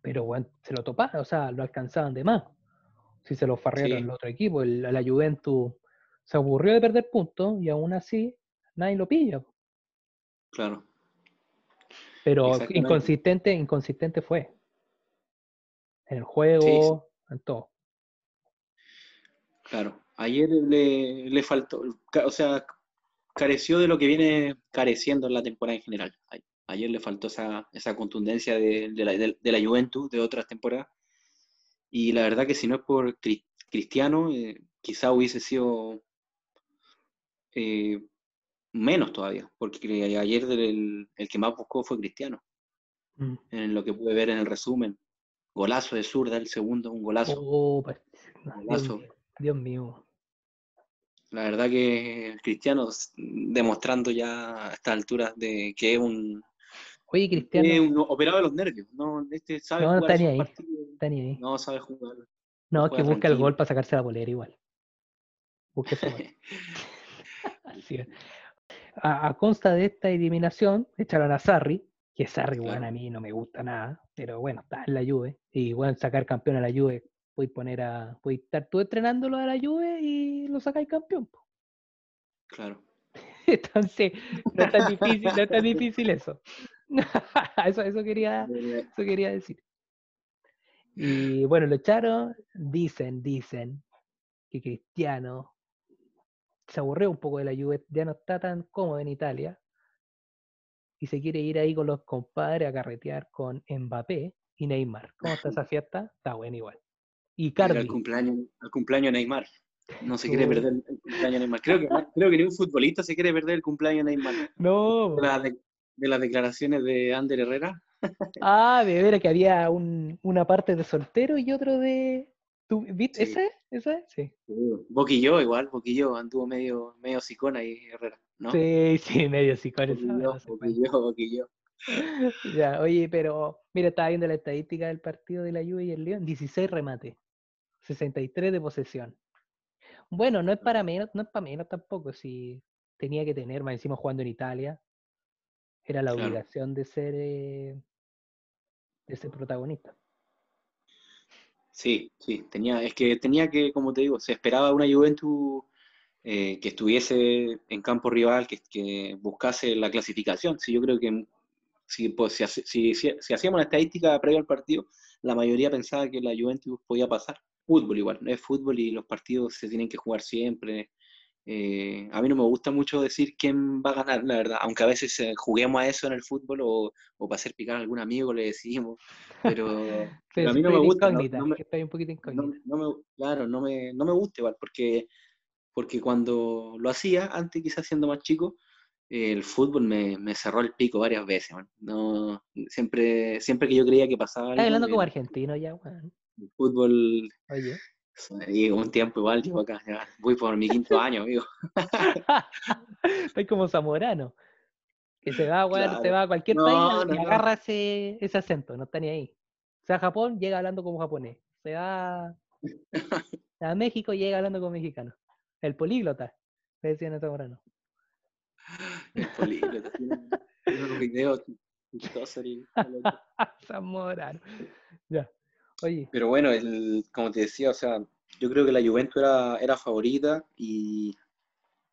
pero 0.01 0.23
bueno, 0.23 0.47
se 0.61 0.73
lo 0.73 0.83
toparon, 0.83 1.21
o 1.21 1.25
sea, 1.25 1.51
lo 1.51 1.63
alcanzaban 1.63 2.13
de 2.13 2.23
más. 2.23 2.43
Si 3.23 3.35
se 3.35 3.47
lo 3.47 3.57
farrearon 3.57 3.97
Sí. 3.97 4.03
el 4.03 4.09
otro 4.09 4.29
equipo, 4.29 4.61
el, 4.61 4.81
la 4.81 5.03
Juventus 5.03 5.73
se 6.23 6.37
aburrió 6.37 6.73
de 6.73 6.81
perder 6.81 7.09
puntos 7.09 7.61
y 7.61 7.69
aún 7.69 7.93
así 7.93 8.35
nadie 8.75 8.95
lo 8.95 9.07
pilla. 9.07 9.43
Claro. 10.51 10.83
Pero 12.23 12.57
inconsistente, 12.69 13.53
inconsistente 13.53 14.21
fue. 14.21 14.51
En 16.07 16.17
el 16.17 16.23
juego, 16.23 17.09
en 17.29 17.39
todo. 17.39 17.69
Claro, 19.75 20.01
ayer 20.15 20.47
le, 20.49 21.29
le 21.29 21.43
faltó, 21.43 21.83
o 22.23 22.31
sea, 22.31 22.65
careció 23.35 23.77
de 23.77 23.89
lo 23.89 23.97
que 23.97 24.07
viene 24.07 24.55
careciendo 24.71 25.27
en 25.27 25.33
la 25.33 25.43
temporada 25.43 25.75
en 25.75 25.81
general. 25.81 26.15
Ayer 26.67 26.89
le 26.89 27.01
faltó 27.01 27.27
esa, 27.27 27.67
esa 27.73 27.93
contundencia 27.93 28.55
de, 28.57 28.91
de 28.93 29.03
la, 29.03 29.11
de- 29.11 29.37
de 29.37 29.51
la 29.51 29.59
Juventus 29.59 30.09
de 30.09 30.21
otras 30.21 30.47
temporadas. 30.47 30.87
Y 31.91 32.13
la 32.13 32.21
verdad 32.21 32.47
que 32.47 32.55
si 32.55 32.67
no 32.67 32.75
es 32.75 32.81
por 32.83 33.19
Cri- 33.19 33.43
Cristiano, 33.69 34.31
eh, 34.31 34.61
quizá 34.79 35.11
hubiese 35.11 35.41
sido 35.41 36.01
eh, 37.53 37.99
menos 38.71 39.11
todavía, 39.11 39.51
porque 39.57 40.17
ayer 40.17 40.43
el, 40.51 41.09
el 41.17 41.27
que 41.27 41.37
más 41.37 41.53
buscó 41.53 41.83
fue 41.83 41.99
Cristiano, 41.99 42.41
Mm. 43.17 43.35
en 43.51 43.73
lo 43.73 43.83
que 43.83 43.93
pude 43.93 44.13
ver 44.13 44.29
en 44.29 44.37
el 44.37 44.45
resumen. 44.45 44.97
Golazo 45.53 45.97
de 45.97 46.03
zurda, 46.03 46.37
el 46.37 46.47
segundo, 46.47 46.91
un 46.93 47.03
golazo. 47.03 47.35
Oh, 47.37 47.83
Dios 47.85 48.55
Golazo. 48.65 49.14
Dios 49.39 49.55
mío. 49.55 50.05
La 51.31 51.43
verdad 51.43 51.69
que 51.69 52.37
Cristiano 52.41 52.87
demostrando 53.15 54.11
ya 54.11 54.67
a 54.67 54.73
estas 54.73 54.93
alturas 54.93 55.33
de 55.35 55.73
que 55.75 55.93
es 55.93 55.99
un, 55.99 56.41
Oye, 57.07 57.29
Cristiano, 57.29 57.83
un 57.83 58.05
operado 58.09 58.37
de 58.37 58.43
los 58.43 58.53
nervios. 58.53 58.87
No, 58.93 59.25
este 59.31 59.59
sabe 59.59 59.85
No, 59.85 59.93
no 59.93 59.99
jugar 59.99 60.11
está 60.11 60.23
ni 60.23 60.39
esos 60.39 60.59
ahí. 61.01 61.19
ahí. 61.19 61.37
No 61.39 61.57
sabe 61.57 61.79
jugar. 61.79 62.17
No, 62.69 62.85
es 62.87 62.91
que 62.91 63.03
busca 63.03 63.27
el 63.27 63.37
gol 63.37 63.55
para 63.55 63.67
sacarse 63.67 63.95
la 63.95 64.01
bolera 64.01 64.29
igual. 64.29 64.57
Busca 65.73 65.95
ese 65.95 66.09
gol. 66.09 66.21
Así 67.63 67.95
es. 67.95 68.07
A, 68.97 69.27
a 69.27 69.37
consta 69.37 69.73
de 69.73 69.85
esta 69.85 70.09
eliminación, 70.09 70.87
echaron 70.97 71.31
a 71.31 71.39
Sarri, 71.39 71.87
que 72.15 72.27
Sarri, 72.27 72.59
bueno, 72.59 72.87
a 72.87 72.91
mí 72.91 73.09
no 73.09 73.19
me 73.21 73.31
gusta 73.31 73.61
nada, 73.61 74.01
pero 74.13 74.39
bueno, 74.39 74.61
está 74.61 74.83
en 74.87 74.93
la 74.93 75.03
Juve. 75.05 75.37
Y 75.51 75.73
bueno, 75.73 75.95
sacar 75.95 76.25
campeón 76.25 76.57
a 76.57 76.61
la 76.61 76.71
Juve, 76.71 77.03
voy 77.35 77.47
poner 77.47 77.81
a, 77.81 78.17
voy 78.23 78.35
estar 78.35 78.67
tú 78.69 78.79
entrenándolo 78.79 79.37
a 79.37 79.45
la 79.45 79.59
Juve 79.59 79.99
y 80.01 80.47
lo 80.47 80.59
sacáis 80.59 80.87
campeón. 80.87 81.25
po. 81.25 81.45
Claro. 82.47 82.83
Entonces, 83.47 84.13
no 84.53 84.63
es 84.63 84.71
tan 84.71 84.89
difícil, 84.89 85.23
no 85.23 85.43
es 85.43 85.49
tan 85.49 85.63
difícil 85.63 86.09
eso. 86.09 86.41
eso, 87.65 87.81
eso 87.81 88.03
quería, 88.03 88.47
eso 88.49 89.03
quería 89.03 89.31
decir. 89.31 89.61
Y 90.95 91.43
bueno, 91.45 91.67
lo 91.67 91.75
echaron, 91.75 92.35
dicen, 92.53 93.21
dicen 93.21 93.83
que 94.49 94.61
Cristiano 94.61 95.53
se 96.67 96.79
aburrió 96.79 97.11
un 97.11 97.17
poco 97.17 97.39
de 97.39 97.45
la 97.45 97.55
Juve, 97.55 97.83
ya 97.89 98.05
no 98.05 98.11
está 98.13 98.39
tan 98.39 98.63
cómodo 98.63 98.99
en 98.99 99.09
Italia 99.09 99.59
y 100.99 101.07
se 101.07 101.21
quiere 101.21 101.39
ir 101.39 101.59
ahí 101.59 101.75
con 101.75 101.87
los 101.87 102.03
compadres 102.03 102.69
a 102.69 102.73
carretear 102.73 103.29
con 103.29 103.63
Mbappé 103.67 104.33
y 104.57 104.67
Neymar. 104.67 105.13
¿Cómo 105.17 105.33
está 105.33 105.49
esa 105.49 105.65
fiesta? 105.65 106.11
Está 106.15 106.35
buena 106.35 106.57
igual. 106.57 106.79
Y 107.35 107.51
Cardi, 107.51 107.77
al 107.79 107.87
cumpleaños, 107.87 108.37
al 108.61 108.69
cumpleaños 108.71 109.07
de 109.13 109.19
Neymar. 109.19 109.45
No 110.01 110.17
se 110.17 110.29
quiere 110.29 110.47
perder 110.47 110.73
el 110.87 110.99
cumpleaños 110.99 111.33
de 111.33 111.39
Neymar. 111.39 111.61
Creo 111.61 111.79
que, 111.79 111.87
creo 112.15 112.29
que 112.31 112.37
ni 112.37 112.43
un 112.43 112.51
futbolista 112.51 113.03
se 113.03 113.13
quiere 113.15 113.33
perder 113.33 113.55
el 113.55 113.61
cumpleaños 113.61 114.05
de 114.05 114.15
Neymar. 114.15 114.33
no, 114.57 115.15
De, 115.15 115.21
la- 115.21 115.39
de- 115.39 115.57
de 115.97 116.07
las 116.09 116.19
declaraciones 116.19 116.83
de 116.83 117.13
Ander 117.13 117.39
Herrera. 117.41 117.81
ah, 118.41 118.83
de 118.85 119.01
veras 119.03 119.21
que 119.21 119.27
había 119.29 119.69
un- 119.69 120.19
una 120.23 120.45
parte 120.45 120.75
de 120.75 120.83
soltero 120.83 121.37
y 121.37 121.51
otro 121.51 121.79
de... 121.79 122.29
¿Tú, 122.67 122.83
¿Viste? 122.93 123.25
Sí. 123.25 123.31
¿Ese? 123.31 123.51
¿Ese? 123.69 124.05
Sí. 124.07 124.31
Boquillo 124.89 125.39
igual, 125.39 125.67
Boquillo 125.71 126.15
anduvo 126.15 126.47
medio, 126.47 126.95
medio 126.99 127.21
sicón 127.21 127.55
ahí 127.55 127.77
Herrera, 127.93 128.19
¿no? 128.39 128.51
Sí, 128.51 128.97
sí, 128.97 129.29
medio 129.29 129.55
psicólogo. 129.55 130.01
Boquillo, 130.01 130.39
Boquillo, 130.47 131.01
Boquillo. 131.01 131.49
Ya, 132.57 132.81
oye, 132.81 133.07
pero 133.07 133.59
mira, 133.73 133.89
estaba 133.89 134.09
viendo 134.09 134.27
la 134.27 134.33
estadística 134.33 134.87
del 134.87 134.99
partido 134.99 135.43
de 135.43 135.51
la 135.51 135.61
Juve 135.63 135.85
y 135.85 135.91
el 135.91 136.03
León, 136.05 136.25
16 136.25 136.69
remates, 136.71 137.15
63 137.85 138.51
de 138.51 138.61
posesión. 138.61 139.17
Bueno, 140.09 140.43
no 140.43 140.51
es 140.51 140.59
para 140.59 140.83
menos, 140.83 141.09
no 141.13 141.21
es 141.23 141.27
para 141.29 141.43
menos 141.43 141.67
tampoco, 141.69 142.13
si 142.13 142.63
tenía 142.97 143.25
que 143.25 143.33
tener, 143.35 143.63
más 143.63 143.73
encima 143.75 143.95
jugando 143.95 144.21
en 144.23 144.29
Italia, 144.29 144.81
era 145.85 146.01
la 146.01 146.13
Claro. 146.13 146.15
obligación 146.15 146.73
de 146.73 146.83
ser 146.83 147.13
eh, 147.15 147.81
de 149.07 149.15
ser 149.15 149.31
protagonista. 149.31 149.97
Sí, 151.71 152.11
sí, 152.19 152.45
tenía, 152.49 152.81
es 152.83 152.93
que 152.93 153.17
tenía 153.17 153.49
que, 153.49 153.73
como 153.73 153.91
te 153.93 154.01
digo, 154.01 154.19
se 154.19 154.31
esperaba 154.33 154.71
una 154.73 154.85
Juventus 154.87 155.63
eh, 156.23 156.59
que 156.61 156.69
estuviese 156.69 157.59
en 157.69 157.81
campo 157.81 158.09
rival, 158.09 158.47
que, 158.47 158.59
que 158.69 159.17
buscase 159.21 159.75
la 159.75 159.91
clasificación. 159.91 160.59
Sí, 160.59 160.73
yo 160.73 160.81
creo 160.81 160.99
que 160.99 161.25
si, 161.87 162.09
pues, 162.09 162.33
si, 162.33 162.45
si- 162.47 162.95
si- 162.95 163.15
si 163.21 163.33
hacíamos 163.33 163.57
una 163.57 163.63
estadística 163.65 164.19
previa 164.21 164.39
al 164.41 164.45
partido, 164.47 164.87
la 165.23 165.35
mayoría 165.35 165.71
pensaba 165.71 166.09
que 166.09 166.21
la 166.21 166.33
Juventus 166.37 166.79
podía 166.87 167.07
pasar. 167.07 167.37
Fútbol 167.65 167.97
igual, 167.97 168.17
no 168.21 168.31
es 168.31 168.39
fútbol 168.41 168.79
y 168.79 168.91
los 168.91 169.05
partidos 169.05 169.55
se 169.55 169.67
tienen 169.69 169.89
que 169.89 169.97
jugar 169.97 170.21
siempre. 170.21 170.91
Eh, 171.47 172.09
a 172.11 172.21
mí 172.21 172.29
no 172.29 172.35
me 172.35 172.43
gusta 172.43 172.71
mucho 172.71 173.01
decir 173.01 173.35
quién 173.37 173.81
va 173.83 173.91
a 173.91 174.03
ganar, 174.03 174.23
la 174.23 174.37
verdad, 174.37 174.57
aunque 174.61 174.83
a 174.83 174.87
veces 174.87 175.19
eh, 175.19 175.33
juguemos 175.37 175.79
a 175.81 175.87
eso 175.87 176.07
en 176.07 176.13
el 176.13 176.23
fútbol 176.23 176.59
o, 176.63 176.91
o 177.17 177.27
para 177.29 177.35
hacer 177.35 177.53
picar 177.55 177.75
a 177.75 177.79
algún 177.79 177.99
amigo 177.99 178.33
le 178.33 178.45
decimos, 178.45 178.97
pero, 179.43 179.65
pero 180.33 180.49
a 180.49 180.53
mí 180.53 180.61
no 180.61 180.71
me 180.71 180.79
gusta. 180.79 181.11
no- 181.11 181.21
incógnita, 181.21 181.37
no 181.37 181.45
me- 181.47 181.55
que 181.55 181.61
estoy 181.63 181.83
un 181.83 181.89
poquito 181.89 182.11
no, 182.11 182.15
incógnita. 182.33 182.59
no 182.65 182.77
me, 182.77 182.95
claro, 183.15 183.47
no 183.47 183.61
me, 183.61 183.93
no 183.93 184.05
me 184.05 184.11
gusta 184.11 184.41
igual, 184.41 184.55
porque, 184.59 185.07
porque 185.73 186.01
cuando 186.01 186.75
lo 186.79 186.89
hacía, 186.89 187.27
antes 187.27 187.61
quizás 187.61 187.85
siendo 187.85 188.07
más 188.07 188.19
chico, 188.19 188.55
eh, 189.09 189.31
el 189.31 189.43
fútbol 189.43 189.83
me, 189.83 190.17
me 190.17 190.33
cerró 190.33 190.61
el 190.61 190.73
pico 190.73 190.97
varias 190.99 191.25
veces, 191.27 191.55
man. 191.55 191.69
No, 191.79 192.43
siempre, 192.67 193.39
siempre 193.39 193.67
que 193.67 193.75
yo 193.75 193.85
creía 193.85 194.07
que 194.07 194.17
pasaba 194.17 194.51
Estás 194.51 194.65
hablando 194.65 194.89
como 194.89 195.01
argentino 195.01 195.55
ya, 195.55 195.75
weón. 195.75 196.11
El 196.37 196.49
fútbol, 196.55 197.29
Oye. 197.49 197.77
y 198.47 198.69
un 198.69 198.89
tiempo 198.91 199.19
igual, 199.21 199.41
llevo 199.41 199.61
acá, 199.61 199.81
ya 199.85 200.07
voy 200.19 200.35
por 200.35 200.55
mi 200.57 200.69
quinto 200.69 200.99
año, 200.99 201.23
amigo. 201.23 201.43
Estoy 203.25 203.45
como 203.45 203.67
zamorano. 203.67 204.33
Que 205.21 205.33
se 205.33 205.47
va, 205.47 205.65
weón, 205.65 205.89
se 205.95 206.01
Claro. 206.01 206.11
va 206.13 206.21
a 206.21 206.27
cualquier 206.27 206.57
No, 206.57 206.65
país 206.65 207.05
y 207.09 207.15
no. 207.15 207.21
agarra 207.21 207.53
ese, 207.53 208.17
ese 208.21 208.37
acento, 208.37 208.77
no 208.77 208.83
está 208.83 208.99
ni 208.99 209.09
ahí. 209.09 209.35
Se 209.83 209.93
va 209.93 209.97
a 209.97 209.99
Japón, 209.99 210.39
llega 210.39 210.57
hablando 210.57 210.83
como 210.83 210.99
japonés. 210.99 211.37
Se 211.63 211.73
va 211.73 212.35
a 213.59 213.75
México, 213.75 214.13
llega 214.13 214.37
hablando 214.37 214.59
como 214.59 214.71
mexicano. 214.71 215.13
El 215.61 215.75
políglota, 215.75 216.35
le 216.83 216.89
decían 216.89 217.13
a 217.13 217.19
zamorano. 217.19 217.59
El 219.15 219.27
políglota, 219.29 219.91
unos 220.67 220.99
videos 220.99 221.43
zamorano. 223.67 224.39
Ya. 225.09 225.29
Oye, 225.83 226.07
Pero 226.11 226.27
bueno, 226.27 226.51
el, 226.51 227.05
como 227.13 227.31
te 227.31 227.41
decía, 227.41 227.69
o 227.71 227.73
sea, 227.73 228.03
yo 228.39 228.49
creo 228.49 228.65
que 228.65 228.71
la 228.71 228.81
Juventus 228.81 229.17
era, 229.17 229.57
era 229.57 229.77
favorita 229.77 230.45
y, 230.55 231.15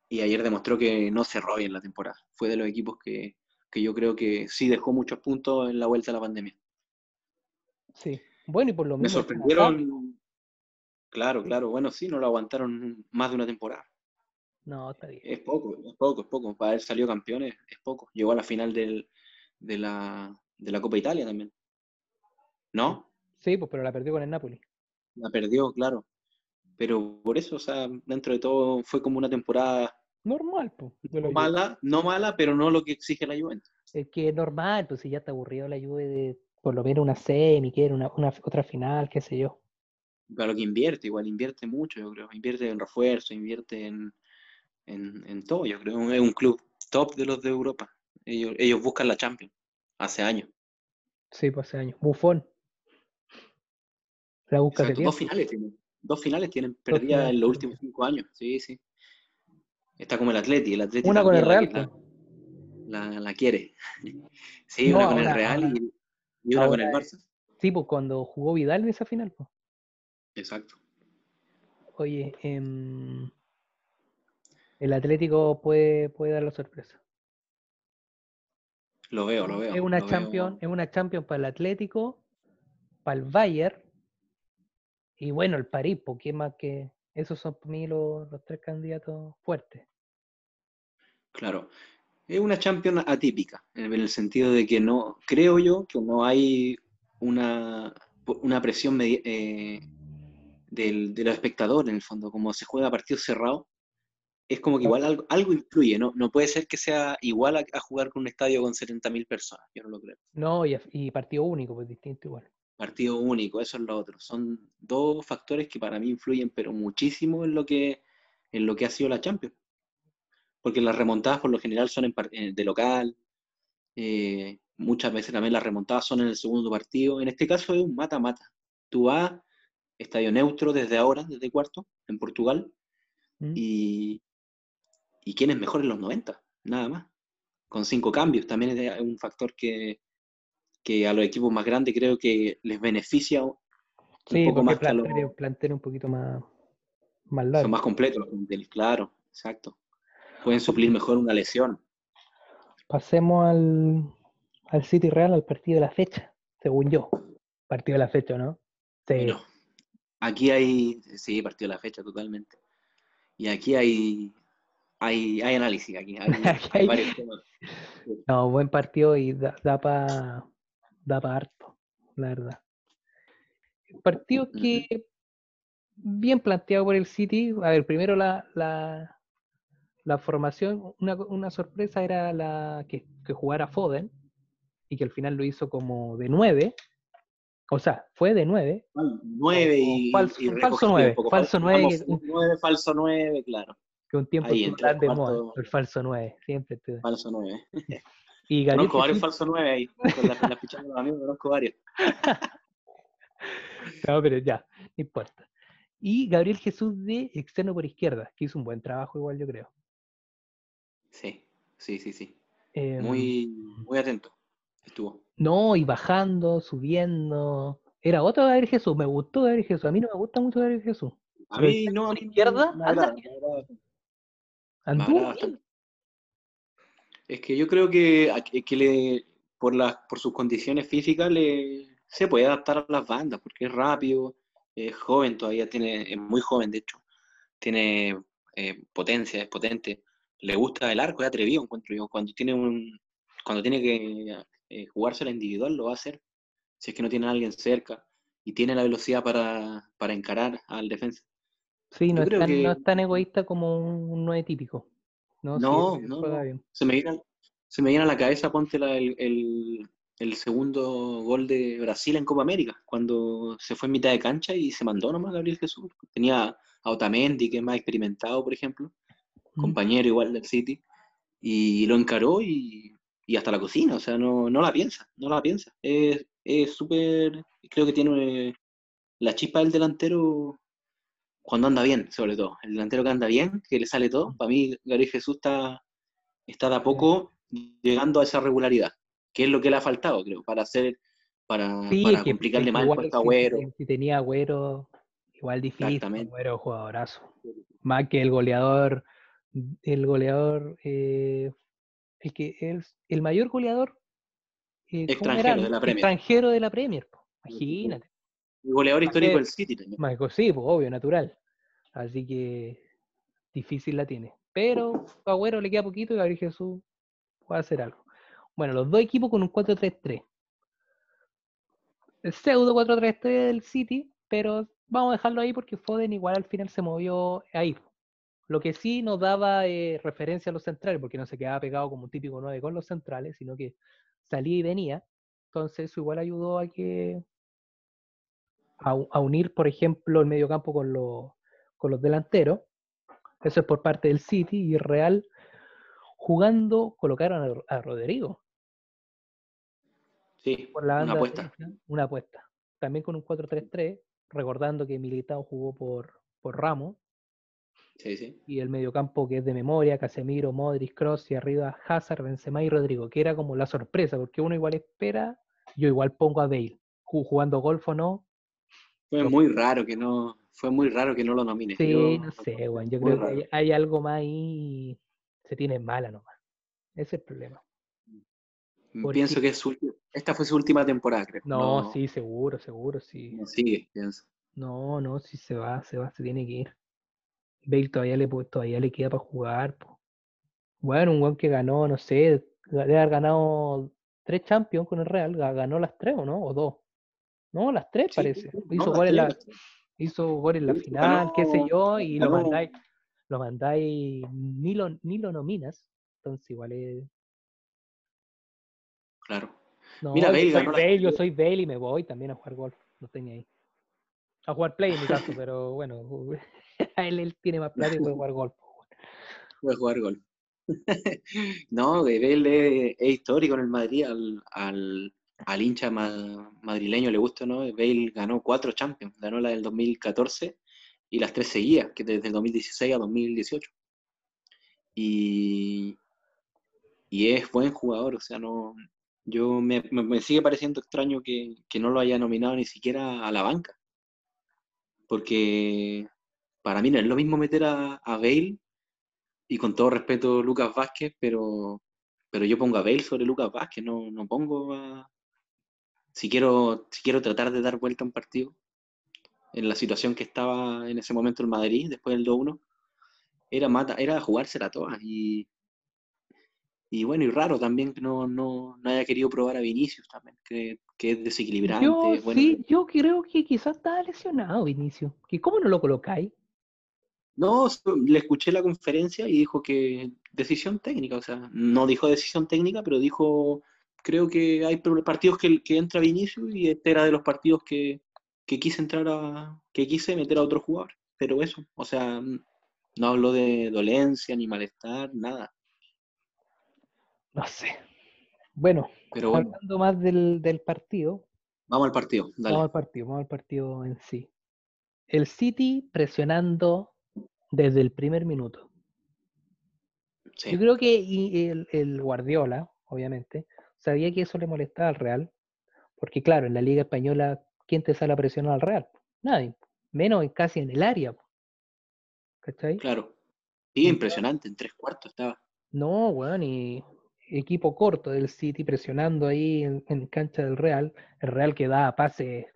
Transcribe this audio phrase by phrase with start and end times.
[0.08, 2.16] y ayer demostró que no cerró bien la temporada.
[2.34, 3.36] Fue de los equipos que,
[3.70, 6.56] que yo creo que sí dejó muchos puntos en la vuelta a la pandemia.
[7.94, 8.20] sí.
[8.46, 9.22] Bueno, y por lo Me como Sarri.
[9.28, 10.20] sorprendieron,
[11.10, 13.84] claro, claro, bueno, sí, no lo aguantaron más de una temporada.
[14.64, 15.22] No, está bien.
[15.22, 16.56] Es poco, es poco, es poco.
[16.56, 18.08] Para haber salido campeones, es poco.
[18.12, 19.08] Llegó a la final del,
[19.60, 21.52] de, la, de la Copa Italia también.
[22.72, 23.11] ¿No?
[23.42, 24.60] Sí, pues, pero la perdió con el Napoli.
[25.16, 26.04] La perdió, claro.
[26.76, 30.92] Pero por eso, o sea, dentro de todo fue como una temporada Normal, pues.
[31.10, 33.72] no mala, no mala, pero no lo que exige la Juventus.
[33.92, 37.02] Es que es normal, pues si ya está aburrido la Juve de por lo menos
[37.02, 39.60] una semi, que era una, una otra final, qué sé yo.
[40.34, 42.28] Para lo que invierte, igual invierte mucho, yo creo.
[42.32, 44.12] Invierte en refuerzo, invierte en,
[44.86, 46.10] en, en todo, yo creo.
[46.12, 47.90] Es un club top de los de Europa.
[48.24, 49.52] Ellos, ellos buscan la Champions
[49.98, 50.48] hace años.
[51.32, 51.96] Sí, pues hace años.
[52.00, 52.46] Bufón.
[54.48, 55.78] La busca Exacto, dos finales tienen.
[56.02, 58.26] Dos finales tienen finales en los últimos cinco años.
[58.32, 58.78] Sí, sí.
[59.96, 60.74] Está como el Atleti.
[60.74, 62.02] El Atleti Una con el Real, la, pues.
[62.88, 63.74] la, la- quiere.
[64.66, 65.94] Sí, No, una con el Real ahora- y,
[66.44, 67.24] y una con el Barça.
[67.60, 69.48] Sí, pues cuando jugó Vidal en esa final, pues.
[70.34, 70.74] Exacto.
[71.96, 73.30] Oye, em,
[74.80, 77.00] el Atlético puede, puede dar la sorpresa.
[79.10, 79.74] Lo veo, lo veo.
[79.74, 80.58] Es una champion, veo.
[80.62, 82.18] es una champion para el Atlético,
[83.02, 83.76] para el Bayern
[85.22, 89.32] y bueno, el París, porque más que esos son para mí los, los tres candidatos
[89.44, 89.86] fuertes.
[91.30, 91.70] Claro.
[92.26, 96.74] Es una Champions atípica, en el sentido de que no, creo yo que no hay
[97.20, 97.94] una,
[98.26, 99.80] una presión eh,
[100.66, 103.66] del, de los espectadores en el fondo, como se juega a partidos cerrados,
[104.48, 106.12] es como que igual algo, algo influye, ¿no?
[106.16, 109.68] No puede ser que sea igual a, a jugar con un estadio con 70.000 personas,
[109.72, 110.16] yo no lo creo.
[110.32, 112.50] No, y, y partido único, pues distinto igual.
[112.82, 114.18] Partido único, eso es lo otro.
[114.18, 118.02] Son dos factores que para mí influyen, pero muchísimo en lo que,
[118.50, 119.54] en lo que ha sido la Champions.
[120.60, 123.16] Porque las remontadas por lo general son en eh, de local,
[123.94, 127.20] eh, muchas veces también las remontadas son en el segundo partido.
[127.20, 128.50] En este caso es un mata-mata.
[128.88, 129.32] Tú vas,
[129.96, 132.68] estadio neutro desde ahora, desde cuarto, en Portugal,
[133.38, 133.52] ¿Mm?
[133.54, 134.22] y,
[135.24, 137.06] y quién es mejor en los 90, nada más.
[137.68, 140.00] Con cinco cambios, también es un factor que,
[140.82, 143.54] que a los equipos más grandes creo que les beneficia un
[144.28, 146.42] Sí, poco más que a los un poquito más,
[147.26, 147.68] más son largo.
[147.70, 148.26] más completos,
[148.70, 149.76] claro, exacto.
[150.44, 151.78] Pueden suplir mejor una lesión.
[152.88, 154.12] Pasemos al,
[154.66, 157.08] al City Real, al partido de la fecha, según yo.
[157.68, 158.58] Partido de la fecha, ¿no?
[159.08, 159.14] Sí.
[159.14, 159.40] Bueno,
[160.20, 162.58] aquí hay, sí, partido de la fecha totalmente.
[163.38, 164.32] Y aquí hay,
[165.00, 167.40] hay, hay análisis, aquí hay, Aquí hay hay- varios temas.
[168.26, 170.44] No, buen partido y da, da para
[171.04, 171.76] da pa harto,
[172.16, 172.60] la verdad.
[174.02, 175.04] Partido que
[175.94, 177.50] bien planteado por el City.
[177.62, 179.20] A ver, primero la, la,
[180.04, 184.10] la formación, una, una sorpresa era la que, que jugara Foden
[184.88, 186.74] y que al final lo hizo como de 9.
[187.70, 188.86] O sea, fue de 9.
[189.22, 191.30] Nueve y, Falso- y falso recogido nueve, un poco.
[191.30, 193.76] falso Fal- nueve vamos, que- nueve, falso nueve, claro.
[194.10, 196.80] que un tiempo Ahí, de moda, el falso 9, siempre.
[197.00, 197.60] Falso nueve.
[198.48, 199.86] Y Gabriel Conozco varios falsos nueve ahí.
[200.16, 201.74] Con la, con la ficha de los amigos conozco varios.
[204.06, 205.48] No, pero ya, no importa.
[206.00, 209.70] Y Gabriel Jesús de externo por izquierda, que hizo un buen trabajo igual, yo creo.
[211.10, 211.44] Sí,
[211.76, 212.36] sí, sí, sí.
[212.72, 213.48] Em, Muy,
[213.86, 214.32] muy atento.
[214.84, 215.22] Estuvo.
[215.36, 217.80] No, y bajando, subiendo.
[218.00, 219.84] Era otro Gabriel Jesús, me gustó Gabriel Jesús.
[219.84, 221.12] A mí no me gusta mucho Gabriel Jesús.
[221.50, 223.14] A mí no, a por izquierda, anda.
[224.84, 225.60] Anduvo bien.
[227.32, 228.30] Es que yo creo que,
[228.66, 229.24] que le,
[229.58, 233.72] por, las por sus condiciones físicas le, se puede adaptar a las bandas, porque es
[233.72, 234.36] rápido,
[234.74, 236.98] es joven todavía, tiene, es muy joven de hecho,
[237.58, 238.22] tiene
[238.56, 240.02] eh, potencia, es potente,
[240.40, 242.08] le gusta el arco, es atrevido, encuentro yo.
[242.08, 243.00] Cuando tiene un,
[243.44, 244.36] cuando tiene que
[244.68, 246.20] eh, jugarse la individual, lo va a hacer,
[246.78, 248.04] si es que no tiene a alguien cerca,
[248.44, 251.22] y tiene la velocidad para, para encarar al defensa.
[251.90, 254.91] Sí, no es, tan, que- no es tan egoísta como un, un 9 típico.
[255.42, 256.22] No, sí, No, él no.
[256.70, 257.20] Se me viene,
[257.68, 259.88] se me viene a la cabeza, ponte la- el, el-
[260.18, 264.54] el segundo gol de Brasil en Copa América, cuando se fue en mitad de cancha
[264.54, 265.90] y se mandó nomás Gabriel Jesús.
[266.12, 268.92] Tenía a Otamendi, que es más experimentado, por ejemplo,
[269.54, 269.60] Mm.
[269.60, 270.80] compañero igual del City,
[271.40, 275.28] y lo encaró y, y hasta la cocina, o sea, no, no la piensa, no
[275.28, 275.74] la piensa.
[275.82, 278.54] Es es súper, creo que tiene
[279.20, 280.60] la chispa del delantero
[281.42, 282.56] cuando anda bien, sobre todo.
[282.62, 284.34] El delantero que anda bien, que le sale todo.
[284.36, 285.82] Para mí, Gabriel Jesús está,
[286.46, 287.32] está de a poco
[287.82, 288.92] llegando a esa regularidad,
[289.32, 290.98] que es lo que le ha faltado, creo, para hacer,
[291.46, 293.58] para, Sí, para que- complicarle que más el puesto a Agüero.
[293.58, 294.88] Si, si tenía Agüero,
[295.34, 296.02] igual difícil.
[296.02, 297.20] Agüero jugadorazo.
[297.80, 299.04] Más que el goleador,
[299.82, 301.52] el goleador, eh,
[302.20, 303.98] el que es el mayor goleador
[304.88, 305.98] eh, ¿cómo Extranjero de la Premier.
[305.98, 307.08] Extranjero de la Premier.
[307.10, 307.26] po.
[307.44, 308.08] Imagínate.
[308.64, 310.18] El goleador histórico del City también.
[310.18, 311.36] Que- sí, pues, obvio, natural.
[311.92, 312.82] Así que
[313.52, 314.32] difícil la tiene.
[314.52, 316.80] Pero a Agüero le queda poquito y Gabriel Jesús
[317.46, 318.04] puede hacer algo.
[318.54, 320.22] Bueno, los dos equipos con un 4-3-3.
[322.22, 326.68] El pseudo 4-3-3 del City, pero vamos a dejarlo ahí porque Foden igual al final
[326.68, 327.76] se movió ahí.
[328.46, 331.88] Lo que sí nos daba eh, referencia a los centrales, porque no se quedaba pegado
[331.88, 333.74] como un típico 9 con los centrales, sino que
[334.28, 335.04] salía y venía.
[335.46, 337.24] Entonces eso igual ayudó a que
[338.84, 341.32] a, unir, por ejemplo, el mediocampo con, los
[341.76, 342.60] con los delanteros.
[343.42, 345.24] Eso es por parte del City y Real
[346.16, 348.40] jugando colocaron a, a Rodrigo
[350.36, 351.52] Sí, por la banda una apuesta.
[351.88, 352.44] una apuesta.
[352.78, 356.96] También con un 4-3-3, recordando que Militao jugó por, por Ramos
[357.96, 358.42] Sí, sí.
[358.46, 362.68] y el mediocampo que es de memoria, Casemiro, Modric, Cross y arriba Hazard, Benzema y
[362.70, 365.38] Rodrigo, que era como la sorpresa, porque uno igual espera,
[365.76, 368.26] yo igual pongo a Bale, ju- jugando golf o no,
[369.12, 371.76] Fue muy raro que no, fue muy raro que no lo nomine.
[371.76, 372.88] Sí, Yo- no sé, weón.
[372.88, 374.98] Yo creo que hay, hay algo más ahí.
[375.44, 376.34] Se tiene mala nomás.
[376.94, 377.62] Ese es el problema.
[379.02, 379.76] porque- Pienso que es su-
[380.12, 381.42] esta fue su última temporada, creo.
[381.46, 383.32] No, sí, seguro, seguro, sí.
[383.32, 384.24] no sigue, pienso.
[384.54, 386.76] No, no, si se va, se va, se tiene que ir.
[387.64, 389.76] Bale todavía le, todavía le queda para jugar.
[389.76, 389.98] po.
[390.80, 393.90] Bueno, un weón que ganó, no sé, debe haber ganado
[394.24, 396.74] tres Champions con el Real, ga- ganó las tres o no, o dos.
[397.52, 398.50] No, las tres Sí, parece.
[398.70, 399.36] Hizo no, gol en la,
[399.98, 402.70] hizo gol en la final, qué sé yo, y lo mandáis,
[403.28, 405.86] lo mandáis, ni lo, ni lo nominas.
[406.18, 407.04] Entonces igual es.
[409.20, 409.50] Claro.
[410.00, 412.76] No, Mira, yo Bale soy yo soy Bale y me voy también a jugar golf.
[413.00, 413.48] No estoy ni ahí.
[414.46, 416.02] A jugar play en mi caso, pero bueno,
[416.96, 418.54] a él, él tiene más plata y puede jugar golf.
[419.60, 420.22] Puede jugar gol.
[421.70, 425.14] no, Bale es, es histórico en el Madrid, al, al,
[425.46, 427.58] al hincha ma- madrileño le gusta, ¿no?
[427.72, 430.58] Bale ganó cuatro Champions, ganó la del 2014
[431.10, 433.70] y las tres seguidas, que desde el 2016 a 2018.
[434.94, 435.96] Y,
[437.10, 438.74] y es buen jugador, o sea, no,
[439.24, 443.24] yo me, me- me sigue pareciendo extraño que, que no lo haya nominado ni siquiera
[443.26, 443.78] a la banca,
[445.08, 446.06] porque
[446.62, 448.58] para mí no es lo mismo meter a, a Bale
[449.48, 451.82] y con todo respeto Lucas Vázquez, pero,
[452.30, 455.10] pero yo pongo a Bale sobre Lucas Vázquez, no, no pongo a...
[456.12, 458.54] Si quiero, si quiero tratar de dar vuelta a un partido,
[459.52, 462.58] en la situación que estaba en ese momento el Madrid, después del 2-1,
[463.50, 464.98] era, mata, era jugársela todas.
[465.02, 465.46] Y,
[466.90, 470.36] y bueno, y raro también que no, no, no haya querido probar a Vinicius también,
[470.44, 471.84] que, que es desequilibrante.
[471.84, 472.40] Yo bueno.
[472.40, 475.14] sí, yo creo que quizás estaba lesionado, Vinicio.
[475.28, 476.30] ¿Que ¿Cómo no lo colocáis?
[477.36, 477.68] No,
[478.04, 482.82] le escuché la conferencia y dijo que decisión técnica, o sea, no dijo decisión técnica,
[482.82, 483.62] pero dijo,
[484.02, 488.02] creo que hay partidos que, que entra Vinicius y este era de los partidos que,
[488.44, 493.06] que quise entrar a, que quise meter a otro jugador, pero eso, o sea, no
[493.06, 495.54] habló de dolencia ni malestar, nada,
[497.32, 497.68] No sé.
[498.54, 501.24] Bueno, pero bueno, hablando más del, del partido,
[501.66, 502.54] vamos al partido, dale.
[502.54, 504.28] vamos al partido, vamos al partido en sí.
[505.06, 506.92] El City presionando
[507.50, 508.70] desde el primer minuto.
[510.36, 513.46] Sí, Yo creo que y el, el Guardiola, obviamente,
[513.82, 515.30] sabía que eso le molestaba al Real,
[515.96, 518.88] porque claro, en la Liga Española, ¿quién te sale a presionar al Real?
[519.22, 519.54] Nadie,
[519.90, 521.14] menos en- casi en el área.
[522.40, 522.76] ¿Cachai?
[522.76, 523.16] claro.
[523.74, 525.40] Sí, impresionante, en tres cuartos estaba.
[525.70, 526.84] No, weón, y
[527.30, 531.96] equipo corto del City presionando ahí en, en cancha del Real, el Real que daba
[531.96, 532.46] pases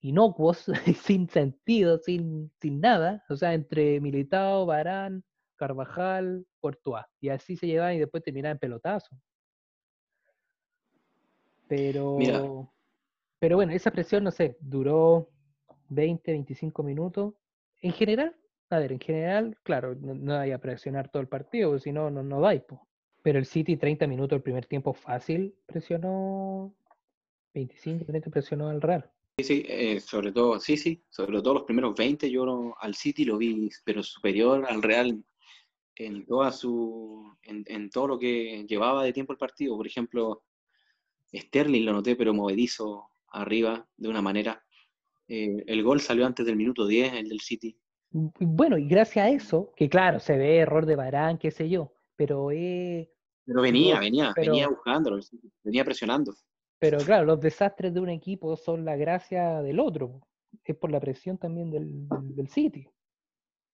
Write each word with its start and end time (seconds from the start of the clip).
inocuos, 0.00 0.66
sin 1.02 1.28
sentido, 1.28 1.98
sin, 1.98 2.52
sin 2.60 2.80
nada, 2.80 3.24
o 3.28 3.36
sea, 3.36 3.54
entre 3.54 4.00
Militao, 4.00 4.66
Barán, 4.66 5.24
Carvajal, 5.56 6.46
Courtois, 6.60 7.04
y 7.20 7.30
así 7.30 7.56
se 7.56 7.66
llevaban 7.66 7.94
y 7.94 7.98
después 8.00 8.22
terminaban 8.22 8.56
en 8.56 8.60
pelotazo. 8.60 9.16
Pero, 11.68 12.72
pero 13.38 13.56
bueno, 13.56 13.72
esa 13.72 13.90
presión, 13.90 14.24
no 14.24 14.30
sé, 14.30 14.56
duró 14.60 15.30
20, 15.88 16.32
25 16.32 16.82
minutos. 16.82 17.34
En 17.80 17.92
general, 17.92 18.36
a 18.70 18.78
ver, 18.78 18.92
en 18.92 19.00
general, 19.00 19.56
claro, 19.62 19.94
no, 19.94 20.14
no 20.14 20.34
hay 20.38 20.52
a 20.52 20.58
presionar 20.58 21.10
todo 21.10 21.20
el 21.22 21.28
partido, 21.28 21.78
si 21.78 21.92
no, 21.92 22.10
no, 22.10 22.22
no 22.22 22.40
dais. 22.40 22.62
Pero 23.22 23.38
el 23.38 23.46
City 23.46 23.76
30 23.76 24.06
minutos 24.06 24.36
el 24.36 24.42
primer 24.42 24.66
tiempo 24.66 24.92
fácil 24.92 25.54
presionó 25.66 26.74
25, 27.54 28.04
30 28.04 28.30
presionó 28.30 28.68
al 28.68 28.82
Real. 28.82 29.10
Sí, 29.38 29.44
sí, 29.44 29.66
eh, 29.68 30.00
sobre 30.00 30.30
todo, 30.30 30.60
sí, 30.60 30.76
sí, 30.76 31.02
sobre 31.10 31.40
todo 31.42 31.54
los 31.54 31.62
primeros 31.64 31.94
20, 31.96 32.30
yo 32.30 32.44
no- 32.44 32.74
al 32.78 32.94
City 32.94 33.24
lo 33.24 33.38
vi, 33.38 33.68
pero 33.84 34.02
superior 34.02 34.64
al 34.68 34.82
Real 34.82 35.24
en 35.96 36.26
toda 36.26 36.52
su, 36.52 37.36
en, 37.42 37.64
en 37.66 37.90
todo 37.90 38.08
lo 38.08 38.18
que 38.18 38.64
llevaba 38.68 39.02
de 39.04 39.12
tiempo 39.12 39.32
el 39.32 39.38
partido. 39.38 39.76
Por 39.76 39.86
ejemplo, 39.86 40.42
Sterling 41.34 41.84
lo 41.84 41.92
noté, 41.92 42.16
pero 42.16 42.32
movedizo 42.34 43.10
arriba 43.28 43.86
de 43.96 44.08
una 44.08 44.22
manera. 44.22 44.62
Eh, 45.28 45.64
el 45.66 45.82
gol 45.82 46.00
salió 46.00 46.26
antes 46.26 46.46
del 46.46 46.56
minuto 46.56 46.86
10, 46.86 47.14
el 47.14 47.28
del 47.28 47.40
City. 47.40 47.76
Bueno, 48.10 48.78
y 48.78 48.86
gracias 48.86 49.26
a 49.26 49.30
eso, 49.30 49.72
que 49.76 49.88
claro, 49.88 50.20
se 50.20 50.36
ve 50.38 50.58
error 50.58 50.86
de 50.86 50.94
Barán, 50.96 51.38
qué 51.38 51.50
sé 51.50 51.68
yo, 51.68 51.92
pero 52.14 52.52
eh, 52.52 53.10
Pero 53.44 53.60
venía, 53.62 53.98
venía, 53.98 54.32
pero- 54.34 54.52
venía 54.52 54.68
buscándolo, 54.68 55.18
venía 55.64 55.84
presionando. 55.84 56.32
Pero 56.78 56.98
claro, 56.98 57.24
los 57.24 57.40
desastres 57.40 57.92
de 57.94 58.00
un 58.00 58.10
equipo 58.10 58.56
son 58.56 58.84
la 58.84 58.94
gracia 58.96 59.62
del 59.62 59.80
otro. 59.80 60.20
Es 60.64 60.76
por 60.76 60.92
la 60.92 61.00
presión 61.00 61.38
también 61.38 61.70
del, 61.70 62.08
del, 62.08 62.36
del 62.36 62.48
City. 62.48 62.86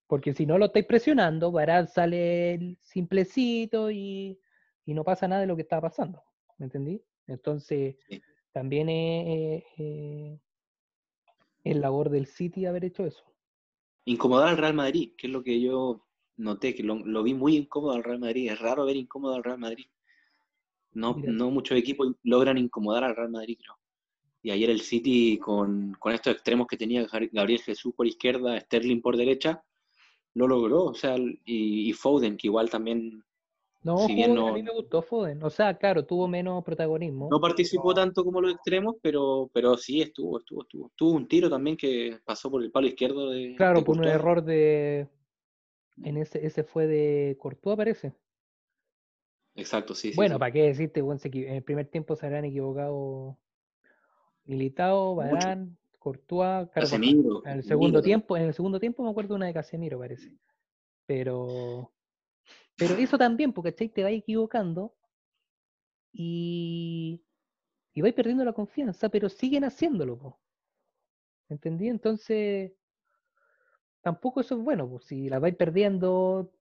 Porque 0.06 0.32
si 0.32 0.46
no 0.46 0.58
lo 0.58 0.66
estáis 0.66 0.86
presionando, 0.86 1.50
Varane 1.52 1.88
sale 1.88 2.54
el 2.54 2.78
simplecito 2.82 3.90
y, 3.90 4.40
y 4.86 4.94
no 4.94 5.02
pasa 5.04 5.28
nada 5.28 5.40
de 5.42 5.46
lo 5.48 5.56
que 5.56 5.62
está 5.62 5.80
pasando. 5.80 6.22
¿Me 6.58 6.66
entendí? 6.66 7.02
Entonces, 7.31 7.97
Sí. 8.09 8.20
también 8.53 8.89
es, 8.89 9.64
es- 9.76 10.41
es 11.62 11.76
labor 11.76 12.09
del 12.11 12.26
City 12.26 12.66
haber 12.66 12.85
hecho 12.85 13.05
eso. 13.05 13.22
Incomodar 14.07 14.49
al 14.49 14.57
Real 14.59 14.74
Madrid, 14.74 15.12
que 15.16 15.26
es 15.26 15.33
lo 15.33 15.43
que 15.43 15.61
yo 15.61 16.07
noté, 16.37 16.74
que 16.74 16.83
lo, 16.83 16.97
lo 17.05 17.22
vi 17.22 17.35
muy 17.35 17.57
incómodo 17.57 17.93
al 17.93 18.03
Real 18.03 18.18
Madrid. 18.18 18.51
Es 18.51 18.59
raro 18.59 18.87
ver 18.87 18.97
incómodo 18.97 19.35
al 19.35 19.45
Real 19.45 19.59
Madrid. 19.59 19.87
No, 20.93 21.14
Mira. 21.14 21.33
no 21.33 21.51
muchos 21.51 21.76
equipos 21.78 22.14
logran 22.22 22.59
incomodar 22.59 23.05
al 23.05 23.14
Real 23.14 23.31
Madrid, 23.31 23.59
creo. 23.61 23.78
Y 24.43 24.51
ayer 24.51 24.70
el 24.70 24.81
City, 24.81 25.39
con, 25.39 25.93
con 26.01 26.14
estos 26.14 26.33
extremos 26.33 26.66
que 26.66 26.78
tenía 26.78 27.07
Gabriel 27.31 27.61
Jesús 27.61 27.95
por 27.95 28.07
izquierda, 28.07 28.59
Sterling 28.59 29.03
por 29.03 29.16
derecha, 29.18 29.62
lo 30.35 30.49
logró. 30.49 30.85
O 30.87 30.95
sea, 30.95 31.16
y, 31.18 31.91
y 31.91 31.93
Foden, 31.93 32.39
que 32.39 32.47
igual 32.47 32.70
también 32.70 33.22
No, 33.83 33.99
Si 34.07 34.14
bien 34.14 34.35
Foden, 34.37 34.49
a 34.49 34.53
mí 34.53 34.62
me 34.62 34.72
gustó 34.72 35.01
Foden. 35.01 35.43
O 35.43 35.49
sea, 35.49 35.74
claro, 35.78 36.05
tuvo 36.05 36.28
menos 36.28 36.62
protagonismo. 36.62 37.28
no 37.31 37.41
participó 37.41 37.95
tanto 37.95 38.24
como 38.24 38.41
los 38.41 38.53
extremos, 38.53 38.97
pero, 39.01 39.51
pero 39.55 39.76
sí 39.76 40.03
estuvo, 40.03 40.39
estuvo, 40.39 40.62
estuvo. 40.62 40.91
Tuvo 40.95 41.12
un 41.12 41.26
tiro 41.26 41.49
también 41.49 41.76
que 41.76 42.18
pasó 42.24 42.51
por 42.51 42.62
el 42.62 42.70
palo 42.70 42.87
izquierdo 42.89 43.31
de. 43.31 43.55
Claro, 43.57 43.78
de 43.78 43.85
por 43.85 43.97
un 43.97 44.05
error 44.05 44.43
de. 44.45 45.09
En 46.03 46.16
ese, 46.16 46.45
ese 46.47 46.62
fue 46.64 46.87
de 46.87 47.37
Courtois, 47.39 47.76
parece. 47.76 48.12
Exacto, 49.55 49.95
sí, 49.95 50.11
sí. 50.11 50.16
bueno, 50.16 50.37
sí. 50.37 50.39
¿para 50.39 50.53
qué 50.53 50.62
decirte? 50.62 51.03
Bueno, 51.03 51.20
en 51.24 51.55
el 51.55 51.62
primer 51.62 51.87
tiempo 51.87 52.16
se 52.16 52.26
habrán 52.26 52.45
equivocado 52.45 53.39
Militao. 54.45 55.16
Barán, 55.16 55.76
Courtois. 55.99 56.68
Casemiro, 56.70 57.43
En 57.45 57.59
el 57.59 57.62
segundo 57.62 57.99
Casemiro. 57.99 58.03
tiempo, 58.03 58.37
en 58.37 58.43
el 58.45 58.55
segundo 58.55 58.78
tiempo 58.81 59.03
me 59.03 59.11
acuerdo 59.11 59.35
una 59.35 59.47
de 59.47 59.55
Casemiro, 59.55 59.99
parece. 59.99 60.33
Pero. 61.07 61.91
Pero 62.77 62.95
eso 62.95 63.18
también, 63.18 63.53
porque 63.53 63.73
¿cachai? 63.73 63.89
te 63.89 64.03
vas 64.03 64.12
equivocando 64.12 64.95
y. 66.12 67.23
Y 67.93 68.03
vais 68.03 68.14
perdiendo 68.14 68.45
la 68.45 68.53
confianza, 68.53 69.09
pero 69.09 69.29
siguen 69.29 69.64
haciéndolo, 69.64 70.16
po. 70.18 70.41
¿Entendí? 71.49 71.89
Entonces. 71.89 72.73
tampoco 74.01 74.41
eso 74.41 74.57
es 74.57 74.62
bueno, 74.62 74.89
pues 74.89 75.05
si 75.05 75.29
la 75.29 75.39
vais 75.39 75.57
perdiendo 75.57 76.53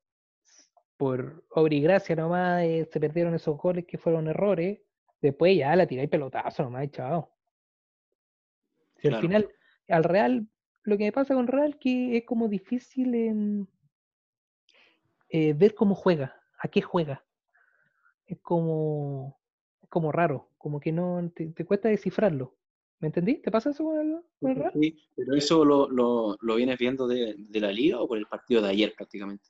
por 0.99 1.45
obra 1.51 1.73
y 1.73 1.81
gracia 1.81 2.13
nomás, 2.13 2.61
eh, 2.63 2.85
se 2.91 2.99
perdieron 2.99 3.33
esos 3.33 3.57
goles 3.57 3.85
que 3.85 3.97
fueron 3.97 4.27
errores, 4.27 4.81
después 5.21 5.57
ya 5.57 5.73
la 5.73 5.87
tiráis 5.87 6.09
pelotazo 6.09 6.63
nomás 6.63 6.83
y 6.83 6.89
chao. 6.89 7.31
Si 8.97 9.07
al 9.07 9.21
final, 9.21 9.49
al 9.87 10.03
Real, 10.03 10.47
lo 10.83 10.97
que 10.97 11.05
me 11.05 11.11
pasa 11.13 11.35
con 11.35 11.47
Real 11.47 11.79
que 11.79 12.17
es 12.17 12.25
como 12.25 12.49
difícil 12.49 13.15
en, 13.15 13.69
eh, 15.29 15.53
ver 15.53 15.75
cómo 15.75 15.95
juega, 15.95 16.35
a 16.59 16.67
qué 16.67 16.81
juega. 16.81 17.25
Es 18.25 18.39
como, 18.41 19.39
es 19.81 19.89
como 19.89 20.11
raro, 20.11 20.49
como 20.57 20.79
que 20.79 20.91
no 20.91 21.31
te, 21.33 21.47
te 21.47 21.65
cuesta 21.65 21.89
descifrarlo. 21.89 22.55
¿Me 22.99 23.07
entendí? 23.07 23.35
¿Te 23.35 23.49
pasa 23.49 23.69
eso 23.69 23.85
con 23.85 23.99
el, 23.99 24.21
con 24.39 24.51
el 24.51 24.57
Real? 24.57 24.73
Sí, 24.73 24.97
pero 25.15 25.35
eso 25.35 25.63
lo, 25.63 25.89
lo, 25.89 26.35
lo 26.41 26.55
vienes 26.55 26.77
viendo 26.77 27.07
de, 27.07 27.33
de 27.37 27.59
la 27.61 27.71
liga 27.71 28.01
o 28.01 28.07
por 28.07 28.17
el 28.17 28.25
partido 28.25 28.61
de 28.61 28.69
ayer 28.69 28.93
prácticamente. 28.95 29.45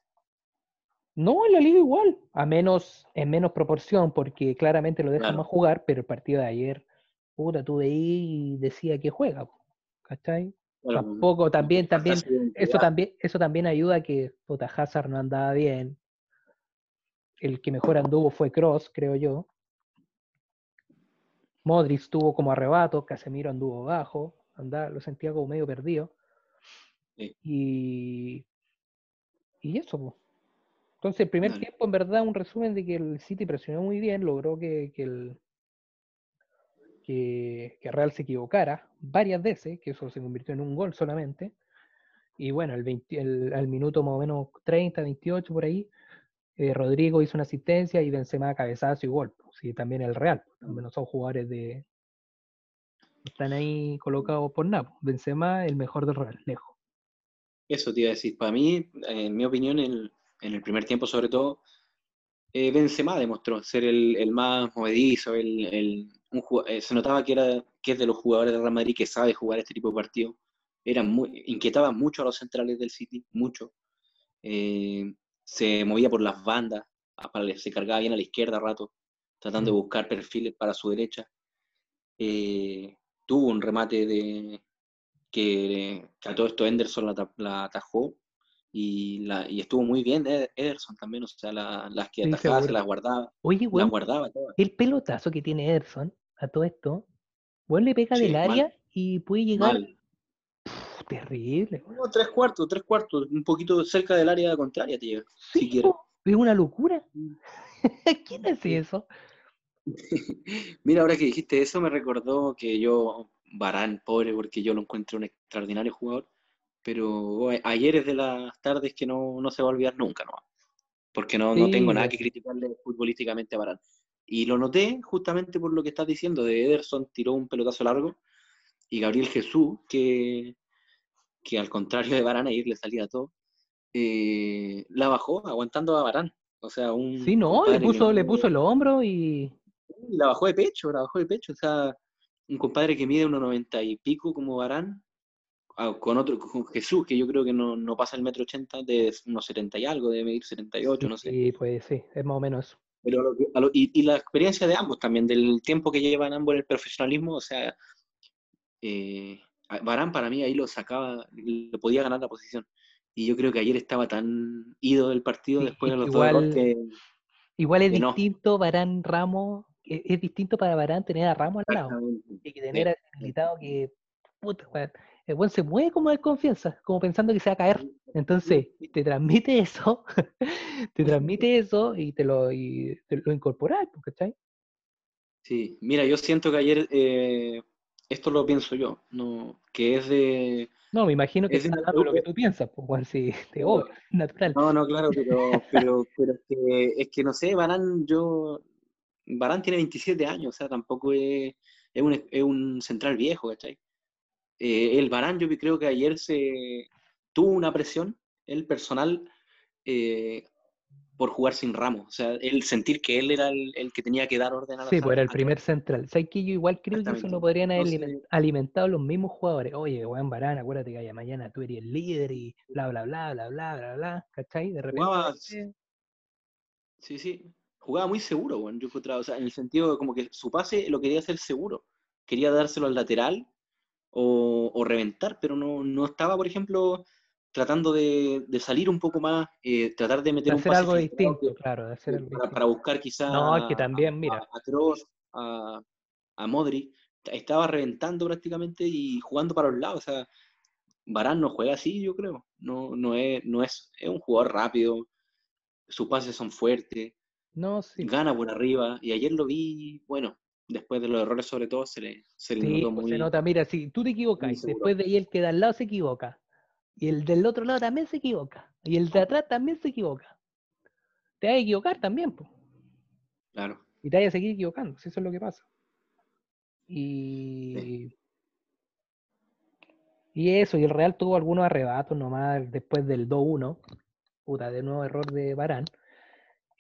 No, 1.16 1.46
en 1.46 1.54
la 1.54 1.60
liga 1.60 1.80
igual, 1.80 2.18
a 2.32 2.46
menos, 2.46 3.08
en 3.16 3.30
menos 3.30 3.52
proporción, 3.52 4.14
porque 4.14 4.56
claramente 4.56 5.04
lo 5.04 5.12
dejan 5.12 5.30
Claro. 5.30 5.38
más 5.40 5.48
jugar, 5.48 5.84
pero 5.86 6.02
el 6.02 6.06
partido 6.06 6.42
de 6.42 6.48
ayer, 6.48 6.86
puta, 7.36 7.64
tú 7.64 7.78
veí 7.78 8.54
y 8.54 8.58
decía 8.58 9.00
que 9.02 9.10
juega, 9.10 9.50
¿cachai? 10.04 10.54
Tampoco, 10.82 11.52
también, 11.52 11.88
también, 11.88 12.18
eso 12.56 12.78
también, 12.78 13.14
eso 13.20 13.38
también 13.38 13.68
ayuda 13.68 13.96
a 13.96 14.02
que 14.02 14.34
puta, 14.46 14.66
Hazard 14.66 15.10
no 15.10 15.18
andaba 15.18 15.54
bien. 15.54 15.98
El 17.40 17.62
que 17.62 17.72
mejor 17.72 17.98
anduvo 17.98 18.30
fue 18.30 18.52
Cross, 18.52 18.90
creo 18.94 19.16
yo. 19.16 19.48
Modric 21.64 22.02
estuvo 22.02 22.34
como 22.34 22.52
arrebato, 22.52 23.06
Casemiro 23.06 23.50
anduvo 23.50 23.84
bajo, 23.84 24.36
andaba, 24.56 24.90
lo 24.90 25.02
sentía 25.02 25.34
como 25.34 25.48
medio 25.48 25.68
perdido. 25.68 26.14
Sí. 27.18 27.36
Y, 27.44 28.46
y 29.62 29.78
eso, 29.78 29.98
po. 29.98 30.18
Entonces, 30.96 31.22
el 31.22 31.30
primer 31.30 31.58
tiempo, 31.60 31.86
en 31.86 31.92
verdad, 31.92 32.24
un 32.24 32.34
resumen 32.34 32.74
de 32.74 32.86
que 32.86 32.96
el 32.96 33.20
City 33.20 33.46
presionó 33.46 33.82
muy 33.82 34.00
bien, 34.00 34.26
logró 34.26 34.58
que, 34.58 34.92
que 34.94 35.04
el 35.04 35.40
que, 37.14 37.90
Real 37.92 38.12
se 38.12 38.22
equivocara 38.22 38.88
varias 39.00 39.42
veces, 39.42 39.80
que 39.80 39.92
eso 39.92 40.10
se 40.12 40.22
convirtió 40.22 40.54
en 40.54 40.62
un 40.62 40.76
gol 40.76 40.94
solamente. 40.94 41.54
Y 42.38 42.52
bueno, 42.52 42.76
el 42.76 42.84
20 42.84 43.20
el- 43.20 43.54
al 43.54 43.68
minuto 43.68 44.04
más 44.04 44.14
o 44.14 44.20
menos 44.20 44.48
30, 44.64 45.02
28 45.02 45.54
por 45.54 45.66
ahí, 45.66 45.90
eh, 46.58 46.74
Rodrigo 46.74 47.22
hizo 47.22 47.36
una 47.38 47.44
asistencia 47.44 48.02
y 48.02 48.12
Benzema 48.12 48.54
cabezazo 48.54 49.06
y 49.06 49.10
gol. 49.10 49.32
pues, 49.32 49.56
Sí, 49.60 49.74
también 49.74 50.02
el 50.04 50.14
Real, 50.14 50.44
pues, 50.46 50.60
también 50.60 50.84
no 50.84 50.92
son 50.92 51.06
jugadores 51.06 51.50
de 51.50 51.84
están 53.26 53.54
ahí 53.54 53.98
colocados 53.98 54.52
por 54.52 54.66
nada. 54.66 54.84
pues, 54.90 54.98
Benzema 55.02 55.66
el 55.66 55.76
mejor 55.76 56.06
del 56.06 56.16
Real, 56.16 56.40
lejos. 56.46 56.76
Eso 57.68 57.94
te 57.94 58.02
iba 58.02 58.10
a 58.10 58.14
decir. 58.14 58.38
Para 58.38 58.52
mí, 58.52 58.90
en 59.08 59.36
mi 59.36 59.46
opinión, 59.46 59.80
en 59.80 60.12
el 60.42 60.62
primer 60.62 60.86
tiempo 60.86 61.06
sobre 61.08 61.28
todo, 61.28 61.62
eh, 62.54 62.72
Benzema 62.72 63.20
demostró 63.20 63.62
ser 63.64 63.84
el, 63.84 64.32
más 64.32 64.76
movedizo, 64.76 65.34
el- 65.36 66.10
un 66.32 66.44
eh, 66.68 66.82
se 66.82 66.94
notaba 66.94 67.24
que, 67.24 67.32
era, 67.34 67.64
que 67.82 67.94
es 67.94 68.00
de 68.00 68.06
los 68.06 68.18
jugadores 68.18 68.54
de 68.54 68.60
Real 68.60 68.72
Madrid 68.74 68.96
que 68.96 69.06
sabe 69.06 69.34
jugar 69.34 69.60
este 69.60 69.74
tipo 69.74 69.90
de 69.90 69.96
partidos. 69.96 70.36
Era 70.86 71.04
muy, 71.04 71.44
inquietaba 71.48 71.92
mucho 71.92 72.22
a 72.22 72.26
los 72.26 72.38
centrales 72.38 72.78
del 72.80 72.90
City, 72.90 73.24
mucho. 73.34 73.74
Eh, 74.44 75.14
se 75.44 75.84
movía 75.86 76.10
por 76.10 76.22
las 76.22 76.44
bandas, 76.44 76.84
se 77.58 77.72
cargaba 77.72 78.00
bien 78.00 78.14
a 78.14 78.16
la 78.16 78.22
izquierda 78.22 78.58
a 78.58 78.60
rato, 78.62 78.94
tratando 79.40 79.72
de 79.72 79.78
Mm. 79.78 79.82
buscar 79.82 80.08
perfiles 80.08 80.54
para 80.56 80.74
su 80.74 80.90
derecha. 80.90 81.28
Eh, 82.18 82.96
tuvo 83.26 83.48
un 83.48 83.62
remate 83.62 84.06
de 84.06 84.62
que, 85.32 86.08
que 86.20 86.30
a 86.30 86.36
todo 86.36 86.48
esto 86.48 86.66
Henderson 86.66 87.06
la, 87.06 87.12
ata- 87.12 87.34
la 87.38 87.64
atajó 87.66 88.16
y, 88.72 89.20
la, 89.26 89.50
y 89.50 89.62
estuvo 89.62 89.84
muy 89.84 90.04
bien 90.04 90.26
Ed- 90.28 90.50
Ederson 90.56 90.96
también, 90.96 91.24
o 91.24 91.28
sea, 91.28 91.52
la- 91.52 91.90
las 91.92 92.10
que 92.10 92.26
atajaba 92.26 92.62
se 92.62 92.72
las 92.72 92.86
guardaba, 92.86 93.32
Oye, 93.42 93.66
las 93.66 93.74
weón, 93.74 93.90
guardaba 93.90 94.30
todas. 94.32 94.54
el 94.58 94.72
pelotazo 94.76 95.32
que 95.32 95.42
tiene 95.42 95.70
Ederson 95.70 96.14
a 96.40 96.48
todo 96.48 96.64
esto, 96.64 97.06
weón 97.68 97.86
le 97.86 97.94
pega 97.96 98.16
Sí, 98.16 98.24
del 98.24 98.34
mal. 98.34 98.52
área 98.52 98.74
y 98.92 99.20
puede 99.20 99.46
llegar. 99.46 99.78
Pff, 100.64 101.04
terrible. 101.08 101.84
weón. 101.86 101.98
No, 101.98 102.10
tres 102.10 102.28
cuartos, 102.30 102.68
tres 102.68 102.84
cuartos, 102.84 103.28
un 103.32 103.44
poquito 103.44 103.84
cerca 103.86 104.16
del 104.16 104.30
área 104.30 104.56
contraria 104.58 104.98
te 104.98 105.06
llega, 105.06 105.24
Sí, 105.54 105.60
si 105.60 105.70
quieres. 105.70 105.92
es 106.26 106.36
una 106.36 106.54
locura. 106.54 107.04
Mm. 107.14 107.34
¿Quién 108.28 108.46
hace 108.48 108.78
eso? 108.78 109.06
Mira, 110.84 111.02
ahora 111.02 111.16
que 111.18 111.26
dijiste 111.26 111.62
eso, 111.62 111.82
me 111.82 111.90
recordó 111.90 112.56
que 112.56 112.80
yo, 112.80 113.30
Barán, 113.54 114.02
pobre, 114.06 114.34
porque 114.34 114.62
yo 114.62 114.74
lo 114.74 114.82
encuentro 114.82 115.18
un 115.18 115.24
extraordinario 115.26 115.94
jugador, 115.94 116.28
pero 116.84 117.50
ayer 117.64 117.96
es 117.98 118.06
de 118.06 118.14
las 118.14 118.60
tardes 118.62 118.94
que 118.94 119.06
no, 119.06 119.40
no 119.42 119.52
se 119.52 119.62
va 119.62 119.70
a 119.70 119.72
olvidar 119.72 119.96
nunca, 119.98 120.24
¿no? 120.26 120.34
Porque 121.12 121.38
no, 121.38 121.56
no 121.56 121.70
tengo 121.72 121.94
nada 121.94 122.08
que 122.08 122.18
criticarle 122.18 122.76
futbolísticamente 122.84 123.56
a 123.56 123.60
Barán. 123.60 123.80
Y 124.30 124.46
lo 124.46 124.58
noté 124.58 125.02
justamente 125.04 125.60
por 125.60 125.74
lo 125.74 125.82
que 125.84 125.90
estás 125.90 126.08
diciendo, 126.08 126.44
de 126.44 126.66
Ederson 126.66 127.08
tiró 127.12 127.34
un 127.34 127.48
pelotazo 127.48 127.84
largo 127.84 128.16
y 128.90 129.00
Gabriel 129.00 129.28
Jesús, 129.28 129.80
que, 129.88 130.56
que 131.44 131.60
al 131.60 131.70
contrario 131.70 132.16
de 132.16 132.22
Barán 132.22 132.48
ayer 132.48 132.66
le 132.68 132.76
salía 132.76 133.08
todo, 133.08 133.32
eh, 133.94 134.86
la 134.90 135.08
bajó 135.08 135.46
aguantando 135.48 135.98
a 135.98 136.04
Barán. 136.04 136.34
O 136.62 136.70
sea, 136.70 136.92
un 136.94 137.24
Sí, 137.24 137.36
no, 137.36 137.66
le 137.66 137.80
que 137.80 137.86
puso, 137.86 138.12
le 138.12 138.26
puso 138.26 138.48
el 138.48 138.58
hombro 138.58 139.02
y 139.02 139.52
y 140.08 140.18
la 140.18 140.28
bajó 140.28 140.48
de 140.48 140.54
pecho, 140.54 140.92
la 140.92 141.02
bajó 141.02 141.20
de 141.20 141.26
pecho. 141.26 141.54
O 141.54 141.56
sea, 141.56 141.96
un 142.48 142.58
compadre 142.58 142.96
que 142.96 143.08
mide 143.08 143.26
1,90 143.26 143.84
y 143.84 143.98
pico 143.98 144.34
como 144.34 144.58
Barán, 144.58 145.04
ah, 145.78 145.96
con 146.00 146.18
otro, 146.18 146.38
con 146.40 146.66
Jesús, 146.68 147.06
que 147.06 147.18
yo 147.18 147.28
creo 147.28 147.44
que 147.44 147.54
no, 147.54 147.76
no 147.76 147.96
pasa 147.96 148.16
el 148.16 148.24
metro 148.24 148.44
ochenta, 148.44 148.82
de 148.84 149.14
unos 149.26 149.46
70 149.46 149.80
y 149.80 149.86
algo, 149.86 150.10
de 150.10 150.24
medir 150.24 150.44
78, 150.44 151.10
no 151.10 151.18
sé. 151.18 151.32
Sí, 151.32 151.52
pues 151.52 151.86
sí, 151.86 152.04
es 152.14 152.26
más 152.26 152.38
o 152.38 152.40
menos 152.40 152.68
eso. 152.68 152.78
Pero 153.02 153.22
lo 153.24 153.36
que- 153.36 153.48
a 153.54 153.60
lo- 153.62 153.72
y, 153.74 153.92
y 153.98 154.04
la 154.04 154.16
experiencia 154.18 154.68
de 154.68 154.76
ambos 154.76 155.00
también, 155.00 155.26
del 155.28 155.62
tiempo 155.64 155.92
que 155.92 156.02
llevan 156.02 156.34
ambos 156.34 156.54
en 156.54 156.60
el 156.60 156.66
profesionalismo, 156.66 157.36
o 157.36 157.42
sea, 157.42 157.76
eh, 158.82 159.40
a- 159.70 159.80
Varane 159.80 160.12
para 160.12 160.30
mí 160.30 160.44
ahí 160.44 160.54
lo 160.54 160.68
sacaba, 160.68 161.26
le 161.32 161.78
podía 161.80 162.04
ganar 162.04 162.20
la 162.20 162.28
posición. 162.28 162.66
Y 163.16 163.26
yo 163.26 163.36
creo 163.36 163.52
que 163.52 163.60
ayer 163.60 163.76
estaba 163.76 164.08
tan 164.08 164.76
ido 164.80 165.10
del 165.10 165.22
partido 165.24 165.62
Sí, 165.62 165.68
después 165.68 165.92
de 165.92 165.98
los 165.98 166.06
que 166.08 166.12
dos 166.12 166.28
igual- 166.28 166.54
que 166.54 166.76
Igual 167.58 167.82
es 167.82 167.92
que 167.92 168.00
no. 168.00 168.08
distinto 168.14 168.58
Barán 168.58 169.04
Ramos, 169.04 169.66
es, 169.84 170.02
es 170.06 170.22
distinto 170.22 170.58
para 170.58 170.76
Barán 170.76 171.04
tener 171.04 171.28
a 171.28 171.34
Ramos 171.34 171.64
al 171.68 171.76
lado. 171.76 171.90
Y 172.44 172.54
que 172.54 172.62
tener 172.62 172.88
a 172.88 172.92
ese 172.92 173.02
militado 173.20 173.58
que, 173.60 173.92
puta, 174.40 174.66
el 175.30 175.36
weón 175.36 175.52
se 175.52 175.62
mueve 175.62 175.92
como 175.92 176.10
de 176.10 176.18
confianza, 176.18 176.80
como 176.84 177.00
pensando 177.00 177.32
que 177.32 177.40
se 177.40 177.52
va 177.52 177.54
a 177.54 177.58
caer. 177.58 177.88
Entonces, 178.16 178.70
te 178.92 179.04
transmite 179.04 179.60
eso, 179.60 180.04
te 180.94 181.06
transmite 181.06 181.60
eso 181.60 181.94
y 181.96 182.14
te 182.14 182.24
lo, 182.24 182.52
y 182.52 183.00
te 183.08 183.18
lo 183.18 183.32
incorporas, 183.32 183.88
pues, 183.94 184.04
¿cachai? 184.06 184.36
Sí, 185.44 185.78
mira, 185.82 186.04
yo 186.04 186.18
siento 186.18 186.50
que 186.50 186.58
ayer, 186.58 186.88
eh, 186.90 187.62
esto 188.10 188.32
lo 188.32 188.44
pienso 188.44 188.74
yo, 188.74 189.04
no, 189.12 189.62
que 189.72 189.98
es 189.98 190.10
de... 190.10 190.70
No, 190.92 191.06
me 191.06 191.14
imagino 191.14 191.48
que 191.48 191.58
Es 191.58 191.64
de 191.64 191.70
estás 191.70 191.88
hablando 191.88 192.00
de 192.00 192.06
lo 192.06 192.14
que 192.14 192.24
tú 192.24 192.34
piensas, 192.34 192.68
pues, 192.76 192.90
weón, 192.90 193.06
sí, 193.06 193.32
te 193.54 193.64
obvio, 193.64 193.88
natural. 194.12 194.54
No, 194.56 194.74
no, 194.74 194.88
claro, 194.88 195.12
pero, 195.14 195.52
pero, 195.72 196.08
pero 196.18 196.34
es, 196.34 196.40
que, 196.50 196.94
es 196.98 197.10
que 197.12 197.24
no 197.24 197.34
sé, 197.34 197.54
Barán, 197.54 198.04
yo... 198.08 198.62
Barán 199.28 199.62
tiene 199.62 199.78
27 199.78 200.26
años, 200.26 200.56
o 200.56 200.58
sea, 200.58 200.68
tampoco 200.68 201.14
es, 201.14 201.54
es, 201.94 202.02
un, 202.02 202.14
es 202.32 202.42
un 202.42 202.82
central 202.82 203.16
viejo, 203.16 203.50
¿cachai? 203.50 203.78
Eh, 204.60 205.00
el 205.00 205.10
Barán 205.10 205.40
yo 205.40 205.48
creo 205.58 205.80
que 205.80 205.88
ayer 205.88 206.18
se 206.20 206.88
tuvo 207.34 207.52
una 207.52 207.72
presión, 207.72 208.18
el 208.46 208.66
personal, 208.66 209.24
eh, 209.86 210.44
por 211.16 211.32
jugar 211.32 211.54
sin 211.54 211.74
Ramos, 211.74 212.08
o 212.08 212.12
sea, 212.12 212.32
el 212.36 212.64
sentir 212.64 213.02
que 213.02 213.20
él 213.20 213.32
era 213.32 213.50
el, 213.50 213.74
el 213.76 213.92
que 213.92 214.02
tenía 214.02 214.26
que 214.28 214.38
dar 214.38 214.54
orden 214.54 214.80
a 214.80 214.86
la 214.86 214.90
Sí, 214.90 215.02
pues 215.02 215.14
era 215.14 215.22
el 215.22 215.28
primer 215.28 215.60
central. 215.60 216.08
¿Sabes 216.08 216.30
que 216.30 216.44
Yo 216.46 216.54
igual 216.54 216.82
creo 216.82 217.04
que 217.04 217.12
eso 217.12 217.28
lo 217.28 217.42
podrían 217.42 217.72
haber 217.72 217.88
Entonces- 217.94 218.22
alimentado 218.30 218.88
los 218.88 219.02
mismos 219.02 219.32
jugadores. 219.32 219.74
Oye, 219.74 220.06
weón, 220.06 220.30
Barán, 220.30 220.58
acuérdate 220.60 220.92
que 220.92 220.98
allá 221.00 221.14
mañana 221.14 221.52
tú 221.52 221.62
eres 221.62 221.80
el 221.80 221.92
líder 221.92 222.32
y 222.32 222.56
bla, 222.70 222.88
bla, 222.88 223.04
bla, 223.04 223.34
bla, 223.34 223.50
bla, 223.50 223.76
bla, 223.76 223.96
bla, 223.96 224.28
¿cachai? 224.32 224.72
De 224.72 224.82
repente. 224.82 225.04
Jugaba- 225.06 225.34
Sí, 227.00 227.18
sí. 227.18 227.46
Jugaba 227.80 228.08
muy 228.08 228.20
seguro, 228.20 228.60
bueno, 228.60 228.78
yo 228.80 228.88
encontraba, 228.88 229.20
o 229.22 229.24
sea, 229.24 229.38
en 229.38 229.44
el 229.44 229.52
sentido 229.52 229.92
de 229.92 229.98
como 229.98 230.14
que 230.14 230.28
su 230.32 230.52
pase 230.52 230.90
lo 230.90 231.00
quería 231.02 231.20
hacer 231.20 231.38
seguro. 231.38 231.86
Quería 232.26 232.52
dárselo 232.52 232.88
al 232.88 232.94
lateral 232.96 233.48
o, 234.12 234.72
o 234.74 234.84
reventar, 234.84 235.40
pero 235.42 235.56
no, 235.56 235.84
no 235.84 236.06
estaba, 236.06 236.36
por 236.38 236.48
ejemplo, 236.48 237.06
tratando 237.52 237.94
de, 237.94 238.44
de 238.48 238.60
salir 238.60 238.90
un 238.90 239.00
poco 239.00 239.20
más, 239.20 239.48
eh, 239.64 239.96
tratar 239.96 240.24
de 240.24 240.34
meter 240.34 240.54
un 240.54 240.60
hacer 240.60 240.74
algo 240.74 240.96
distinto, 240.96 241.54
que- 241.54 241.56
claro, 241.56 241.88
de 241.88 241.94
hacer 241.94 242.16
algo 242.16 242.30
para, 242.32 242.42
distinto. 242.42 242.56
para 242.56 242.66
buscar 242.66 243.00
quizá 243.00 243.28
No, 243.32 243.56
que 243.68 243.76
a- 243.76 243.78
también, 243.78 244.20
a, 244.28 244.36
mira. 244.36 244.40
a 244.54 244.62
Kroos, 244.64 245.06
a, 245.34 245.82
a 246.38 246.48
Modric, 246.48 246.96
estaba 247.26 247.68
reventando 247.68 248.26
prácticamente 248.26 248.84
y 248.86 249.20
jugando 249.22 249.54
para 249.56 249.70
los 249.72 249.80
lados, 249.80 250.00
o 250.00 250.12
sea, 250.12 250.28
Varane 251.06 251.42
no 251.42 251.50
juega 251.50 251.74
así, 251.74 252.02
yo 252.02 252.16
creo. 252.16 252.46
No, 252.60 252.96
no 252.96 253.16
es, 253.16 253.44
no 253.46 253.64
es, 253.64 253.92
es 254.00 254.10
un 254.10 254.20
jugador 254.20 254.54
rápido, 254.54 255.08
sus 255.88 256.08
pases 256.08 256.36
son 256.36 256.52
fuertes, 256.52 257.14
No, 257.54 257.82
sí. 257.84 258.10
gana 258.14 258.36
por 258.36 258.50
arriba, 258.50 259.00
y 259.02 259.12
ayer 259.14 259.32
lo 259.34 259.46
vi, 259.46 260.02
bueno, 260.08 260.38
después 260.70 261.02
de 261.02 261.08
los 261.08 261.22
errores 261.22 261.46
sobre 261.46 261.68
todo, 261.68 261.86
se 261.86 262.00
le, 262.00 262.26
se 262.36 262.56
le 262.56 262.62
Sí, 262.62 262.74
notó 262.82 262.96
pues 262.96 263.04
muy... 263.04 263.12
se 263.12 263.18
nota, 263.18 263.42
mira, 263.42 263.66
si 263.66 263.90
tú 263.90 264.04
te 264.04 264.12
equivocas 264.12 264.64
y 264.64 264.68
después 264.68 264.96
de 264.96 265.04
ahí 265.04 265.18
el 265.18 265.28
que 265.28 265.42
da 265.42 265.50
al 265.50 265.60
lado 265.60 265.74
se 265.74 265.84
equivoca 265.84 266.40
Y 266.96 267.10
el 267.10 267.26
del 267.26 267.46
otro 267.46 267.66
lado 267.66 267.80
también 267.80 268.08
se 268.08 268.18
equivoca. 268.18 268.72
Y 268.84 268.96
el 268.98 269.10
de 269.10 269.20
atrás 269.20 269.48
también 269.50 269.80
se 269.80 269.90
equivoca. 269.90 270.38
Te 271.40 271.48
vas 271.48 271.56
a 271.56 271.60
equivocar 271.60 272.00
también, 272.00 272.32
pues. 272.32 272.50
Claro. 273.52 273.86
Y 274.02 274.10
te 274.10 274.18
vas 274.18 274.28
a 274.28 274.32
seguir 274.32 274.52
equivocando, 274.52 274.98
si 274.98 275.10
eso 275.10 275.20
es 275.20 275.24
lo 275.24 275.32
que 275.32 275.40
pasa. 275.40 275.66
Y. 276.88 278.16
Y 280.34 280.50
eso, 280.60 280.78
y 280.78 280.84
el 280.84 280.92
Real 280.92 281.18
tuvo 281.18 281.36
algunos 281.36 281.66
arrebatos 281.66 282.18
nomás 282.18 282.72
después 282.72 283.06
del 283.06 283.28
2-1. 283.28 283.78
Puta, 284.46 284.72
de 284.72 284.84
nuevo 284.84 285.04
error 285.04 285.30
de 285.32 285.54
Barán. 285.54 285.86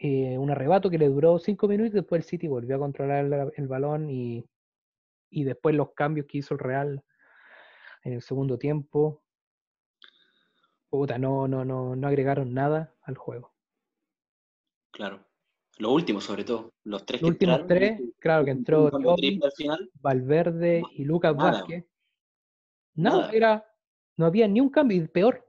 Eh, 0.02 0.38
un 0.38 0.50
arrebato 0.50 0.89
que 0.89 0.97
le 0.97 1.10
duró 1.10 1.38
cinco 1.39 1.68
minutos 1.68 1.91
y 1.91 1.95
después 1.97 2.24
el 2.24 2.30
City 2.30 2.47
volvió 2.47 2.78
a 2.78 2.80
controlar 2.80 3.26
la- 3.26 3.52
el 3.56 3.68
balón 3.68 4.10
y, 4.10 4.45
y 5.30 5.43
después 5.43 5.76
los 5.76 5.91
cambios 5.91 6.26
que 6.26 6.38
hizo 6.38 6.54
el 6.54 6.60
Real 6.60 7.04
en 8.04 8.14
el 8.14 8.22
segundo 8.22 8.58
tiempo. 8.58 9.22
Puta, 10.89 11.18
no, 11.18 11.47
no, 11.47 11.66
no, 11.66 11.95
no 11.97 12.08
agregaron 12.08 12.54
nada 12.54 12.95
al 13.04 13.18
juego. 13.18 13.54
Claro. 14.91 15.20
Lo 15.78 15.91
último, 15.91 16.20
sobre 16.20 16.43
todo. 16.43 16.74
Los 16.84 17.06
tres 17.06 17.22
Los 17.22 17.30
que 17.30 17.34
últimos 17.34 17.60
entraron, 17.62 17.97
tres, 17.97 18.02
claro 18.20 18.45
que 18.45 18.52
entró 18.52 18.88
al 18.88 19.52
final. 19.56 19.91
Valverde 20.02 20.84
y 20.93 21.04
Lucas 21.06 21.36
Nada. 21.36 21.52
Vázquez. 21.52 21.86
Nada, 22.95 23.18
Nada. 23.22 23.32
era, 23.32 23.74
no 24.18 24.26
había 24.26 24.47
ni 24.47 24.60
un 24.62 24.70
cambio, 24.70 24.97
y 25.02 25.08
peor, 25.08 25.45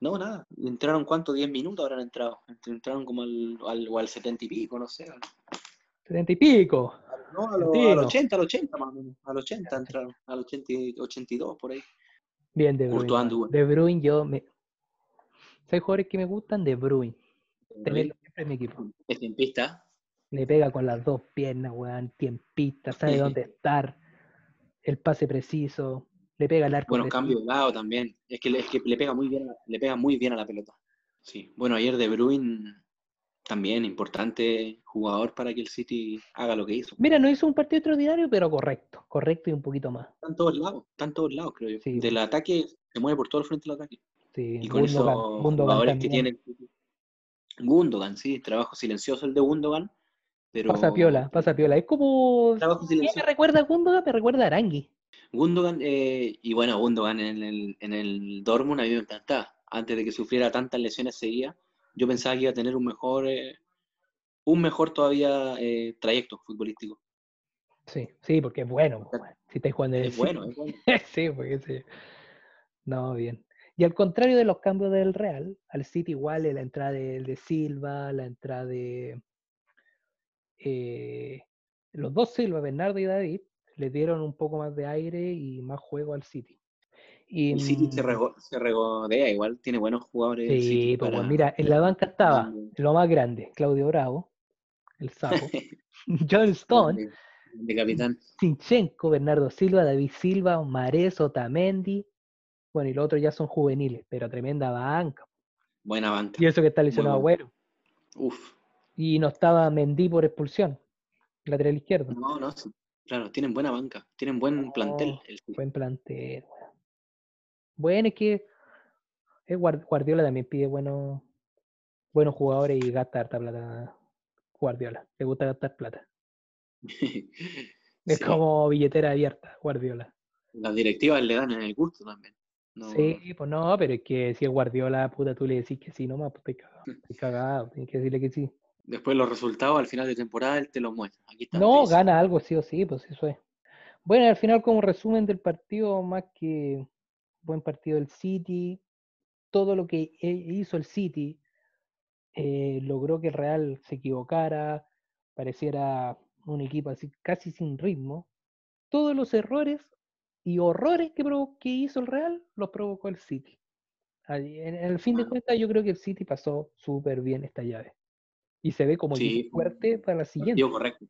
No, 0.00 0.18
nada. 0.18 0.46
¿Entraron 0.58 1.04
cuánto? 1.04 1.32
¿10 1.34 1.50
minutos 1.50 1.84
habrán 1.84 2.00
entrado? 2.00 2.40
Entraron 2.66 3.04
como 3.04 3.22
al, 3.22 3.58
al, 3.66 3.88
o 3.88 3.98
al 3.98 4.08
70 4.08 4.44
y 4.44 4.48
pico, 4.48 4.78
no 4.78 4.86
sé. 4.86 5.04
al- 5.04 5.20
setenta 6.04 6.32
y 6.32 6.36
pico. 6.36 6.94
No, 7.32 7.50
a 7.50 7.72
Tiro. 7.72 7.92
al 7.92 7.98
80, 8.00 8.36
al 8.36 8.42
80 8.42 8.76
más 8.76 8.88
o 8.90 8.92
menos. 8.92 9.16
Al 9.24 9.36
80 9.38 9.76
entraron. 9.76 10.12
Al 10.26 10.40
80, 10.40 10.72
y- 10.72 10.94
82 10.98 11.56
por 11.58 11.72
ahí. 11.72 11.82
Bien, 12.54 12.76
De 12.76 12.88
Bruyne. 12.88 13.48
De 13.50 13.64
Bruyne, 13.64 14.00
yo 14.00 14.24
me. 14.24 14.44
Hay 15.70 15.80
jugadores 15.80 16.06
que 16.08 16.18
me 16.18 16.24
gustan 16.24 16.62
de 16.64 16.74
Bruyne. 16.76 17.16
Tenerlo 17.84 18.14
siempre 18.20 18.42
en 18.42 18.48
mi 18.48 18.54
equipo. 18.54 18.86
Es 19.08 19.18
tiempista. 19.18 19.84
Le 20.30 20.46
pega 20.46 20.70
con 20.70 20.86
las 20.86 21.04
dos 21.04 21.22
piernas, 21.34 21.72
weón, 21.74 22.12
tiempista, 22.16 22.92
sabe 22.92 23.18
dónde 23.18 23.42
estar, 23.42 23.96
el 24.82 24.98
pase 24.98 25.28
preciso, 25.28 26.06
le 26.38 26.48
pega 26.48 26.66
al 26.66 26.74
arco. 26.74 26.90
Buenos 26.90 27.06
preciso. 27.06 27.18
cambios 27.18 27.40
de 27.40 27.46
lado 27.46 27.72
también. 27.72 28.16
Es 28.28 28.40
que, 28.40 28.50
le- 28.50 28.58
es 28.60 28.66
que 28.66 28.80
le 28.84 28.96
pega 28.96 29.14
muy 29.14 29.28
bien, 29.28 29.48
a- 29.50 29.56
le 29.66 29.78
pega 29.78 29.96
muy 29.96 30.16
bien 30.16 30.32
a 30.32 30.36
la 30.36 30.46
pelota. 30.46 30.74
Sí. 31.20 31.52
Bueno, 31.56 31.74
ayer 31.76 31.96
De 31.96 32.08
Bruyne 32.08 32.74
también 33.42 33.84
importante 33.84 34.80
jugador 34.84 35.34
para 35.34 35.54
que 35.54 35.60
el 35.60 35.68
City 35.68 36.20
haga 36.34 36.56
lo 36.56 36.66
que 36.66 36.74
hizo. 36.74 36.94
Mira, 36.98 37.18
no 37.18 37.30
hizo 37.30 37.46
un 37.46 37.54
partido 37.54 37.78
extraordinario, 37.78 38.28
pero 38.28 38.50
correcto, 38.50 39.04
correcto 39.08 39.50
y 39.50 39.52
un 39.52 39.62
poquito 39.62 39.90
más. 39.90 40.08
Está 40.14 40.28
en 40.28 40.36
todos 40.36 40.56
lados, 40.58 40.84
está 40.90 41.04
en 41.04 41.12
todos 41.14 41.32
lados, 41.32 41.52
creo 41.54 41.70
yo. 41.70 41.78
Sí. 41.80 41.98
Del 42.00 42.16
ataque 42.18 42.66
se 42.92 43.00
mueve 43.00 43.16
por 43.16 43.28
todo 43.28 43.40
el 43.42 43.46
frente 43.46 43.68
del 43.68 43.76
ataque. 43.80 44.00
Sí, 44.34 44.58
Y 44.62 44.68
con 44.68 44.84
esos 44.84 45.00
Gundogan- 45.04 45.42
Gundogan 45.42 45.76
jugadores 45.76 45.94
que 45.94 46.00
también. 46.08 46.10
tiene 46.24 46.28
el 46.30 46.38
City. 46.44 46.68
Gundogan, 47.58 48.16
sí, 48.16 48.38
trabajo 48.40 48.74
silencioso 48.76 49.24
el 49.26 49.32
de 49.34 49.40
Gundogan, 49.40 49.90
pero 50.52 50.72
Pasa 50.72 50.92
piola, 50.92 51.30
pasa 51.30 51.54
piola. 51.56 51.76
Es 51.76 51.84
como. 51.84 52.54
Trabajo 52.58 52.80
¿Quién 52.80 52.98
me 53.00 53.06
silencioso. 53.06 53.26
recuerda 53.26 53.60
a 53.60 53.62
Gundogan? 53.62 54.02
Me 54.04 54.12
recuerda 54.12 54.44
a 54.44 54.46
Arangui. 54.48 54.90
Gundogan, 55.32 55.78
eh, 55.82 56.38
y 56.42 56.52
bueno, 56.54 56.78
Gundogan 56.78 57.20
en 57.20 57.42
el, 57.42 57.76
en 57.80 57.92
el 57.92 58.42
Dortmund 58.44 58.80
a 58.80 58.84
mí 58.84 58.90
me 58.90 58.98
encantaba. 58.98 59.54
Antes 59.68 59.96
de 59.96 60.04
que 60.04 60.12
sufriera 60.12 60.50
tantas 60.50 60.80
lesiones 60.80 61.16
seguidas, 61.16 61.56
yo 61.94 62.06
pensaba 62.06 62.34
que 62.36 62.42
iba 62.42 62.50
a 62.50 62.54
tener 62.54 62.76
un 62.76 62.84
mejor, 62.84 63.26
eh, 63.28 63.58
un 64.44 64.60
mejor 64.60 64.92
todavía 64.92 65.56
eh, 65.58 65.96
trayecto 66.00 66.38
futbolístico. 66.38 67.00
Sí, 67.86 68.08
sí, 68.22 68.40
porque 68.40 68.62
es 68.62 68.68
bueno. 68.68 69.08
weón. 69.12 69.34
Si 69.48 69.58
estáis 69.58 69.74
jugando 69.74 69.96
en 69.96 70.04
el 70.04 70.08
Es 70.08 70.16
bueno, 70.16 70.44
es 70.48 70.56
bueno. 70.56 70.74
sí, 71.06 71.30
porque 71.30 71.58
sí. 71.58 71.82
No, 72.84 73.14
bien. 73.14 73.44
Y 73.76 73.84
al 73.84 73.94
contrario 73.94 74.36
de 74.36 74.44
los 74.44 74.60
cambios 74.60 74.92
del 74.92 75.14
Real, 75.14 75.58
al 75.68 75.84
City 75.84 76.12
igual 76.12 76.46
eh, 76.46 76.52
la 76.52 76.62
entrada 76.62 76.92
de, 76.92 77.20
de 77.20 77.36
Silva, 77.36 78.12
la 78.12 78.24
entrada 78.24 78.64
de 78.64 79.20
eh, 80.58 81.42
los 81.92 82.12
dos 82.14 82.34
Silva, 82.34 82.60
Bernardo 82.60 82.98
y 82.98 83.04
David, 83.04 83.40
le 83.76 83.90
dieron 83.90 84.20
un 84.20 84.34
poco 84.34 84.58
más 84.58 84.74
de 84.74 84.86
aire 84.86 85.32
y 85.32 85.60
más 85.62 85.80
juego 85.80 86.14
al 86.14 86.22
City. 86.22 86.58
Y, 87.28 87.52
El 87.52 87.60
City 87.60 87.90
se, 87.90 88.02
mm, 88.02 88.06
rego- 88.06 88.34
se 88.38 88.58
regodea, 88.58 89.28
igual 89.30 89.58
tiene 89.60 89.78
buenos 89.78 90.04
jugadores. 90.04 90.48
Sí, 90.48 90.60
City 90.68 90.96
pues, 90.96 91.10
para- 91.10 91.22
mira, 91.26 91.54
en 91.56 91.68
la 91.68 91.80
banca 91.80 92.06
estaba 92.06 92.52
lo 92.76 92.92
más 92.94 93.08
grande, 93.08 93.52
Claudio 93.54 93.86
Bravo, 93.88 94.30
el 94.98 95.10
sapo, 95.10 95.34
John 96.30 96.48
Stone, 96.50 97.10
de, 97.54 97.74
capitán. 97.74 98.18
Sinchenko, 98.38 99.10
Bernardo 99.10 99.50
Silva, 99.50 99.84
David 99.84 100.10
Silva, 100.12 100.62
Mares, 100.62 101.20
Otamendi. 101.20 102.06
Bueno, 102.72 102.90
y 102.90 102.94
los 102.94 103.06
otros 103.06 103.22
ya 103.22 103.32
son 103.32 103.46
juveniles, 103.46 104.04
pero 104.08 104.28
tremenda 104.28 104.70
banca. 104.70 105.26
Buena 105.82 106.10
banca. 106.10 106.36
Y 106.42 106.46
eso 106.46 106.60
que 106.60 106.68
está 106.68 106.82
lesionado 106.82 107.18
bueno. 107.20 107.50
Uf. 108.16 108.52
Y 108.96 109.18
no 109.18 109.28
estaba 109.28 109.68
Mendy 109.70 110.08
por 110.08 110.24
expulsión, 110.26 110.78
lateral 111.46 111.76
izquierdo. 111.76 112.12
No, 112.12 112.38
no, 112.38 112.50
sí. 112.52 112.70
Claro, 113.06 113.30
tienen 113.30 113.54
buena 113.54 113.70
banca. 113.70 114.06
Tienen 114.16 114.38
buen 114.38 114.72
plantel. 114.72 115.10
No, 115.10 115.22
el. 115.26 115.40
Buen 115.54 115.70
plantel. 115.70 116.44
Bueno, 117.76 118.08
es 118.08 118.14
que 118.14 118.46
es 119.46 119.58
Guard- 119.58 119.84
Guardiola 119.84 120.24
también 120.24 120.46
pide 120.46 120.66
buenos, 120.66 121.22
buenos 122.12 122.34
jugadores 122.34 122.82
y 122.84 122.90
gasta 122.90 123.20
harta 123.20 123.38
plata. 123.38 123.96
Guardiola, 124.58 125.06
le 125.18 125.24
gusta 125.24 125.46
gastar 125.46 125.76
plata. 125.76 126.08
Es 128.06 128.18
Sí, 128.18 128.24
como 128.24 128.68
billetera 128.68 129.10
abierta, 129.10 129.58
Guardiola. 129.60 130.14
Las 130.52 130.76
directivas 130.76 131.20
le 131.22 131.34
dan 131.34 131.50
en 131.50 131.62
el 131.62 131.74
gusto 131.74 132.04
también. 132.04 132.34
No, 132.76 132.88
Sí, 132.90 133.34
pues 133.36 133.50
no, 133.50 133.76
pero 133.76 133.94
es 133.94 134.02
que 134.02 134.32
si 134.34 134.44
es 134.44 134.50
Guardiola, 134.50 135.10
puta, 135.10 135.34
tú 135.34 135.44
le 135.44 135.56
decís 135.56 135.80
que 135.80 135.90
sí 135.90 136.06
nomás, 136.06 136.30
pues 136.30 136.38
estoy 136.42 136.54
cagado. 136.54 136.84
Estoy 136.86 137.16
cagado, 137.16 137.68
tienes 137.70 137.90
que 137.90 137.98
decirle 137.98 138.20
que 138.20 138.30
sí. 138.30 138.48
Después 138.86 139.16
los 139.16 139.28
resultados 139.28 139.78
al 139.78 139.86
final 139.86 140.06
de 140.06 140.14
temporada 140.14 140.58
él 140.58 140.70
te 140.70 140.80
los 140.80 140.94
muestra. 140.94 141.20
Aquí 141.26 141.44
está. 141.44 141.58
No, 141.58 141.84
gana 141.86 142.18
algo 142.18 142.40
sí 142.40 142.54
o 142.54 142.62
sí, 142.62 142.84
pues 142.84 143.04
eso 143.10 143.26
es. 143.26 143.36
Bueno, 144.04 144.26
al 144.26 144.36
final 144.36 144.62
como 144.62 144.80
resumen 144.80 145.26
del 145.26 145.40
partido, 145.40 146.02
más 146.02 146.24
que 146.34 146.86
buen 147.42 147.60
partido 147.60 147.96
del 147.96 148.08
City, 148.08 148.80
todo 149.50 149.74
lo 149.74 149.86
que 149.86 150.12
he- 150.20 150.30
hizo 150.30 150.76
el 150.76 150.84
City 150.84 151.40
eh, 152.34 152.80
logró 152.82 153.20
que 153.20 153.28
el 153.28 153.32
Real 153.32 153.78
se 153.88 153.96
equivocara, 153.96 154.86
pareciera 155.34 156.16
un 156.44 156.60
equipo 156.60 156.90
así 156.90 157.10
casi 157.22 157.50
sin 157.50 157.78
ritmo. 157.78 158.28
Todos 158.88 159.16
los 159.16 159.34
errores 159.34 159.80
y 160.44 160.58
horrores 160.58 161.10
que, 161.12 161.24
que 161.58 161.68
hizo 161.68 161.98
el 162.00 162.06
Real 162.06 162.42
los 162.54 162.70
provocó 162.70 163.08
el 163.08 163.16
City. 163.16 163.58
En, 164.28 164.74
el 164.74 164.98
fin 164.98 165.16
de 165.16 165.26
cuentas, 165.26 165.58
yo 165.58 165.68
creo 165.68 165.82
que 165.82 165.90
el 165.90 165.96
City 165.96 166.24
pasó 166.24 166.70
súper 166.76 167.20
bien 167.20 167.44
esta 167.44 167.62
llave. 167.62 167.94
Y 168.62 168.72
se 168.72 168.86
ve 168.86 168.96
como 168.96 169.16
Sí, 169.16 169.48
fuerte 169.50 169.98
para 169.98 170.18
la 170.18 170.24
siguiente. 170.24 170.62
Partido 170.62 170.70
correcto. 170.70 171.06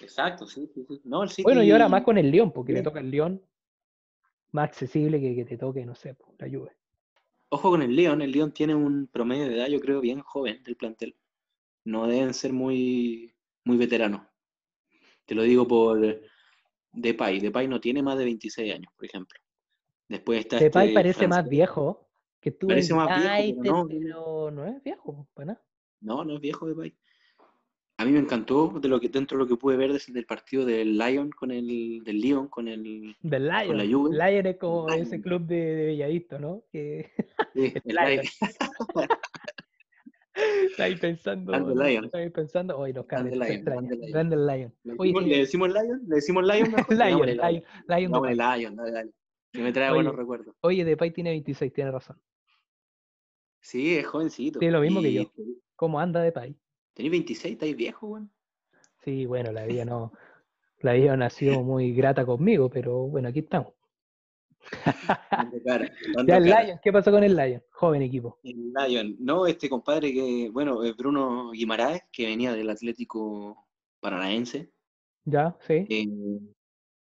Exacto, 0.00 0.46
sí, 0.46 0.68
sí, 0.74 0.84
sí. 0.88 1.00
No, 1.04 1.22
el 1.22 1.28
City. 1.28 1.42
Bueno, 1.44 1.62
y 1.62 1.70
ahora 1.70 1.88
más 1.88 2.02
con 2.02 2.18
el 2.18 2.30
León, 2.30 2.52
porque 2.52 2.72
le 2.72 2.82
toca 2.82 3.00
el 3.00 3.10
León 3.10 3.42
más 4.52 4.68
accesible 4.68 5.20
que 5.20 5.34
que 5.34 5.44
te 5.44 5.58
toque, 5.58 5.84
no 5.84 5.94
sé, 5.94 6.16
la 6.38 6.48
Juve. 6.48 6.72
Ojo 7.50 7.70
con 7.70 7.82
el 7.82 7.94
León. 7.94 8.22
El 8.22 8.32
León 8.32 8.52
tiene 8.52 8.74
un 8.74 9.06
promedio 9.06 9.48
de 9.48 9.56
edad, 9.56 9.68
yo 9.68 9.80
creo, 9.80 10.00
bien 10.00 10.20
joven 10.20 10.62
del 10.62 10.76
plantel. 10.76 11.16
No 11.84 12.06
deben 12.06 12.34
ser 12.34 12.52
muy, 12.52 13.32
muy 13.64 13.76
veteranos. 13.76 14.22
Te 15.24 15.34
lo 15.34 15.42
digo 15.42 15.66
por 15.68 16.20
Depay. 16.92 17.40
Depay 17.40 17.68
no 17.68 17.80
tiene 17.80 18.02
más 18.02 18.18
de 18.18 18.24
26 18.24 18.74
años, 18.74 18.92
por 18.96 19.04
ejemplo. 19.04 19.38
Después 20.08 20.40
está 20.40 20.58
Depay 20.58 20.88
este 20.88 20.94
parece 20.94 21.28
más 21.28 21.48
viejo, 21.48 22.08
que 22.40 22.50
estuvo 22.50 22.68
Parece 22.68 22.94
más 22.94 23.08
viejo, 23.20 23.60
pero 23.62 23.74
no. 23.74 23.88
pero 23.88 24.50
no 24.50 24.66
es 24.66 24.82
viejo, 24.82 25.28
para 25.34 25.46
nada. 25.46 25.65
No, 26.00 26.24
no 26.24 26.34
es 26.34 26.40
viejo 26.40 26.66
Depay. 26.66 26.94
A 27.98 28.04
mí 28.04 28.12
me 28.12 28.18
encantó 28.18 28.68
de 28.78 28.88
lo 28.88 29.00
que 29.00 29.08
dentro 29.08 29.38
de 29.38 29.44
lo 29.44 29.48
que 29.48 29.56
pude 29.56 29.76
ver 29.78 29.92
desde 29.92 30.18
el 30.18 30.26
partido 30.26 30.66
del 30.66 30.98
Lyon 30.98 31.30
con 31.30 31.50
el 31.50 32.02
del 32.04 32.20
Lyon 32.20 32.48
con 32.48 32.68
el 32.68 33.16
Del 33.22 33.50
con 33.66 33.76
la 33.78 33.84
Lion. 33.84 33.90
Juve. 33.90 34.16
Lion 34.16 34.46
es 34.46 34.56
como 34.58 34.90
ese 34.90 35.16
Lion. 35.16 35.22
club 35.22 35.42
de, 35.46 35.56
de 35.56 35.86
Bellavista, 35.86 36.38
¿no? 36.38 36.62
Que 36.70 37.10
Sí, 37.54 37.72
el 37.84 37.96
el 37.96 37.96
Lion. 37.96 38.24
Lyon. 38.24 39.08
está 40.70 40.84
ahí 40.84 40.96
pensando, 40.96 41.52
Grande 41.52 41.74
¿no? 41.74 41.84
Lion. 41.84 42.04
está 42.04 42.18
ahí 42.18 42.30
pensando, 42.30 42.76
hoy 42.78 42.92
los 42.92 43.06
cabros 43.06 43.34
Lion, 43.38 43.64
grande 43.64 44.36
Lion. 44.36 44.74
El 44.84 45.00
Lion. 45.14 45.28
¿Le 45.28 45.38
decimos, 45.38 45.68
Lion? 45.70 46.02
¿Le 46.06 46.14
decimos 46.16 46.44
Lion? 46.44 46.74
Lion, 46.90 47.26
Lion, 47.26 47.64
Lion 47.88 48.12
Digámosle 48.12 48.36
Pay. 48.36 48.58
Lion, 48.60 48.76
dale, 48.76 48.90
dale. 48.92 49.10
Que 49.52 49.62
me 49.62 49.72
trae 49.72 49.88
Oye, 49.88 49.94
buenos 49.94 50.16
recuerdos. 50.16 50.54
Oye, 50.60 50.84
Depay 50.84 51.12
tiene 51.12 51.30
26, 51.30 51.72
tiene 51.72 51.90
razón. 51.90 52.20
Sí, 53.60 53.96
es 53.96 54.06
jovencito. 54.06 54.58
Tiene 54.58 54.72
lo 54.72 54.80
mismo 54.82 55.00
que 55.00 55.12
yo. 55.14 55.32
¿Cómo 55.76 56.00
anda 56.00 56.22
Depay? 56.22 56.56
Tenés 56.94 57.12
26, 57.12 57.52
estáis 57.52 57.76
viejo, 57.76 58.06
weón. 58.06 58.30
Sí, 59.04 59.26
bueno, 59.26 59.52
la 59.52 59.66
vida 59.66 59.84
no, 59.84 60.12
la 60.80 60.94
vida 60.94 61.16
no 61.16 61.26
ha 61.26 61.30
sido 61.30 61.62
muy 61.62 61.92
grata 61.92 62.24
conmigo, 62.24 62.70
pero 62.70 63.06
bueno, 63.06 63.28
aquí 63.28 63.40
estamos. 63.40 63.74
Cara, 65.64 65.92
Ya 66.26 66.38
el. 66.38 66.44
Lion, 66.44 66.80
¿qué 66.82 66.92
pasó 66.92 67.10
con 67.10 67.22
el 67.22 67.36
Lion? 67.36 67.62
Joven 67.70 68.02
equipo. 68.02 68.38
El 68.42 68.72
Lion. 68.72 69.16
No, 69.20 69.46
este 69.46 69.68
compadre 69.68 70.12
que, 70.12 70.48
bueno, 70.50 70.82
es 70.82 70.96
Bruno 70.96 71.50
Guimaraes, 71.52 72.02
que 72.10 72.26
venía 72.26 72.54
del 72.54 72.70
Atlético 72.70 73.68
Paranaense. 74.00 74.72
¿Ya? 75.26 75.56
¿Sí? 75.66 75.86
Eh, 75.88 76.08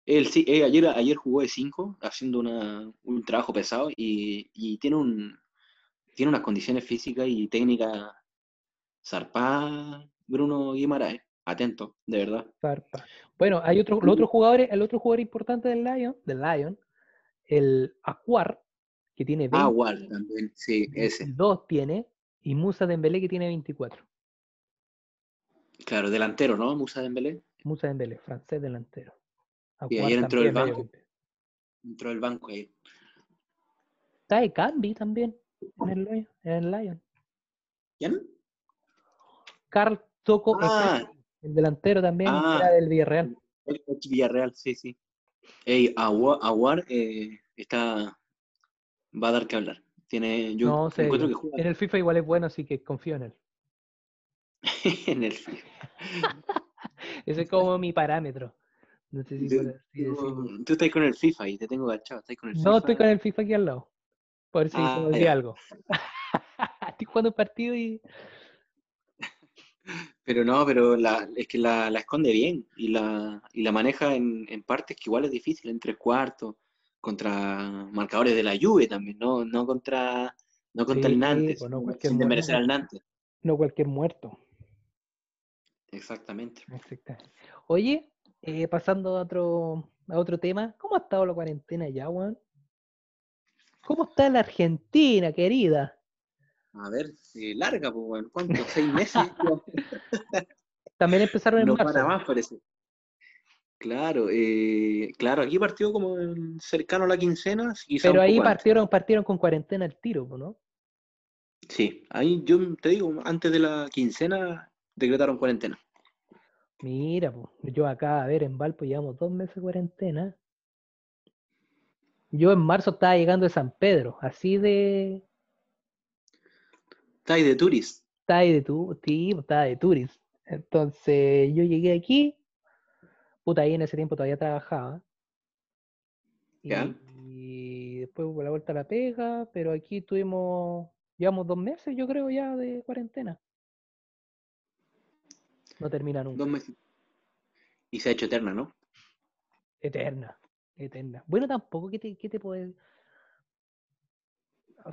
Él 0.06 0.28
sí, 0.28 0.44
eh, 0.46 0.66
ayer, 0.66 0.88
ayer 0.88 1.16
jugó 1.16 1.42
de 1.42 1.48
5, 1.48 1.98
haciendo 2.02 2.40
una, 2.40 2.92
un 3.04 3.24
trabajo 3.24 3.54
pesado 3.54 3.90
y, 3.96 4.50
y 4.54 4.78
tiene 4.78 4.98
un 4.98 5.40
tiene 6.16 6.32
unas 6.32 6.42
condiciones 6.42 6.84
físicas 6.84 7.28
y 7.30 7.48
técnicas 7.48 8.12
zarpadas, 9.10 10.06
Bruno 10.28 10.74
Guimaraes. 10.74 11.22
Atento, 11.46 11.96
de 12.06 12.18
verdad. 12.26 12.46
Zarpa. 12.60 13.06
Bueno, 13.38 13.62
hay 13.64 13.80
otro, 13.80 14.02
los 14.02 14.14
otros 14.14 14.30
jugadores, 14.30 14.68
el 14.70 14.82
otro 14.82 15.00
jugador 15.00 15.22
importante 15.22 15.70
del 15.70 15.82
Lion, 15.82 16.18
del 16.26 16.42
Lion, 16.42 16.78
el 17.46 17.96
Acuar, 18.04 18.62
que 19.16 19.24
tiene 19.24 19.44
20, 19.48 19.58
Aguar 19.58 19.98
también, 20.10 20.52
sí, 20.54 20.90
ese. 20.94 21.24
22 21.24 21.66
tiene, 21.68 22.06
y 22.42 22.54
Musa 22.54 22.86
Dembélé 22.86 23.22
que 23.22 23.30
tiene 23.30 23.48
24. 23.48 24.04
Claro, 25.86 26.10
delantero, 26.10 26.58
¿no? 26.58 26.76
Musa 26.76 27.02
Dembélé. 27.02 27.42
Musa 27.64 27.88
Dembélé, 27.88 28.18
francés 28.18 28.62
delantero. 28.62 29.14
Y 29.90 30.00
ayer 30.00 30.20
entró 30.20 30.44
también, 30.44 30.54
banco. 30.76 30.90
Entró 31.86 32.12
el 32.12 32.20
banco 32.20 32.48
ahí. 32.50 32.70
Está 34.24 34.42
de 34.42 34.52
Cambi 34.52 34.94
también 34.94 35.34
en 35.62 35.90
el, 35.90 36.04
Lion- 36.06 36.30
en 36.44 36.52
el 36.52 36.72
Lion. 36.72 37.02
¿Quién? 38.00 38.28
Carl 39.70 40.00
Toco, 40.24 40.58
Ah. 40.62 41.02
El 41.42 41.54
delantero 41.54 42.02
también, 42.02 42.32
Ah. 42.34 42.58
era 42.62 42.72
del 42.72 42.90
Villarreal. 42.90 43.38
El 43.66 43.84
coach 43.84 44.08
Villarreal, 44.10 44.54
sí, 44.56 44.76
sí. 44.76 44.98
Ey, 45.66 45.94
Aguar, 45.96 46.40
Aguar, 46.42 46.86
eh, 46.90 47.40
está. 47.56 48.18
Va 49.22 49.30
a 49.30 49.32
dar 49.32 49.48
que 49.48 49.56
hablar. 49.56 49.82
Tiene, 50.08 50.56
yo 50.56 50.68
no 50.68 50.90
sé, 50.90 51.04
encuentro 51.06 51.28
que 51.28 51.34
juega 51.34 51.58
en 51.58 51.68
el 51.68 51.76
FIFA 51.76 51.98
igual 51.98 52.18
es 52.18 52.26
bueno, 52.26 52.46
así 52.48 52.64
que 52.66 52.82
confío 52.84 53.16
en 53.18 53.24
él. 53.24 53.34
en 55.08 55.24
el 55.24 55.32
FIFA. 55.34 55.68
Ese 57.26 57.42
es 57.42 57.50
como 57.50 57.78
mi 57.78 57.94
parámetro. 57.94 58.54
No 59.12 59.24
sé 59.24 59.38
si 59.40 59.50
Yo- 59.50 59.64
yo- 59.94 60.46
tú 60.66 60.74
estás 60.74 60.90
con 60.90 61.04
el 61.04 61.14
FIFA 61.16 61.48
y 61.50 61.58
te 61.58 61.68
tengo 61.68 61.90
agachado. 61.90 62.20
Estás 62.22 62.36
con 62.38 62.50
el 62.50 62.62
No, 62.62 62.78
estoy 62.78 62.96
con 62.98 63.08
el 63.08 63.20
FIFA 63.20 63.42
aquí 63.44 63.54
al 63.54 63.66
lado. 63.66 63.90
Por 64.52 64.70
si 64.70 64.78
Ah, 64.80 65.10
algo. 65.30 65.56
estoy 66.90 67.06
jugando 67.06 67.30
un 67.30 67.36
partido 67.36 67.76
y. 67.76 68.02
Pero 70.28 70.44
no, 70.44 70.66
pero 70.66 70.98
la, 70.98 71.26
es 71.38 71.48
que 71.48 71.58
la, 71.58 71.90
la 71.90 72.00
esconde 72.00 72.34
bien 72.34 72.68
y 72.76 72.90
la, 72.90 73.42
y 73.54 73.64
la 73.64 73.72
maneja 73.72 74.14
en, 74.14 74.46
en 74.50 74.62
partes 74.62 74.98
que 74.98 75.04
igual 75.06 75.24
es 75.24 75.32
difícil, 75.32 75.72
en 75.72 75.80
tres 75.80 75.96
cuartos, 75.96 76.56
contra 77.00 77.88
marcadores 77.94 78.36
de 78.36 78.44
la 78.44 78.58
Juve 78.62 78.88
también, 78.88 79.18
no, 79.20 79.46
no 79.46 79.66
contra, 79.66 80.36
no 80.74 80.86
contra 80.86 81.08
Sí, 81.08 81.14
el 81.14 81.20
Nantes, 81.20 81.60
pues 81.60 81.72
no, 81.72 81.80
sin- 82.02 82.18
desmerecer 82.18 82.56
al 82.56 82.68
Nantes. 82.68 83.02
No 83.42 83.56
cualquier 83.56 83.88
muerto. 83.88 84.38
Exactamente. 85.94 86.64
Exactamente. 86.76 87.32
Oye, 87.68 88.12
eh, 88.42 88.68
pasando 88.68 89.16
a 89.18 89.22
otro, 89.22 89.90
a 90.10 90.20
otro 90.20 90.38
tema, 90.38 90.76
¿cómo 90.78 90.96
ha 90.96 91.00
estado 91.00 91.26
la 91.26 91.34
cuarentena 91.34 91.88
ya, 91.88 92.08
Juan? 92.08 92.38
¿Cómo 93.80 94.04
está 94.10 94.30
la 94.30 94.40
Argentina, 94.40 95.32
querida? 95.32 95.97
A 96.80 96.90
ver, 96.90 97.12
eh, 97.36 97.56
larga, 97.56 97.92
pues, 97.92 98.06
bueno, 98.06 98.30
¿cuánto? 98.32 98.64
¿Seis 98.68 98.92
meses? 98.94 99.22
También 100.98 101.24
empezaron 101.24 101.62
en 101.62 101.68
no 101.68 101.76
marzo. 101.76 101.94
para 101.94 102.06
más, 102.06 102.26
parece. 102.26 102.60
Claro, 103.80 104.28
eh, 104.32 105.12
claro, 105.18 105.44
aquí 105.44 105.60
partió 105.60 105.92
como 105.94 106.16
cercano 106.60 107.06
a 107.06 107.08
la 107.08 107.18
quincena, 107.18 107.74
Pero 108.02 108.22
ahí 108.22 108.38
antes. 108.38 108.44
partieron, 108.44 108.88
partieron 108.88 109.24
con 109.24 109.38
cuarentena 109.38 109.86
al 109.86 110.00
tiro, 110.00 110.28
¿no? 110.38 110.58
Sí, 111.70 112.04
ahí 112.10 112.42
yo 112.44 112.76
te 112.78 112.90
digo, 112.90 113.14
antes 113.24 113.52
de 113.52 113.60
la 113.60 113.88
quincena 113.92 114.72
decretaron 114.96 115.38
cuarentena. 115.38 115.78
Mira, 116.82 117.32
po, 117.32 117.52
yo 117.62 117.88
acá, 117.88 118.24
a 118.24 118.28
ver, 118.28 118.44
en 118.44 118.58
Valpo 118.58 118.86
llevamos 118.86 119.18
dos 119.18 119.32
meses 119.32 119.56
de 119.56 119.62
cuarentena. 119.62 120.36
Yo 122.32 122.52
en 122.52 122.60
marzo 122.60 122.92
estaba 122.92 123.16
llegando 123.18 123.46
de 123.46 123.50
San 123.52 123.72
Pedro, 123.78 124.18
así 124.22 124.58
de... 124.58 125.24
Está 127.28 127.34
ahí 127.34 127.44
de 127.44 127.56
Turis. 127.58 128.06
Estaba 128.22 128.40
ahí 128.40 128.54
de 128.54 128.62
tu, 128.62 128.98
sí, 129.04 129.36
estaba 129.38 129.64
de 129.64 129.76
turis. 129.76 130.18
Entonces 130.46 131.54
yo 131.54 131.62
llegué 131.62 131.92
aquí, 131.92 132.38
puta, 133.44 133.64
ahí 133.64 133.74
en 133.74 133.82
ese 133.82 133.98
tiempo 133.98 134.16
todavía 134.16 134.38
trabajaba. 134.38 135.02
Ya. 136.64 136.96
Y, 137.26 138.00
después 138.00 138.30
hubo 138.30 138.44
la 138.44 138.50
vuelta 138.50 138.72
a 138.72 138.76
la 138.76 138.88
pega, 138.88 139.46
pero 139.52 139.74
aquí 139.74 140.00
tuvimos, 140.00 140.90
llevamos 141.18 141.46
dos 141.46 141.58
meses, 141.58 141.94
yo 141.98 142.08
creo, 142.08 142.30
ya 142.30 142.56
de 142.56 142.82
cuarentena. 142.84 143.38
No 145.80 145.90
termina 145.90 146.24
nunca. 146.24 146.38
Dos 146.38 146.48
meses. 146.48 146.76
Y 147.92 148.00
se 148.00 148.08
ha 148.08 148.12
hecho 148.14 148.28
eterna, 148.28 148.54
¿no? 148.54 148.74
Eterna, 149.82 150.40
eterna. 150.78 151.26
Bueno, 151.28 151.46
tampoco, 151.46 151.90
¿qué 151.90 152.00
te, 152.00 152.16
qué 152.16 152.30
te 152.30 152.40
puede...? 152.40 152.74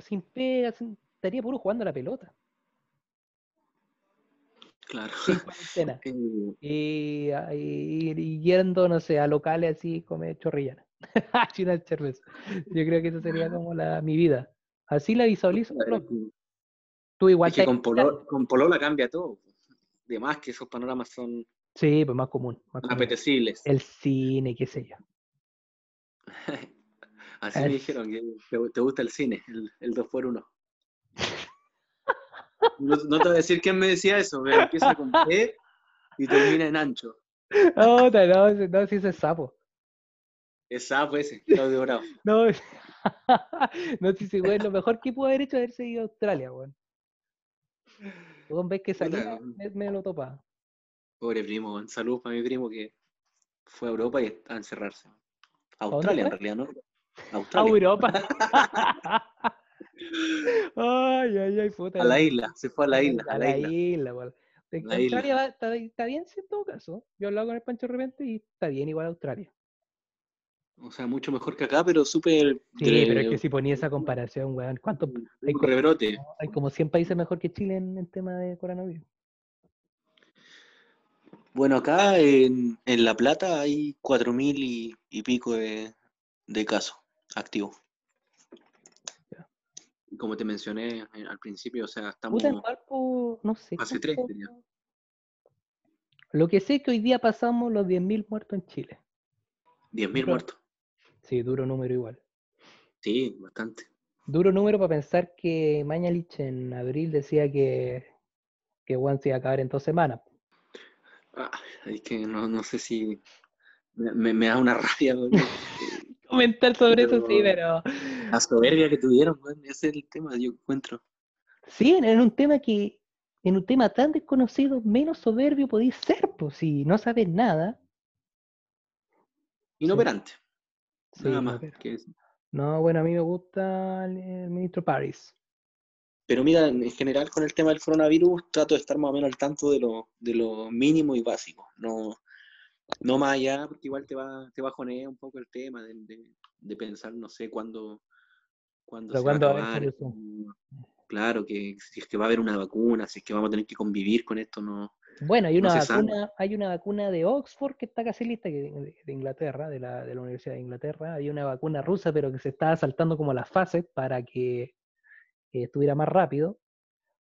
Sin 0.01 0.21
pega, 0.21 0.73
sin- 0.73 0.97
estaría 1.27 1.41
puro 1.41 1.57
jugando 1.57 1.83
a 1.83 1.85
la 1.85 1.93
pelota. 1.93 2.33
Claro. 4.87 5.13
Sin. 5.25 5.39
Eh, 6.61 7.33
Y, 7.53 8.09
y- 8.09 8.11
y 8.17 8.39
yendo, 8.41 8.87
no 8.87 8.99
sé, 8.99 9.19
a 9.19 9.27
locales 9.27 9.77
así, 9.77 10.01
comer 10.03 10.37
chorrillana. 10.37 10.85
China 11.53 11.77
cerveza. 11.85 12.23
Yo 12.67 12.85
creo 12.85 13.01
que 13.01 13.07
esa 13.09 13.21
sería 13.21 13.49
como 13.49 13.73
la, 13.73 14.01
mi 14.01 14.15
vida. 14.15 14.49
Así 14.87 15.15
la 15.15 15.25
visualizo. 15.25 15.73
claro. 15.75 16.05
Tú 17.17 17.29
igual 17.29 17.49
es 17.49 17.55
que 17.55 17.65
con, 17.65 17.81
polo, 17.81 18.25
con 18.25 18.45
Polola 18.45 18.77
cambia 18.77 19.09
todo. 19.09 19.39
De 20.05 20.19
más 20.19 20.37
que 20.37 20.51
esos 20.51 20.67
panoramas 20.67 21.09
son 21.09 21.45
Sí, 21.73 22.03
pues 22.05 22.15
más 22.15 22.29
común. 22.29 22.61
Más 22.73 22.81
común. 22.81 22.93
apetecibles. 22.95 23.61
El 23.65 23.79
cine, 23.81 24.53
qué 24.55 24.65
sé 24.67 24.85
yo. 24.85 24.95
Así 27.41 27.59
me 27.59 27.69
dijeron 27.69 28.09
que 28.11 28.21
te, 28.73 28.81
gusta 28.81 29.01
el 29.01 29.09
cine, 29.09 29.41
el, 29.47 29.71
el 29.79 29.93
2x1. 29.93 30.45
No, 32.79 32.95
no 32.95 33.17
te 33.17 33.23
voy 33.23 33.33
a 33.33 33.41
decir 33.41 33.61
quién 33.61 33.77
me 33.77 33.87
decía 33.87 34.17
eso, 34.17 34.41
pero 34.43 34.61
empieza 34.61 34.95
con 34.95 35.11
P 35.11 35.55
y 36.17 36.27
termina 36.27 36.65
en 36.65 36.75
ancho. 36.75 37.17
No, 37.75 38.09
no, 38.09 38.49
no, 38.67 38.87
sí, 38.87 38.95
ese 38.95 39.09
es 39.09 39.15
sapo. 39.15 39.55
Es 40.69 40.87
sapo 40.87 41.15
ese, 41.17 41.43
Claudio 41.43 41.81
Bravo. 41.81 42.01
No, 42.23 42.45
no 43.99 44.13
sé 44.13 44.27
si 44.27 44.39
güey, 44.39 44.57
lo 44.59 44.71
mejor 44.71 44.99
que 44.99 45.13
pudo 45.13 45.27
haber 45.27 45.41
hecho 45.41 45.57
es 45.57 45.63
haber 45.63 45.71
seguido 45.71 46.01
a 46.01 46.03
Australia, 46.05 46.51
weón. 46.51 46.75
Tú 48.47 48.67
ves 48.67 48.81
que 48.83 48.93
salía, 48.93 49.39
me, 49.39 49.69
me 49.69 49.91
lo 49.91 50.01
topa. 50.01 50.43
Pobre 51.19 51.43
primo, 51.43 51.87
saludos 51.87 52.21
para 52.21 52.35
mi 52.35 52.43
primo 52.43 52.69
que 52.69 52.93
fue 53.65 53.87
a 53.87 53.91
Europa 53.91 54.21
y 54.21 54.25
está 54.25 54.53
a 54.53 54.57
encerrarse. 54.57 55.07
A 55.79 55.85
Australia 55.85 56.25
en 56.25 56.31
realidad, 56.31 56.55
¿no? 56.55 56.67
A 57.31 57.35
Australia. 57.37 57.69
Europa. 57.69 58.13
ay, 60.75 61.37
ay, 61.37 61.59
ay, 61.59 61.69
puta. 61.69 62.01
A 62.01 62.05
la 62.05 62.19
isla, 62.19 62.51
se 62.55 62.69
fue 62.69 62.85
a 62.85 62.87
la 62.89 63.03
isla, 63.03 63.23
A 63.27 63.37
la 63.37 63.57
isla, 63.57 63.69
La 64.71 64.95
Australia 64.95 65.17
isla. 65.17 65.35
va- 65.35 65.45
está, 65.45 65.75
está 65.75 66.05
bien, 66.05 66.25
en 66.35 66.47
todo 66.47 66.65
caso. 66.65 67.05
Yo 67.17 67.25
he 67.25 67.29
hablado 67.29 67.47
con 67.47 67.55
el 67.55 67.61
Pancho 67.61 67.87
de 67.87 67.91
repente 67.93 68.25
y 68.25 68.35
está 68.35 68.67
bien 68.67 68.89
igual 68.89 69.07
Australia. 69.07 69.51
O 70.77 70.91
sea, 70.91 71.07
mucho 71.07 71.31
mejor 71.31 71.55
que 71.55 71.63
acá, 71.63 71.83
pero 71.85 72.03
súper. 72.03 72.61
Sí, 72.77 73.05
pero 73.07 73.21
es 73.21 73.27
que 73.29 73.37
si 73.37 73.47
ponía 73.47 73.73
esa 73.73 73.89
comparación, 73.89 74.53
weón, 74.55 74.77
¿cuántos? 74.81 75.09
hay 75.41 75.53
un 75.53 75.59
co- 75.59 75.65
rebrote. 75.65 76.17
Hay 76.39 76.49
como 76.49 76.69
100 76.69 76.89
países 76.89 77.15
mejor 77.15 77.39
que 77.39 77.51
Chile 77.51 77.77
en 77.77 77.97
el 77.97 78.09
tema 78.09 78.33
de 78.37 78.57
coronavirus. 78.57 79.03
Bueno, 81.53 81.77
acá 81.77 82.19
en, 82.19 82.77
en 82.85 83.05
La 83.05 83.15
Plata 83.15 83.61
hay 83.61 83.95
4.000 84.01 84.61
y, 84.61 84.93
y 85.09 85.23
pico 85.23 85.53
de, 85.53 85.93
de 86.47 86.65
casos 86.65 86.97
activos. 87.33 87.77
Como 90.17 90.35
te 90.37 90.45
mencioné 90.45 90.99
eh, 91.13 91.25
al 91.27 91.39
principio, 91.39 91.85
o 91.85 91.87
sea, 91.87 92.09
estamos. 92.09 92.41
Puta, 92.41 92.59
Valpo, 92.61 93.39
no 93.43 93.55
sé. 93.55 93.75
Fase 93.75 93.99
tres, 93.99 94.15
cuánto- 94.15 94.33
diría. 94.33 94.47
Lo 96.31 96.47
que 96.47 96.59
sé 96.59 96.75
es 96.75 96.83
que 96.83 96.91
hoy 96.91 96.99
día 96.99 97.19
pasamos 97.19 97.71
los 97.71 97.87
10.000 97.87 98.25
muertos 98.29 98.59
en 98.59 98.65
Chile. 98.65 98.99
10.000 99.91 100.11
Pero- 100.13 100.27
muertos. 100.27 100.57
Sí, 101.23 101.41
duro 101.41 101.65
número 101.65 101.93
igual. 101.93 102.19
Sí, 102.99 103.35
bastante. 103.39 103.87
Duro 104.27 104.51
número 104.51 104.77
para 104.77 104.89
pensar 104.89 105.33
que 105.35 105.83
Mañalich 105.85 106.39
en 106.39 106.73
abril 106.73 107.11
decía 107.11 107.51
que, 107.51 108.05
que 108.85 108.95
Juan 108.95 109.19
se 109.21 109.29
iba 109.29 109.35
a 109.37 109.39
acabar 109.39 109.59
en 109.59 109.69
dos 109.69 109.81
semanas. 109.83 110.19
Ah, 111.33 111.51
es 111.85 112.01
que 112.01 112.19
no, 112.25 112.47
no 112.47 112.63
sé 112.63 112.79
si. 112.79 113.21
Me, 113.95 114.11
me- 114.13 114.33
me 114.33 114.47
da 114.47 114.57
una 114.57 114.73
rabia, 114.99 115.15
weón. 115.15 115.31
Comentar 116.27 116.75
sobre 116.75 117.03
eso, 117.03 117.25
sí, 117.27 117.39
pero. 117.41 117.81
La 118.35 118.41
soberbia 118.41 118.89
que 118.89 118.97
tuvieron, 118.97 119.39
ese 119.63 119.87
es 119.87 119.95
el 119.95 120.09
tema, 120.09 120.31
yo 120.37 120.51
encuentro. 120.51 121.01
Sí, 121.67 121.93
en- 121.95 122.19
un 122.19 122.31
tema 122.31 122.59
que. 122.59 122.99
En 123.43 123.55
un 123.55 123.65
tema 123.65 123.87
tan 123.89 124.11
desconocido, 124.11 124.81
menos 124.81 125.19
soberbio 125.19 125.67
podéis 125.69 125.95
ser, 125.95 126.31
pues 126.37 126.57
si 126.57 126.83
no 126.83 126.97
sabes 126.97 127.29
nada. 127.29 127.79
Inoperante. 129.79 130.31
Sí, 131.13 131.23
nada 131.29 131.41
más 131.41 131.59
pero- 131.61 131.77
que 131.79 131.93
eso. 131.93 132.11
No, 132.51 132.81
bueno, 132.81 132.99
a 132.99 133.03
mí 133.03 133.11
me 133.13 133.19
gusta 133.19 134.05
el, 134.05 134.17
el 134.17 134.49
ministro 134.49 134.83
Paris. 134.83 135.33
Pero 136.25 136.43
mira, 136.43 136.67
en 136.67 136.89
general 136.91 137.29
con 137.29 137.43
el 137.43 137.53
tema 137.53 137.69
del 137.69 137.79
coronavirus 137.81 138.49
trato 138.51 138.73
de 138.73 138.79
estar 138.81 138.97
más 138.97 139.11
o 139.11 139.13
menos 139.13 139.27
al 139.29 139.37
tanto 139.37 139.69
de 139.71 139.79
lo, 139.79 140.09
de 140.19 140.33
lo 140.35 140.71
mínimo 140.71 141.15
y 141.15 141.21
básico. 141.21 141.67
No, 141.77 142.15
No 142.99 143.17
más 143.17 143.33
allá, 143.33 143.67
porque 143.67 143.87
igual 143.87 144.05
te 144.05 144.15
va, 144.15 144.49
te 144.53 144.61
bajonea 144.61 145.07
un 145.07 145.17
poco 145.17 145.37
el 145.37 145.47
tema 145.49 145.83
de, 145.83 145.93
de- 145.95 146.25
de 146.59 146.75
pensar, 146.75 147.13
no 147.13 147.29
sé, 147.29 147.49
cuándo, 147.49 148.01
cuándo 148.85 149.13
se 149.13 149.19
va 149.19 149.21
a 149.21 149.23
¿cuándo 149.23 149.47
va 149.47 149.53
a 149.53 149.75
acabar. 149.75 149.83
eso? 149.83 150.05
mm, 150.15 150.51
Claro, 151.07 151.45
que 151.45 151.75
si 151.79 151.99
es 151.99 152.07
que 152.07 152.17
va 152.17 152.25
a 152.25 152.27
haber 152.27 152.39
una 152.39 152.57
vacuna, 152.57 153.05
si 153.07 153.19
es 153.19 153.25
que 153.25 153.33
vamos 153.33 153.47
a 153.47 153.51
tener 153.51 153.65
que 153.65 153.75
convivir 153.75 154.25
con 154.25 154.37
esto, 154.39 154.61
no. 154.61 154.95
Bueno, 155.21 155.47
hay 155.47 155.61
No 155.61 155.69
una 155.69 155.81
sabe. 155.81 156.03
vacuna, 156.03 156.31
hay 156.37 156.55
una 156.55 156.67
vacuna 156.67 157.11
de 157.11 157.25
Oxford 157.25 157.75
que 157.75 157.85
está 157.85 158.03
casi 158.03 158.25
lista, 158.25 158.49
que 158.49 158.61
de, 158.63 158.95
de 159.05 159.13
Inglaterra, 159.13 159.69
de 159.69 159.79
la, 159.79 160.03
de 160.03 160.15
la 160.15 160.21
Universidad 160.21 160.55
de 160.55 160.61
Inglaterra. 160.61 161.13
Hay 161.13 161.29
una 161.29 161.45
vacuna 161.45 161.81
rusa, 161.81 162.11
pero 162.11 162.31
que 162.31 162.39
se 162.39 162.49
estaba 162.49 162.75
saltando 162.75 163.15
como 163.17 163.33
las 163.33 163.47
fases 163.47 163.85
para 163.93 164.23
que 164.23 164.61
eh, 164.63 164.73
estuviera 165.53 165.93
más 165.95 166.09
rápido. 166.09 166.59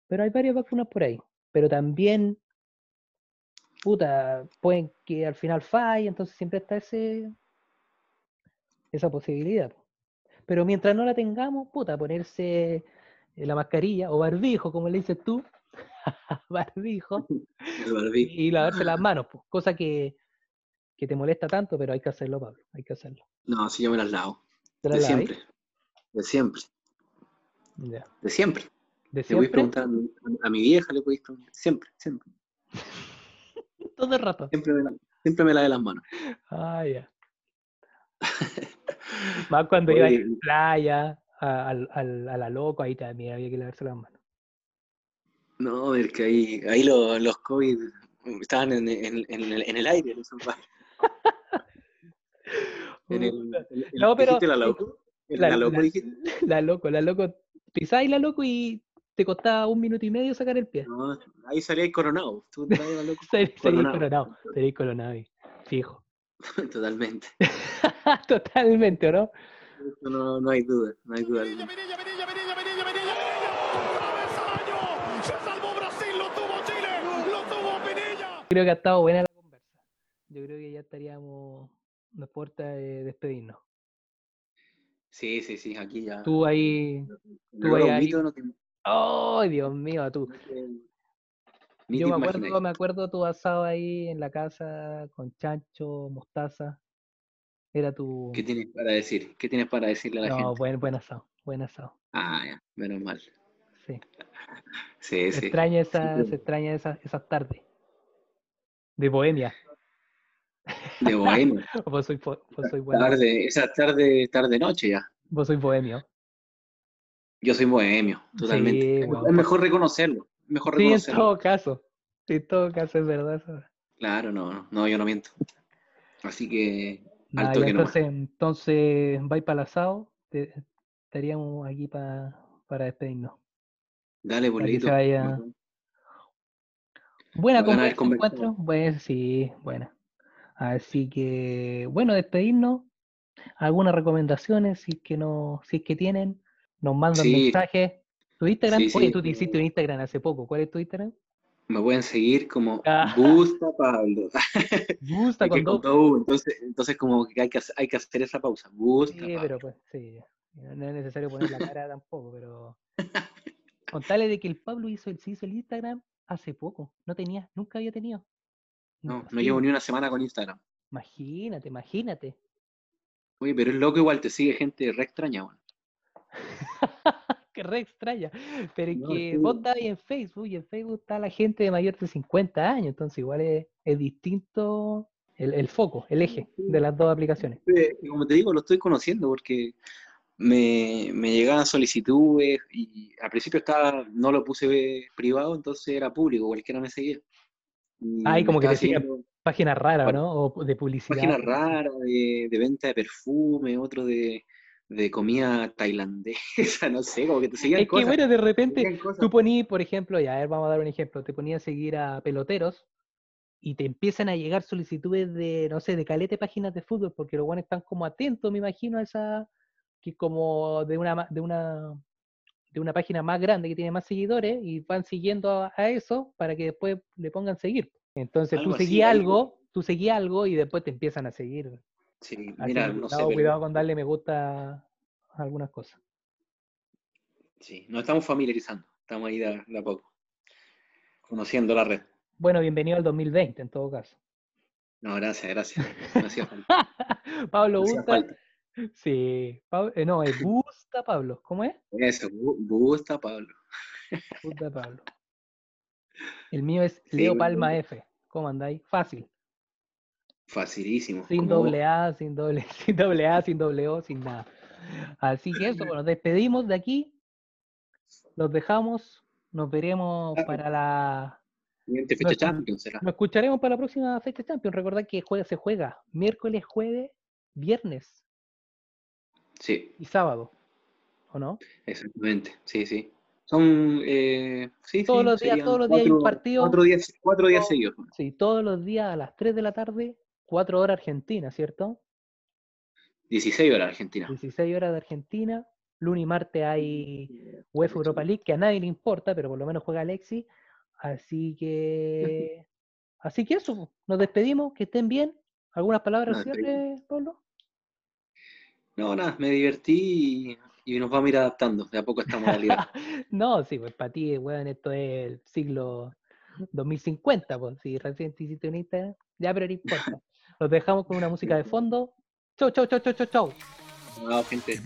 Pero 0.08 0.22
hay 0.22 0.30
varias 0.30 0.54
vacunas 0.54 0.88
por 0.88 1.02
ahí. 1.04 1.18
Pero 1.52 1.68
también, 1.68 2.38
puta, 3.82 4.48
pueden 4.60 4.92
que 5.04 5.26
al 5.26 5.34
final 5.34 5.60
falle, 5.62 6.08
entonces 6.08 6.34
siempre 6.36 6.58
está 6.60 6.76
ese, 6.78 7.30
esa 8.92 9.10
posibilidad. 9.10 9.72
Pero 10.46 10.64
mientras 10.64 10.94
no 10.94 11.04
la 11.04 11.14
tengamos, 11.14 11.68
puta, 11.68 11.96
ponerse 11.96 12.84
eh, 13.36 13.46
la 13.46 13.54
mascarilla 13.54 14.10
o 14.10 14.18
barbijo, 14.18 14.70
como 14.72 14.88
le 14.88 14.98
dices 14.98 15.18
tú, 15.24 15.42
barbijo, 16.48 17.26
y 18.14 18.50
lavarse 18.50 18.84
las 18.84 19.00
manos, 19.00 19.26
pues, 19.30 19.42
cosa 19.48 19.74
que, 19.74 20.16
que 20.96 21.06
te 21.06 21.16
molesta 21.16 21.46
tanto, 21.46 21.78
pero 21.78 21.92
hay 21.92 22.00
que 22.00 22.08
hacerlo, 22.10 22.40
Pablo, 22.40 22.62
hay 22.72 22.82
que 22.82 22.92
hacerlo. 22.92 23.24
No, 23.46 23.68
si 23.70 23.82
yo 23.82 23.90
me 23.90 23.96
las 23.96 24.10
lavo. 24.10 24.42
¿Te 24.80 24.88
De 24.90 25.00
siempre. 25.00 25.38
De 26.12 26.22
siempre. 26.22 26.62
De 28.20 28.30
siempre. 28.30 28.64
¿De 29.10 29.20
Le 29.22 29.24
podéis 29.24 29.26
siempre? 29.26 29.48
preguntar 29.50 29.84
a 29.84 29.86
mi, 29.86 30.10
a 30.42 30.50
mi 30.50 30.60
vieja, 30.60 30.92
le 30.92 31.00
podéis 31.02 31.22
preguntar. 31.22 31.52
Siempre, 31.54 31.88
siempre. 31.96 32.30
Todo 33.96 34.14
el 34.14 34.20
rato. 34.20 34.48
Siempre 34.48 34.72
me, 34.74 34.82
la- 34.82 34.94
siempre 35.22 35.44
me 35.44 35.54
lavé 35.54 35.68
las 35.68 35.80
manos. 35.80 36.04
Ah, 36.50 36.84
ya. 36.86 37.10
Más 39.50 39.66
cuando 39.68 39.92
iba 39.92 40.06
a 40.06 40.10
la 40.10 40.18
playa, 40.40 41.18
a, 41.40 41.68
al- 41.68 42.28
a 42.28 42.36
la 42.36 42.50
loco, 42.50 42.82
ahí 42.82 42.94
también 42.94 43.34
había 43.34 43.50
que 43.50 43.58
lavarse 43.58 43.84
las 43.84 43.96
manos. 43.96 44.20
No, 45.58 45.94
es 45.94 46.12
que 46.12 46.24
ahí, 46.24 46.60
ahí 46.68 46.82
lo- 46.82 47.18
los 47.18 47.38
COVID 47.38 47.78
estaban 48.40 48.72
en, 48.72 48.88
en- 48.88 49.24
en 49.28 49.52
el, 49.52 49.62
en 49.68 49.76
el 49.76 49.86
aire. 49.86 50.14
en 53.08 53.22
el, 53.22 53.50
No, 53.94 54.16
pero- 54.16 54.32
¿dijiste 54.32 54.46
la 54.46 54.56
loco? 54.56 54.98
¿En 55.28 55.40
La- 55.40 55.50
la 55.50 55.56
loco 55.56 55.80
la- 56.42 56.60
loco, 56.60 56.90
la 56.90 57.00
loco, 57.00 57.34
pisáis 57.72 58.10
la 58.10 58.18
loco 58.18 58.42
y 58.44 58.82
te 59.14 59.24
costaba 59.24 59.66
un 59.68 59.80
minuto 59.80 60.04
y 60.04 60.10
medio 60.10 60.34
sacar 60.34 60.58
el 60.58 60.66
pie. 60.66 60.84
No, 60.86 61.16
ahí 61.46 61.62
salía 61.62 61.84
el 61.84 61.92
coronado. 61.92 62.44
Tú 62.52 62.66
la 62.98 63.02
loco. 63.02 63.22
Coronado. 63.62 64.36
coronado, 64.76 65.14
fijo. 65.66 66.04
Totalmente. 66.72 67.28
Totalmente, 68.28 69.08
¿o 69.08 69.12
no? 69.12 69.30
No, 70.02 70.40
no 70.40 70.50
hay 70.50 70.62
duda, 70.62 70.94
no 71.04 71.14
hay 71.14 71.24
duda. 71.24 71.42
alguna. 71.42 71.66
Mirilla, 71.66 71.96
Mirilla, 71.96 72.26
Mirilla, 72.26 72.54
Mirilla, 72.56 72.84
Mirilla, 72.84 72.84
Mirilla. 72.84 73.14
¡Travesaño! 73.98 75.22
Se 75.22 75.32
salvó 75.44 75.74
Brasil, 75.76 76.18
lo 76.18 76.28
tuvo 76.30 76.54
Chile, 76.66 76.88
lo 77.30 77.42
tuvo 77.42 77.78
Pinilla. 77.86 78.46
Creo 78.48 78.64
que 78.64 78.70
ha 78.70 78.74
estado 78.74 79.00
buena 79.02 79.20
la 79.22 79.26
conversa. 79.34 79.82
Yo 80.28 80.44
creo 80.44 80.58
que 80.58 80.72
ya 80.72 80.80
estaríamos, 80.80 81.70
nos 82.12 82.28
importa 82.28 82.66
de 82.68 83.04
despedirnos. 83.04 83.58
Sí, 85.10 85.40
sí, 85.42 85.56
sí, 85.56 85.76
aquí 85.76 86.04
ya. 86.04 86.22
Tú 86.22 86.44
ahí, 86.44 87.06
tú 87.60 87.76
ahí- 87.76 87.88
ahí- 87.88 88.10
no 88.10 88.32
te- 88.32 88.42
¡oh, 88.86 89.42
Dios 89.48 89.72
mío! 89.74 90.10
Tú. 90.10 90.26
no 90.26 90.34
te- 90.36 90.68
ni 91.86 91.98
Yo 91.98 92.08
me 92.08 92.14
acuerdo, 92.26 92.60
me 92.60 92.68
acuerdo 92.70 93.10
tu 93.10 93.24
asado 93.24 93.62
ahí 93.62 94.08
en 94.08 94.18
la 94.18 94.30
casa 94.30 95.06
con 95.14 95.32
chancho, 95.36 96.08
mostaza. 96.10 96.80
Era 97.74 97.92
tu... 97.92 98.30
¿Qué 98.32 98.42
tienes 98.44 98.68
para 98.68 98.92
decir? 98.92 99.34
¿Qué 99.36 99.48
tienes 99.48 99.68
para 99.68 99.88
decirle 99.88 100.20
a 100.20 100.22
la 100.22 100.28
No, 100.28 100.36
gente? 100.36 100.58
buen, 100.58 100.78
buen 100.80 100.94
asado, 100.94 101.26
buen 101.44 101.60
asado. 101.60 101.92
Ah, 102.12 102.42
ya, 102.46 102.62
menos 102.76 103.02
mal. 103.02 103.20
Sí. 103.86 104.00
Sí, 104.98 105.30
Se 105.30 105.40
sí. 105.40 105.46
extraña, 105.46 105.80
esa, 105.80 106.00
Siempre- 106.14 106.24
se 106.30 106.34
extraña 106.36 106.72
esas, 106.72 106.98
esas 107.04 107.28
tardes. 107.28 107.60
De 108.96 109.08
bohemia. 109.10 109.52
De 111.00 111.14
bohemio. 111.14 111.62
Vos 111.84 112.06
sois, 112.06 112.18
bo- 112.20 112.42
vos 112.56 112.66
sois 112.70 112.82
bueno. 112.82 113.00
Tarde, 113.04 113.44
esa 113.46 113.70
tarde, 113.70 114.26
tarde 114.28 114.58
noche 114.58 114.88
ya. 114.88 115.06
Vos 115.28 115.46
sois 115.48 115.60
bohemio. 115.60 116.02
Yo 117.42 117.52
soy 117.52 117.66
bohemio, 117.66 118.22
totalmente. 118.38 118.80
Sí, 118.80 119.02
es, 119.02 119.06
bueno. 119.06 119.26
es 119.26 119.32
mejor 119.34 119.60
reconocerlo. 119.60 120.26
Mejor 120.46 120.74
Sí, 120.76 120.80
en 120.82 120.86
reconocerlo. 120.88 121.20
todo 121.20 121.38
caso. 121.38 121.82
Sí, 122.26 122.34
en 122.36 122.46
todo 122.46 122.72
caso 122.72 122.98
es 122.98 123.04
verdad. 123.06 123.42
Claro, 123.98 124.32
no, 124.32 124.52
no, 124.54 124.68
no, 124.70 124.88
yo 124.88 124.96
no 124.96 125.04
miento. 125.04 125.30
Así 126.22 126.48
que, 126.48 127.04
Ya 127.42 127.52
toque 127.52 127.72
nomás. 127.72 127.96
entonces, 127.96 128.04
entonces, 128.06 129.20
vais 129.22 129.42
para 129.42 129.60
el 129.62 129.66
asado. 129.66 130.10
te- 130.28 130.52
estaríamos 131.06 131.66
aquí 131.68 131.86
pa- 131.86 132.34
para 132.66 132.86
despedirnos. 132.86 133.32
Dale, 134.22 134.48
bolito. 134.50 134.86
se 134.86 134.92
vaya- 134.92 135.38
Buena 137.36 137.64
conversa, 137.64 138.04
encuentro. 138.04 138.56
Pues 138.64 139.02
sí, 139.02 139.52
buena. 139.62 139.94
Así 140.54 141.08
que, 141.08 141.88
bueno, 141.90 142.14
despedirnos. 142.14 142.82
Algunas 143.56 143.94
recomendaciones, 143.94 144.80
si 144.80 144.92
es 144.92 145.00
que 145.02 145.16
no, 145.16 145.60
si 145.68 145.78
es 145.78 145.82
que 145.82 145.96
tienen, 145.96 146.40
nos 146.80 146.94
mandan 146.96 147.24
Sí. 147.24 147.32
mensajes. 147.44 147.92
¿Tu 148.38 148.46
Instagram? 148.46 148.80
Sí, 148.80 148.90
Oye, 148.94 149.06
sí, 149.06 149.12
tú 149.12 149.22
te 149.22 149.28
hiciste 149.28 149.58
un 149.58 149.64
Instagram 149.64 150.00
hace 150.00 150.20
poco. 150.20 150.46
¿Cuál 150.46 150.62
es 150.62 150.70
tu 150.70 150.78
Instagram? 150.78 151.12
Me 151.66 151.80
pueden 151.80 152.02
seguir 152.02 152.46
como 152.48 152.82
Ah. 152.86 153.14
Gusta 153.16 153.66
Pablo. 153.76 154.28
Gusta 155.00 155.44
Hay 155.44 155.50
con 155.50 155.64
con 155.80 155.86
U, 155.92 156.16
entonces, 156.18 156.58
entonces 156.62 156.96
como 156.96 157.26
que 157.26 157.40
hay 157.40 157.48
que, 157.48 157.58
hacer- 157.58 157.74
hay 157.78 157.88
que 157.88 157.96
hacer 157.96 158.22
esa 158.22 158.40
pausa. 158.40 158.68
Gusta 158.72 159.14
Sí, 159.14 159.20
Pablo. 159.20 159.40
pero 159.40 159.58
pues, 159.58 159.74
sí. 159.90 160.18
No 160.54 160.88
es 160.88 160.94
necesario 160.94 161.28
poner 161.30 161.50
la 161.50 161.58
cara 161.58 161.88
tampoco, 161.88 162.32
pero. 162.32 162.78
Contale 163.90 164.28
de 164.28 164.38
que 164.40 164.48
el 164.48 164.56
Pablo 164.56 164.88
hizo 164.88 165.10
el, 165.10 165.18
se 165.18 165.30
hizo 165.32 165.46
el 165.46 165.52
Instagram 165.52 166.02
hace 166.26 166.54
poco. 166.54 166.92
No 167.06 167.14
tenía, 167.14 167.50
nunca 167.54 167.78
había 167.78 167.92
tenido. 167.92 168.24
No, 169.02 169.24
no 169.30 169.40
llevo 169.40 169.60
ni 169.60 169.68
una 169.68 169.80
semana 169.80 170.08
con 170.10 170.20
Instagram. 170.22 170.58
Imagínate, 170.90 171.68
imagínate. 171.68 172.36
Oye, 173.38 173.54
pero 173.54 173.70
es 173.70 173.76
loco 173.76 173.98
igual, 173.98 174.20
te 174.20 174.30
sigue 174.30 174.52
gente 174.54 174.92
re 174.92 175.02
extraña, 175.04 175.44
weón. 175.44 175.58
Qué 177.54 177.62
re 177.62 177.78
extraña. 177.78 178.30
Pero 178.74 178.92
No, 178.94 179.08
que 179.08 179.30
sí. 179.30 179.36
vos 179.38 179.56
estás 179.56 179.76
ahí 179.76 179.86
en 179.86 179.96
Facebook 179.96 180.46
y 180.46 180.56
en 180.56 180.64
Facebook 180.64 181.00
está 181.00 181.18
la 181.18 181.30
gente 181.30 181.62
de 181.64 181.70
mayor 181.70 181.96
de 181.96 182.06
50 182.08 182.70
años, 182.70 182.88
entonces 182.88 183.18
igual 183.18 183.40
es, 183.40 183.66
es 183.84 183.98
distinto 183.98 185.08
el, 185.36 185.54
el 185.54 185.68
foco, 185.68 186.04
el 186.10 186.20
eje 186.22 186.48
de 186.56 186.80
las 186.80 186.96
dos 186.96 187.12
aplicaciones. 187.12 187.60
Eh, 187.74 187.96
Como 188.08 188.26
te 188.26 188.34
digo, 188.34 188.52
lo 188.52 188.60
estoy 188.60 188.78
conociendo 188.78 189.28
porque 189.28 189.72
me, 190.36 191.10
me 191.12 191.32
llegaban 191.32 191.64
solicitudes 191.64 192.58
y 192.72 193.12
al 193.22 193.30
principio 193.30 193.58
estaba, 193.58 194.04
no 194.12 194.32
lo 194.32 194.42
puse 194.44 195.06
privado, 195.16 195.54
entonces 195.54 195.94
era 195.94 196.12
público, 196.12 196.48
cualquiera 196.48 196.80
me 196.80 196.90
seguía. 196.90 197.18
Y 198.00 198.22
Ah, 198.24 198.44
como 198.44 198.58
que 198.60 198.68
te 198.68 198.76
sigan 198.76 199.06
Páginas 199.44 199.76
raras, 199.76 200.12
¿no? 200.12 200.32
O 200.46 200.64
de 200.64 200.74
publicidad. 200.74 201.16
Páginas 201.16 201.40
raras 201.42 201.92
de, 202.00 202.48
de 202.50 202.58
venta 202.58 202.88
de 202.88 202.94
perfume, 202.94 203.76
otro 203.76 204.04
de, 204.06 204.42
de 204.88 205.10
comida 205.10 205.72
tailandesa, 205.74 206.88
no 206.90 207.02
sé, 207.02 207.26
como 207.26 207.40
que 207.40 207.48
te 207.48 207.56
seguían 207.56 207.84
Es 207.84 207.90
que 207.92 208.04
cosas. 208.04 208.04
bueno, 208.04 208.28
de 208.28 208.36
te 208.36 208.36
repente 208.36 208.88
tú 209.18 209.30
ponías, 209.30 209.66
por 209.66 209.80
ejemplo, 209.80 210.20
ya, 210.20 210.34
a 210.36 210.38
ver, 210.38 210.48
vamos 210.48 210.66
a 210.66 210.70
dar 210.70 210.80
un 210.80 210.86
ejemplo, 210.86 211.24
te 211.24 211.32
ponías 211.34 211.62
a 211.62 211.64
seguir 211.64 211.96
a 211.96 212.20
peloteros 212.20 212.86
y 213.60 213.76
te 213.76 213.86
empiezan 213.86 214.28
a 214.30 214.36
llegar 214.36 214.62
solicitudes 214.62 215.34
de, 215.34 215.68
no 215.70 215.80
sé, 215.80 215.96
de 215.96 216.04
calete 216.04 216.38
páginas 216.38 216.74
de 216.74 216.82
fútbol, 216.82 217.12
porque 217.14 217.36
los 217.38 217.46
buenos 217.46 217.64
están 217.64 217.82
como 217.82 218.04
atentos, 218.06 218.52
me 218.52 218.58
imagino, 218.58 218.98
a 218.98 219.02
esa, 219.02 219.48
que 220.00 220.16
como 220.16 220.84
de 220.86 220.98
una, 220.98 221.28
de 221.30 221.40
una, 221.40 221.94
de 222.72 222.80
una 222.80 222.92
página 222.92 223.22
más 223.22 223.40
grande 223.40 223.68
que 223.70 223.76
tiene 223.76 223.90
más 223.92 224.06
seguidores 224.06 224.60
y 224.62 224.80
van 224.80 225.04
siguiendo 225.04 225.50
a, 225.50 225.72
a 225.76 225.90
eso 225.90 226.34
para 226.38 226.56
que 226.56 226.66
después 226.66 226.98
le 227.16 227.30
pongan 227.30 227.58
seguir. 227.58 227.92
Entonces 228.14 228.58
Algo 228.58 228.62
tú 228.62 228.74
seguías 228.74 229.10
ahí- 229.10 229.10
algo, 229.10 229.60
tú 229.72 229.82
seguías 229.82 230.16
algo 230.18 230.46
y 230.46 230.56
después 230.56 230.84
te 230.84 230.90
empiezan 230.92 231.26
a 231.26 231.32
seguir. 231.32 231.70
Sí, 232.24 232.54
Así 232.58 232.68
mira, 232.68 232.86
que 232.86 232.94
no 232.94 233.06
sé, 233.06 233.16
cuidado, 233.16 233.28
pero 233.28 233.36
cuidado 233.36 233.60
con 233.60 233.72
darle 233.74 233.94
me 233.94 234.02
gusta 234.02 234.70
a 234.72 235.42
algunas 235.42 235.70
cosas. 235.70 236.00
sí, 237.60 237.84
nos 237.90 238.00
estamos 238.00 238.24
familiarizando, 238.24 238.86
estamos 239.00 239.28
ahí 239.28 239.38
de, 239.38 239.62
de 239.66 239.78
a 239.78 239.82
poco, 239.82 240.10
conociendo 241.20 241.74
la 241.74 241.84
red. 241.84 242.00
Bueno, 242.38 242.60
bienvenido 242.60 242.96
al 242.96 243.04
2020 243.04 243.60
en 243.60 243.68
todo 243.68 243.90
caso. 243.90 244.16
No, 245.02 245.16
gracias, 245.16 245.52
gracias. 245.52 245.86
Falta. 246.48 246.88
Pablo 247.50 247.84
falta. 248.06 248.34
Sí, 248.94 249.62
eh, 249.94 250.04
no, 250.06 250.22
es 250.22 250.42
gusta 250.42 251.02
Pablo. 251.02 251.42
¿Cómo 251.42 251.62
es? 251.64 251.76
Eso, 251.90 252.28
gusta 252.32 253.20
Pablo. 253.20 253.54
Gusta 254.42 254.70
Pablo. 254.70 255.02
El 256.50 256.62
mío 256.62 256.82
es 256.82 257.02
Leo 257.10 257.36
Palma. 257.36 257.76
F. 257.76 258.02
¿Cómo 258.28 258.48
andáis? 258.48 258.82
Fácil. 258.86 259.28
Facilísimo. 260.46 261.26
Sin 261.26 261.48
doble 261.48 261.78
vos. 261.78 261.86
A, 261.86 262.12
sin 262.14 262.34
doble, 262.34 262.64
sin 262.86 262.96
doble 262.96 263.26
A, 263.26 263.42
sin 263.42 263.58
doble 263.58 263.88
O, 263.88 264.00
sin 264.02 264.20
nada. 264.20 264.46
Así 265.18 265.52
que 265.52 265.68
eso, 265.68 265.78
bueno, 265.78 265.94
nos 265.96 266.04
despedimos 266.06 266.66
de 266.68 266.74
aquí. 266.74 267.14
Los 268.36 268.52
dejamos. 268.52 269.24
Nos 269.52 269.70
veremos 269.70 270.34
Claro. 270.34 270.46
para 270.48 270.68
la 270.70 271.40
Siguiente 271.86 272.16
fecha 272.16 272.30
No, 272.30 272.34
Champions 272.36 272.82
será. 272.82 272.98
Nos 273.02 273.12
escucharemos 273.12 273.60
para 273.60 273.74
la 273.74 273.78
próxima 273.78 274.20
fecha 274.20 274.42
Champions. 274.42 274.74
Recordad 274.74 275.06
que 275.06 275.20
juega, 275.20 275.44
se 275.44 275.54
juega 275.56 276.02
miércoles, 276.12 276.64
jueves, 276.64 277.10
viernes 277.54 278.24
Sí, 279.60 279.94
y 279.98 280.04
sábado. 280.06 280.50
¿O 281.32 281.38
no? 281.38 281.58
exactamente. 281.86 282.52
Sí, 282.64 282.84
sí. 282.86 283.10
Son, 283.44 284.00
eh, 284.04 284.70
sí, 284.82 285.04
Todos 285.04 285.20
sí, 285.20 285.24
los 285.24 285.40
días- 285.40 285.64
todos 285.64 285.78
los 285.80 285.88
días 285.88 286.00
hay 286.02 286.10
un 286.10 286.22
partido. 286.22 286.62
Cuatro 286.62 286.82
días, 286.82 287.14
cuatro 287.20 287.46
días 287.48 287.68
seguidos. 287.68 287.94
Sí, 288.16 288.32
todos 288.32 288.64
los 288.64 288.84
días 288.84 289.12
a 289.12 289.16
las 289.16 289.36
3 289.36 289.54
de 289.54 289.62
la 289.62 289.72
tarde, 289.72 290.16
4 290.46 290.80
horas 290.80 290.98
Argentina, 290.98 291.50
¿cierto? 291.50 292.00
16 293.30 293.72
horas 293.72 293.88
Argentina. 293.88 294.26
16 294.28 294.76
horas 294.76 294.90
de 294.90 294.96
Argentina. 294.96 295.66
Lunes 295.98 296.22
y 296.22 296.26
martes 296.26 296.62
hay 296.62 297.64
UEFA 297.72 297.94
Europa 297.94 298.24
League, 298.24 298.42
que 298.44 298.52
a 298.52 298.56
nadie 298.56 298.80
le 298.80 298.86
importa, 298.86 299.34
pero 299.34 299.48
por 299.48 299.58
lo 299.58 299.66
menos 299.66 299.82
juega 299.82 300.02
Alexis. 300.02 300.44
Así 300.98 301.56
que. 301.58 302.66
Así 303.18 303.46
que 303.46 303.54
eso, 303.54 303.90
nos 304.06 304.18
despedimos, 304.18 304.74
que 304.74 304.84
estén 304.84 305.08
bien. 305.08 305.34
¿Algunas 305.72 306.02
palabras 306.02 306.42
cierre, 306.42 307.02
Pablo? 307.08 307.42
No, 308.96 309.16
nada, 309.16 309.34
me 309.38 309.48
divertí 309.48 310.50
y, 310.50 310.58
y 310.84 310.98
nos 310.98 311.08
vamos 311.08 311.26
a 311.26 311.28
ir 311.30 311.36
adaptando 311.38 311.86
de 311.86 311.98
a 311.98 312.02
poco 312.02 312.20
a 312.20 312.24
esta 312.24 312.38
modalidad. 312.38 312.90
no, 313.30 313.64
sí, 313.64 313.78
pues 313.78 313.94
para 313.94 314.12
ti, 314.12 314.36
weón, 314.36 314.68
esto 314.68 314.92
es 314.92 315.32
el 315.32 315.40
siglo 315.44 316.12
2050, 316.72 317.58
pues, 317.58 317.78
si 317.80 317.98
recién 317.98 318.34
te 318.34 318.44
hiciste 318.44 318.68
un 318.68 318.76
Instagram, 318.76 319.14
ya, 319.38 319.54
pero 319.54 319.66
no 319.66 319.72
importa. 319.72 320.20
Los 320.58 320.70
dejamos 320.70 321.06
con 321.06 321.16
una 321.16 321.28
música 321.28 321.56
de 321.56 321.64
fondo. 321.64 322.14
Chau, 322.58 322.70
chau, 322.70 322.86
chau, 322.86 322.98
chau, 323.00 323.12
chau, 323.12 323.26
chau. 323.26 323.52
Chao, 324.28 324.44
gente. 324.44 324.80